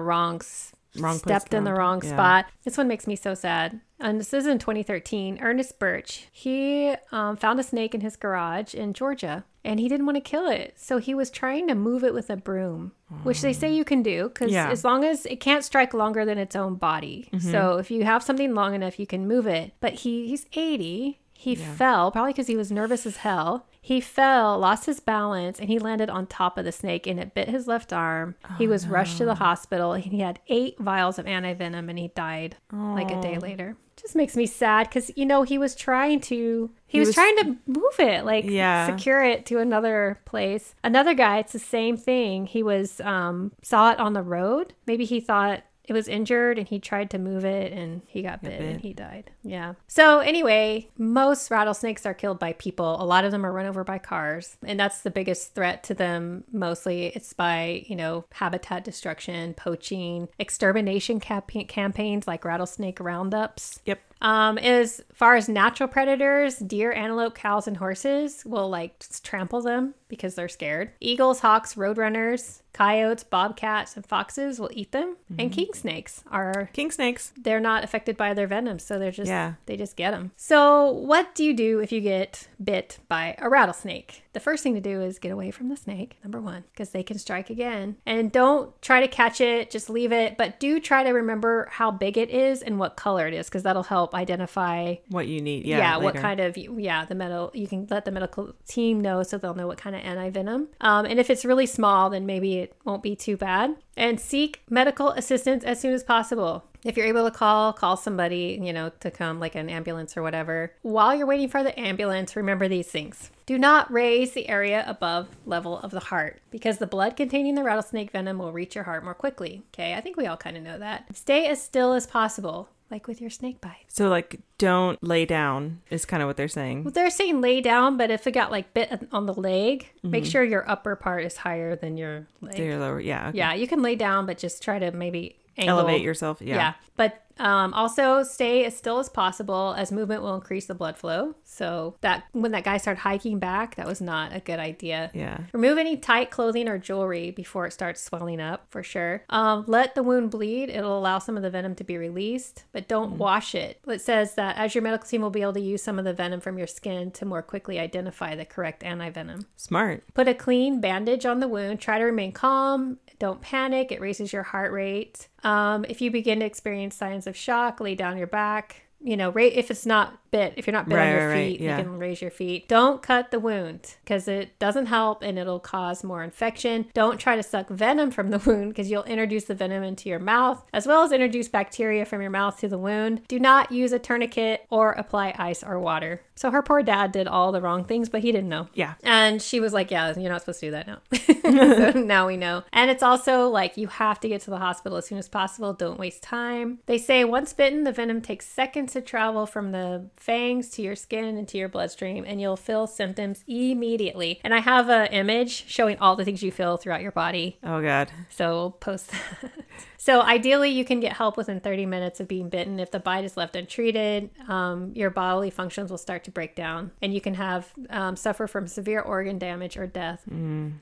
[0.96, 0.96] wrong.
[0.96, 2.12] s- Wrong place, stepped in the wrong- wrong yeah.
[2.12, 2.46] spot.
[2.64, 3.82] This one makes me so sad.
[4.00, 5.40] And this is in 2013.
[5.42, 10.06] Ernest Birch, he um, found a snake in his garage in Georgia and he didn't
[10.06, 10.74] want to kill it.
[10.78, 12.92] So he was trying to move it with a broom,
[13.24, 14.70] which they say you can do because Yeah.
[14.70, 17.30] as long as it can't strike longer than its own body.
[17.40, 19.74] So if you have something long enough, you can move it.
[19.80, 21.22] But he, he's 80.
[21.44, 23.66] He fell, probably because he was nervous as hell.
[23.82, 27.34] He fell, lost his balance, and he landed on top of the snake and it
[27.34, 28.36] bit his left arm.
[28.58, 29.94] he was rushed to the hospital.
[29.96, 33.76] He had eight vials of antivenom and he died like a day later.
[34.02, 36.72] Just makes me sad because, you know, he was trying to.
[36.88, 38.88] He, He was, was- trying to move it, like Yeah.
[38.88, 40.74] secure it to another place.
[40.84, 42.46] Another guy, it's the same thing.
[42.48, 44.74] He was um saw it on the road.
[44.88, 48.42] Maybe he thought it was injured and he tried to move it and he got
[48.42, 49.32] bit, and he died.
[49.44, 49.74] Yeah.
[49.88, 53.02] So anyway, most rattlesnakes are killed by people.
[53.02, 55.94] A lot of them are run over by cars, and that's the biggest threat to
[55.94, 56.46] them.
[56.52, 63.80] Mostly, it's by you know habitat destruction, poaching, extermination campa- campaigns like rattlesnake roundups.
[63.86, 64.00] Yep.
[64.24, 69.94] Um, as far as natural predators, deer, antelope, cows, and horses will like trample them
[70.08, 70.92] because they're scared.
[71.00, 75.18] Eagles, hawks, roadrunners, coyotes, bobcats, and foxes will eat them.
[75.38, 77.32] And king snakes are King snakes.
[77.40, 79.54] they're not affected by their venom, so they're just Yeah.
[79.66, 80.32] they just get them.
[80.38, 84.24] So, what do you do if you get bit by a rattlesnake?
[84.34, 87.04] The first thing to do is get away from the snake, number 1, because they
[87.04, 87.98] can strike again.
[88.06, 91.92] And don't try to catch it, just leave it, but do try to remember how
[91.92, 95.66] big it is and what color it is because that'll help identify What you need.
[95.66, 95.78] Yeah.
[95.78, 99.38] yeah, what kind of yeah the medical you can let the medical team know so
[99.38, 100.68] they'll know what kind of antivenom.
[100.82, 103.76] Um, and if it's really small then maybe it won't be too bad.
[103.96, 106.66] And seek medical assistance as soon as possible.
[106.84, 110.22] If you're able to call call somebody you know to come like an ambulance or
[110.22, 110.74] whatever.
[110.82, 113.32] While you're waiting for the ambulance remember these things.
[113.46, 117.64] Do not raise the area above level of the heart because the blood containing the
[117.64, 119.64] rattlesnake venom will reach your heart more quickly.
[119.74, 121.06] Okay i think we all kind of know that.
[121.16, 125.82] Stay as still as possible like with your snake bite So like, don't lay down
[125.90, 126.84] is kind of what they're saying.
[126.84, 130.12] well, they're saying lay down, but if it got like bit on the leg, Mm-hmm.
[130.12, 132.56] make sure your upper part is higher than your leg.
[132.58, 133.00] They're lower.
[133.00, 133.30] Yeah.
[133.30, 133.38] okay.
[133.40, 135.80] Yeah, you can lay down, but just try to maybe angle.
[135.80, 136.42] Elevate yourself.
[136.42, 136.56] Yeah.
[136.56, 136.74] Yeah.
[136.96, 141.36] But um, also stay as still as possible as movement will increase the blood flow.
[141.44, 145.12] So that when that guy started hiking back, that was not a good idea.
[145.14, 145.40] Yeah.
[145.52, 149.24] Remove any tight clothing or jewelry before it starts swelling up for sure.
[149.30, 150.70] Um, let the wound bleed.
[150.70, 153.80] It'll allow some of the venom to be released, but don't wash it.
[153.88, 156.14] It says that as your medical team will be able to use some of the
[156.14, 159.46] venom from your skin to more quickly identify the correct antivenom.
[159.56, 160.04] Smart.
[160.14, 161.80] Put a clean bandage on the wound.
[161.80, 163.00] Try to remain calm.
[163.20, 163.92] Don't panic.
[163.92, 165.28] It raises your heart rate.
[165.44, 168.84] Um, if you begin to experience signs of shock, lay down your back.
[169.02, 171.52] you know, if it's not bit, if you're not bit Right, on your right, right,
[171.52, 171.78] feet, yeah.
[171.78, 172.68] you can raise your feet.
[172.68, 176.88] Don't cut the wound because it doesn't help and it'll cause more infection.
[176.94, 180.20] Don't try to suck venom from the wound because you'll introduce the venom into your
[180.20, 183.22] mouth as well as introduce bacteria from your mouth to the wound.
[183.28, 186.22] Do not use a tourniquet or apply ice or water.
[186.36, 188.68] So her poor dad did all the wrong things, but he didn't know.
[188.74, 188.96] Yeah.
[189.04, 190.98] And she was like, Yeah, you're not supposed to do that now.
[191.44, 192.64] so now we know.
[192.74, 195.74] And it's also like you have to get to the hospital as soon as possible.
[195.74, 196.80] Don't waste time.
[196.88, 200.96] They say once bitten, the venom takes seconds to travel from the fangs to your
[200.96, 204.40] skin and to your bloodstream, and you'll feel symptoms immediately.
[204.46, 207.58] And I have an image showing all the things you feel throughout your body.
[207.62, 208.10] Oh God.
[208.30, 209.52] So we'll post that.
[209.98, 212.78] So ideally, you can get help within 30 minutes of being bitten.
[212.80, 216.92] If the bite is left untreated, um, your bodily functions will start to break down,
[217.02, 220.24] and you can have um, suffer from severe organ damage or death.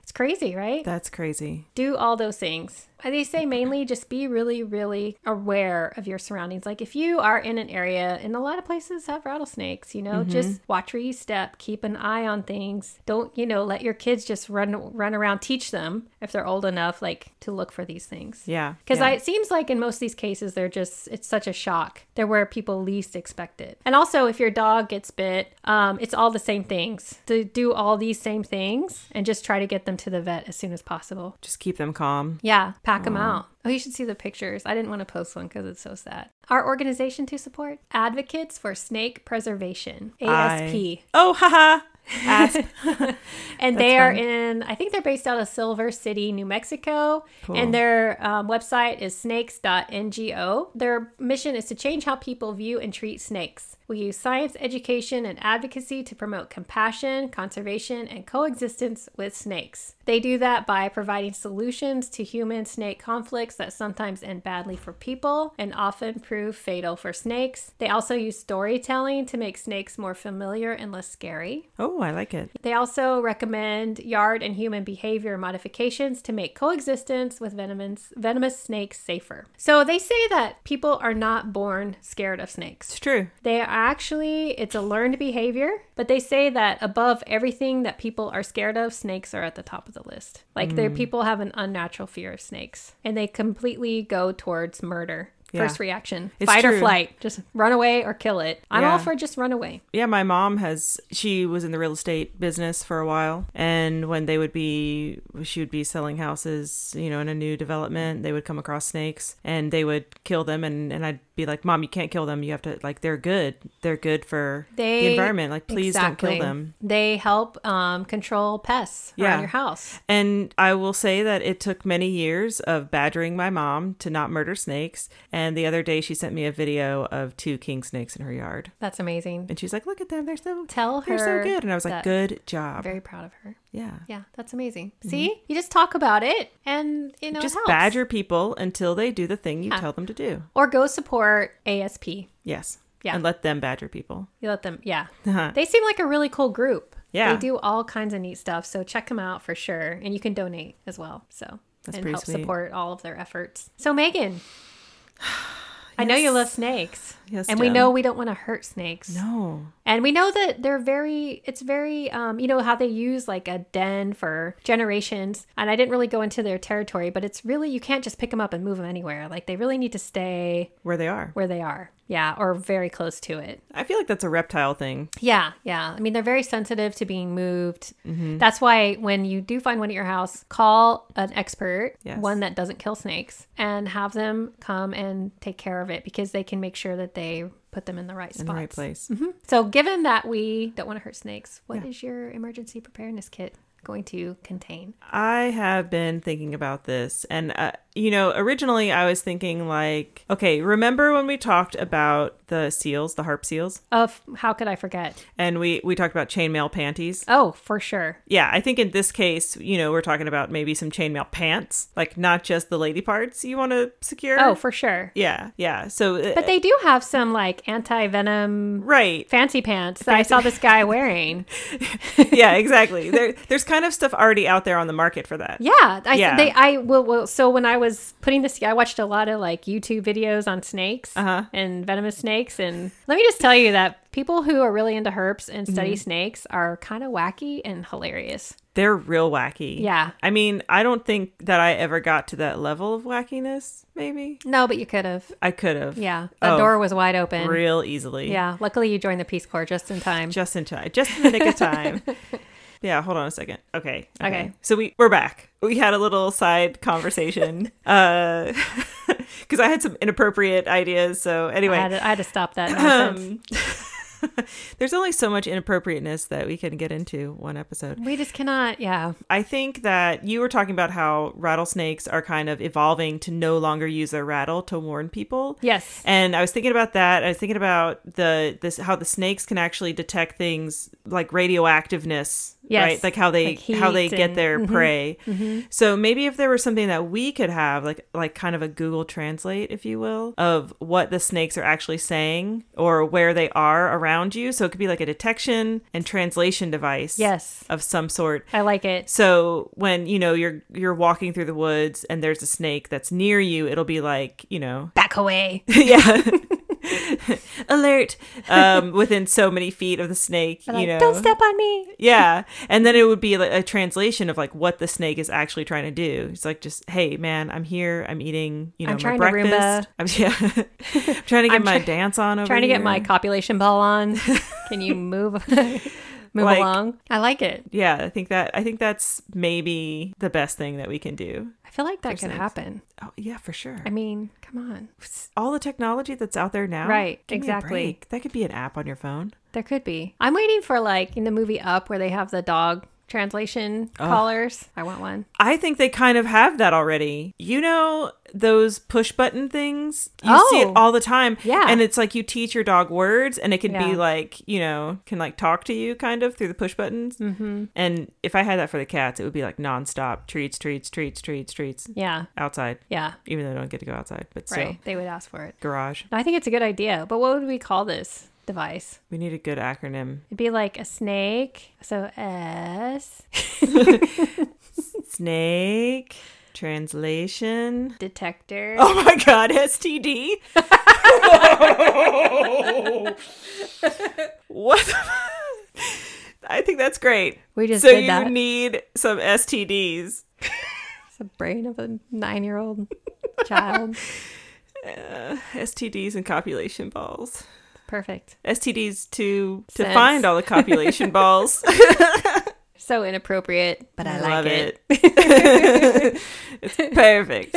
[0.01, 0.83] It's crazy, right?
[0.83, 1.67] That's crazy.
[1.75, 2.87] do all those things.
[3.03, 6.67] They say mainly just be really, really aware of your surroundings.
[6.67, 10.03] Like if you are in an area, and a lot of places have rattlesnakes, you
[10.03, 12.99] know, just watch where you step, keep an eye on things.
[13.07, 15.39] Don't, you know, let your kids just run run around.
[15.39, 18.43] Teach them if they're old enough, like to look for these things.
[18.45, 18.75] Yeah.
[18.83, 19.09] Because yeah.
[19.09, 22.01] it seems like in most of these cases, they're just, it's such a shock.
[22.15, 23.79] They're where people least expect it.
[23.85, 27.19] And also, if your dog gets bit, um, it's all the same things.
[27.27, 30.47] To do all these same things and just try to get them to the vet
[30.47, 31.37] as soon as possible.
[31.41, 32.39] just keep them calm.
[32.41, 33.47] Yeah, pack them out.
[33.63, 34.63] Oh, you should see the pictures.
[34.65, 36.29] I didn't want to post one because it's so sad.
[36.49, 40.75] Our organization to support Advocates for Snake Preservation, ASP.
[40.75, 41.81] I- Oh, haha.
[42.25, 42.59] Asp.
[43.59, 44.23] and they are fun.
[44.23, 47.57] in i think they're based out of silver city new mexico Cool.
[47.57, 52.93] and their um, website is snakes.ngo their mission is to change how people view and
[52.93, 59.35] treat snakes we use science education and advocacy to promote compassion conservation and coexistence with
[59.35, 64.77] snakes they do that by providing solutions to human snake conflicts that sometimes end badly
[64.77, 69.97] for people and often prove fatal for snakes they also use storytelling to make snakes
[69.97, 72.49] more familiar and less scary Oh, I like it.
[72.61, 78.99] they also recommend yard and human behavior modifications to make coexistence with venomous, venomous snakes
[79.01, 79.47] safer.
[79.57, 82.89] So they say that people are not born scared of snakes.
[82.91, 83.27] It's true.
[83.43, 88.29] They are actually, it's a learned behavior, but they say that above everything that people
[88.29, 90.43] are scared of, snakes are at the top of the list.
[90.55, 90.95] Like, their hmm.
[90.95, 95.31] people have an unnatural fear of snakes and they completely go towards murder.
[95.51, 95.67] Yeah.
[95.67, 97.19] First reaction It's fight or flight.
[97.19, 98.63] Just run away or kill it.
[98.71, 98.91] I'm Yeah.
[98.93, 99.81] all for just run away.
[99.93, 100.99] Yeah, my mom has.
[101.11, 105.19] She was in the real estate business for a while, and when they would be,
[105.43, 108.23] she would be selling houses, you know, in a new development.
[108.23, 111.65] They would come across snakes, and they would kill them, and and I'd be like,
[111.65, 112.43] "Mom, you can't kill them.
[112.43, 113.55] You have to like they're good.
[113.81, 115.51] They're good for They the environment.
[115.51, 119.25] Like, please don't kill them." They help um, control pests Yeah.
[119.31, 119.99] around your house.
[120.07, 124.29] And I will say that it took many years of badgering my mom to not
[124.31, 125.09] murder snakes.
[125.31, 128.31] And the other day, she sent me a video of two king snakes in her
[128.33, 128.71] yard.
[128.79, 129.47] That's amazing.
[129.49, 130.25] And she's like, look at them.
[130.25, 131.63] They're so, Tell they're her so good.
[131.63, 132.83] And I was like, good job.
[132.83, 133.55] Very proud of her.
[133.71, 133.99] yeah.
[134.07, 134.91] Yeah, that's amazing.
[135.03, 139.27] See, you just talk about it, and you know, Just badger people until they do
[139.27, 139.79] the thing you Yeah.
[139.79, 140.43] tell them to do.
[140.55, 142.27] or go support ASP.
[142.43, 142.79] Yes.
[143.03, 143.15] Yeah.
[143.15, 144.27] And let them badger people.
[144.41, 145.07] You let them, yeah.
[145.25, 145.51] Uh-huh.
[145.55, 146.95] They seem like a really cool group.
[147.13, 147.33] Yeah.
[147.33, 148.65] they do all kinds of neat stuff.
[148.65, 151.25] So check them out for sure, and you can donate as well.
[151.29, 152.39] So That's and help sweet.
[152.39, 153.69] support all of their efforts.
[153.75, 154.39] So Megan.
[155.97, 157.15] I know you love snakes.
[157.27, 159.13] Yes, and we know we don't want to hurt snakes.
[159.13, 159.67] No.
[159.85, 163.47] And we know that they're very, it's very, um, you know, how they use like
[163.47, 165.47] a den for generations.
[165.57, 168.29] And I didn't really go into their territory, but it's really, you can't just pick
[168.29, 169.27] them up and move them anywhere.
[169.27, 171.31] Like they really need to stay Where they are.
[171.33, 171.91] where they are.
[172.07, 172.35] Yeah.
[172.37, 173.63] Or very close to it.
[173.73, 175.07] I feel like that's a reptile thing.
[175.21, 175.53] Yeah.
[175.63, 175.93] Yeah.
[175.95, 177.93] I mean, they're very sensitive to being moved.
[178.05, 178.37] Mm-hmm.
[178.37, 182.19] That's why when you do find one at your house, call an expert, Yes.
[182.19, 186.31] one that doesn't kill snakes, and have them come and take care of it because
[186.31, 188.41] they can make sure that they put them in the right spot.
[188.41, 188.75] In spots.
[188.75, 189.39] the right place.
[189.47, 192.09] So, given that we don't want to hurt snakes, what is Yeah.
[192.09, 194.93] your emergency preparedness kit going to contain?
[195.11, 197.25] I have been thinking about this.
[197.29, 202.37] And, uh, you know, originally I was thinking, like, okay, remember when we talked about
[202.47, 203.81] the seals, the harp seals?
[203.91, 205.25] Of how could I forget?
[205.37, 207.23] And we, we talked about chainmail panties.
[207.27, 208.17] Oh, for sure.
[208.27, 211.89] Yeah, I think in this case, you know, we're talking about maybe some chainmail pants,
[211.95, 214.37] like not just the lady parts you want to secure.
[214.39, 215.11] Oh, for sure.
[215.15, 215.87] yeah, yeah.
[215.87, 219.29] So, uh, But they do have some like anti venom right.
[219.29, 221.45] fancy pants that I saw this guy wearing.
[222.31, 223.09] yeah, exactly.
[223.09, 225.57] there, there's kind of stuff already out there on the market for that.
[225.59, 226.35] Yeah, I Yeah.
[226.37, 227.03] they I will.
[227.03, 230.47] Well, so when I was putting this, I watched a lot of like YouTube videos
[230.47, 231.43] on snakes Uh-huh.
[231.51, 232.57] and venomous snakes.
[232.59, 235.91] And let me just tell you that people who are really into herps and study
[235.91, 235.97] Mm-hmm.
[235.97, 238.53] snakes are kind of wacky and hilarious.
[238.73, 239.81] They're real wacky.
[239.81, 240.11] Yeah.
[240.23, 244.39] I mean, I don't think that I ever got to that level of wackiness, maybe.
[244.45, 245.29] No, but you could have.
[245.41, 245.97] I could have.
[245.97, 246.27] Yeah.
[246.39, 247.49] That Oh, door was wide open.
[247.49, 248.31] Real easily.
[248.31, 248.55] Yeah.
[248.61, 250.31] Luckily, you joined the Peace Corps just in time.
[250.31, 250.89] Just in time.
[250.93, 252.01] Just in the nick of time.
[252.81, 253.59] Yeah, hold on a second.
[253.73, 254.09] Okay.
[254.21, 254.53] Okay.
[254.61, 255.49] So we we're back.
[255.61, 257.71] We had a little side conversation.
[257.85, 258.53] uh
[259.41, 261.21] because I had some inappropriate ideas.
[261.21, 263.41] So anyway, I, had to, I had to stop that um,
[264.77, 268.03] there's only so much inappropriateness that we can get into one episode.
[268.05, 268.79] we just cannot.
[268.79, 269.13] Yeah.
[269.29, 273.57] I think that you were talking about how rattlesnakes are kind of evolving to no
[273.57, 275.57] longer use their rattle to warn people.
[275.61, 276.01] Yes.
[276.05, 277.23] And I was thinking about that.
[277.23, 282.55] I was thinking about the this how the snakes can actually detect things like radioactiveness,
[282.71, 282.83] Yes.
[282.85, 283.03] right?
[283.03, 284.67] Like how they Like how they heat get and- their mhm.
[284.67, 285.17] prey.
[285.69, 288.67] So maybe if there was something that we could have, like like kind of a
[288.67, 293.49] Google Translate, if you will, of what the snakes are actually saying or where they
[293.51, 294.51] are around you.
[294.51, 297.63] So it could be like a detection and translation device, Yes.
[297.69, 298.45] of some sort.
[298.53, 299.09] I like it.
[299.09, 303.11] So when you know you're you're walking through the woods and there's a snake that's
[303.11, 305.63] near you, it'll be like you know Back away.
[305.67, 306.21] yeah.
[307.71, 308.17] Alert!
[308.49, 310.99] Um, within so many feet of the snake, you know.
[310.99, 311.87] Don't step on me.
[311.97, 315.29] Yeah, and then it would be like a translation of like what the snake is
[315.29, 316.29] actually trying to do.
[316.31, 318.05] It's like just, hey man, I'm here.
[318.09, 319.87] I'm eating, you know, I'm my breakfast.
[319.97, 322.83] I'm yeah, I'm trying to get I'm my try- dance on over Trying to get
[322.83, 324.17] my copulation ball on.
[324.67, 325.43] Can you move
[326.33, 326.99] move Like- along?
[327.09, 327.63] I like it.
[327.71, 331.51] Yeah, I think that I think that's maybe the best thing that we can do.
[331.65, 332.81] I feel like that could happen.
[333.01, 333.77] Oh yeah, for sure.
[333.85, 334.89] I mean, come on.
[335.37, 337.99] All the technology that's out there now, Right, give me a exactly.
[338.09, 339.33] That could be an app on your phone.
[339.53, 340.15] There could be.
[340.19, 344.69] I'm waiting for like in the movie Up where they have the dog translation collars.
[344.75, 345.25] I want one.
[345.39, 347.35] I think they kind of have that already.
[347.37, 350.09] You know those push button things?
[350.23, 350.73] You see it Oh.
[350.75, 351.37] all the time.
[351.43, 351.65] Yeah.
[351.67, 353.85] And it's like you teach your dog words and it can Yeah.
[353.89, 357.17] be like, you know, can like talk to you kind of through the push buttons.
[357.17, 357.65] Mm-hmm.
[357.75, 360.89] And if I had that for the cats, it would be like nonstop treats, treats,
[360.89, 362.25] treats, treats, treats Yeah.
[362.37, 363.13] outside, Yeah.
[363.27, 364.77] even though I don't get to go outside, but still.
[364.85, 365.55] They would ask for it.
[365.59, 366.03] Garage.
[366.11, 367.05] I think it's a good idea.
[367.09, 368.99] But what would we call this device?
[369.09, 370.19] We need a good acronym.
[370.27, 371.71] It'd be like a snake.
[371.81, 373.21] So S
[375.07, 376.17] Snake
[376.53, 377.95] translation.
[377.97, 378.75] detector.
[378.77, 380.31] Oh my god, STD.
[384.49, 384.93] what?
[386.49, 387.39] I think that's great.
[387.55, 388.29] We just so you that.
[388.29, 390.23] need some STDs.
[390.41, 392.85] It's the brain of a nine year old
[393.45, 393.95] child.
[394.83, 397.43] Uh, STDs and copulation balls.
[397.91, 398.37] Perfect.
[398.45, 399.93] STDs to to Sense.
[399.93, 401.61] find all the copulation balls.
[402.77, 404.81] So inappropriate, but I, like love it.
[404.89, 406.21] it.
[406.61, 407.55] it's perfect.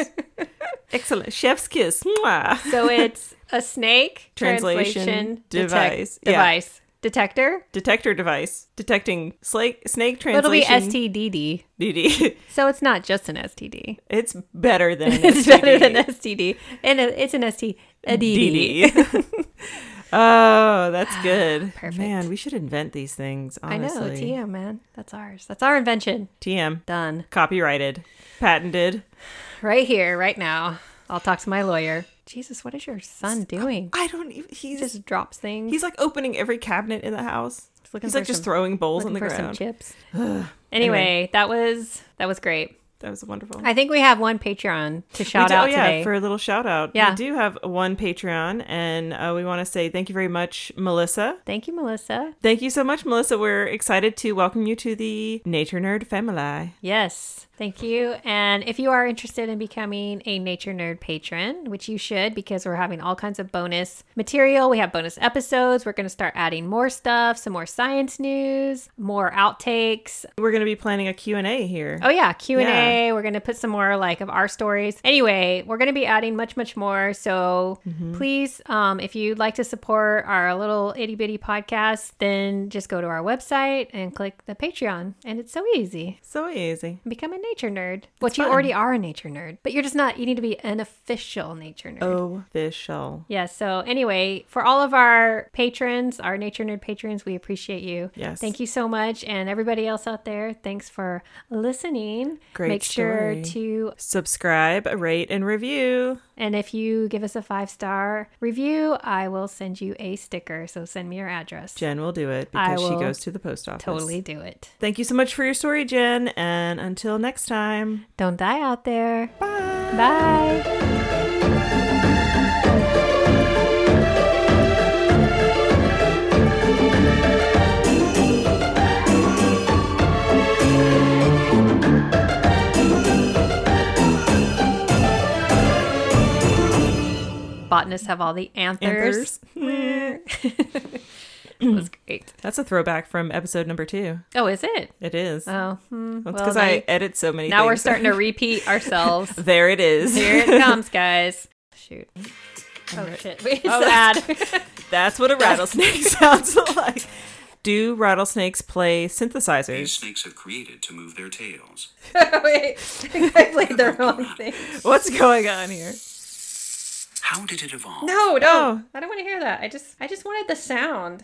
[0.92, 1.32] Excellent.
[1.32, 2.02] Chef's kiss.
[2.02, 2.58] Mwah.
[2.70, 6.18] So it's a snake Translation translation device.
[6.18, 6.32] detec- Yeah.
[6.32, 7.66] device detector.
[7.72, 11.12] Detector device detecting snake snake It'll be translation.
[11.12, 11.62] STDD.
[11.80, 12.36] DD.
[12.50, 13.98] So it's not just an STD.
[14.10, 15.60] It's better than an It's STD.
[15.60, 18.90] better than STD, and it's an ST a DD.
[18.92, 19.26] DD.
[20.14, 21.74] Oh, that's good.
[21.74, 21.98] Perfect.
[21.98, 23.58] Man, we should invent these things.
[23.62, 25.46] I know TM man, that's ours.
[25.46, 26.28] That's our invention.
[26.40, 26.84] TM.
[26.86, 28.04] Done Copyrighted.
[28.40, 29.02] Patented.
[29.62, 30.78] right here, right now.
[31.08, 32.06] I'll talk to my lawyer.
[32.26, 33.90] Jesus, what is your son doing?
[33.92, 34.48] I don't even.
[34.50, 35.70] He just drops things.
[35.70, 37.68] he's like opening every cabinet in the house.
[37.82, 39.36] He's for like just throwing bowls on the ground.
[39.36, 39.94] some chips.
[40.72, 42.78] anyway, that was that was great.
[43.04, 43.60] That was wonderful.
[43.62, 46.04] I think we have one Patreon to shout do- out oh, yeah, today.
[46.04, 46.92] for a little shout out.
[46.94, 47.10] Yeah.
[47.10, 50.72] We do have one Patreon, and uh, we want to say thank you very much,
[50.74, 51.36] Melissa.
[51.44, 52.32] Thank you, Melissa.
[52.40, 53.36] Thank you so much, Melissa.
[53.36, 56.72] We're excited to welcome you to the Nature Nerd family.
[56.80, 58.16] Yes, thank you.
[58.24, 62.66] And if you are interested in becoming a Nature Nerd patron, which you should because
[62.66, 65.86] we're having all kinds of bonus material, we have bonus episodes.
[65.86, 70.24] We're going to start adding more stuff, some more science news, more outtakes.
[70.38, 71.98] We're going to be planning a Q&A here.
[72.02, 73.12] Oh yeah, Q&A.
[73.12, 74.98] We're going to put some more like of our stories.
[75.04, 77.12] Anyway, we're going to be adding much much more.
[77.12, 77.78] So
[78.14, 83.00] please um if you'd like to support our little itty bitty podcast, then just go
[83.00, 85.14] to our website and click the Patreon.
[85.24, 86.18] And it's so easy.
[86.22, 87.00] So easy.
[87.06, 88.04] Become a nature nerd.
[88.20, 88.52] What you fun.
[88.52, 90.18] already are a nature nerd, but you're just not.
[90.18, 92.46] You need to be an official nature nerd.
[92.48, 93.24] Official.
[93.28, 93.46] Yeah.
[93.46, 98.10] So anyway, for all of our patrons, our nature nerd patrons, we appreciate you.
[98.14, 98.40] Yes.
[98.40, 102.38] Thank you so much, and everybody else out there, thanks for listening.
[102.54, 106.18] Great Make sure to Subscribe, rate, and review.
[106.36, 110.66] and if you give us a five star review, I will send you a sticker.
[110.66, 111.74] So send me your address.
[111.74, 113.84] Jen will do it because she goes to the post office.
[113.84, 114.70] Totally do it.
[114.80, 116.28] Thank you so much for your story, Jen.
[116.28, 119.30] And until next time, Don't die out there.
[119.38, 119.92] bye.
[119.96, 120.80] Bye.
[137.68, 139.40] Botanists have all the anthers.
[139.56, 140.22] it
[141.64, 142.32] was great.
[142.42, 144.20] That's a throwback from episode number two.
[144.34, 144.92] Oh, is it?
[145.00, 145.46] It is.
[145.48, 146.20] Oh, hmm.
[146.20, 149.30] That's well, because now, I edit so many now we're starting to repeat ourselves.
[149.36, 150.14] there it is.
[150.14, 151.48] Here it comes, guys.
[151.74, 152.08] Shoot.
[152.96, 153.42] Oh shit!
[153.42, 154.62] Wait, it's Oh, sad.
[154.90, 157.06] That's what a rattlesnake sounds like.
[157.62, 159.88] Do rattlesnakes play These synthesizers?
[159.88, 161.88] snakes are created to move their tails.
[162.14, 162.76] Wait,
[163.14, 164.52] I played the wrong thing.
[164.82, 165.94] What's going on here?
[167.22, 168.02] How did it evolve?
[168.02, 168.82] No, no, Oh.
[168.92, 169.62] I don't want to hear that.
[169.62, 171.22] I just, I just wanted the sound.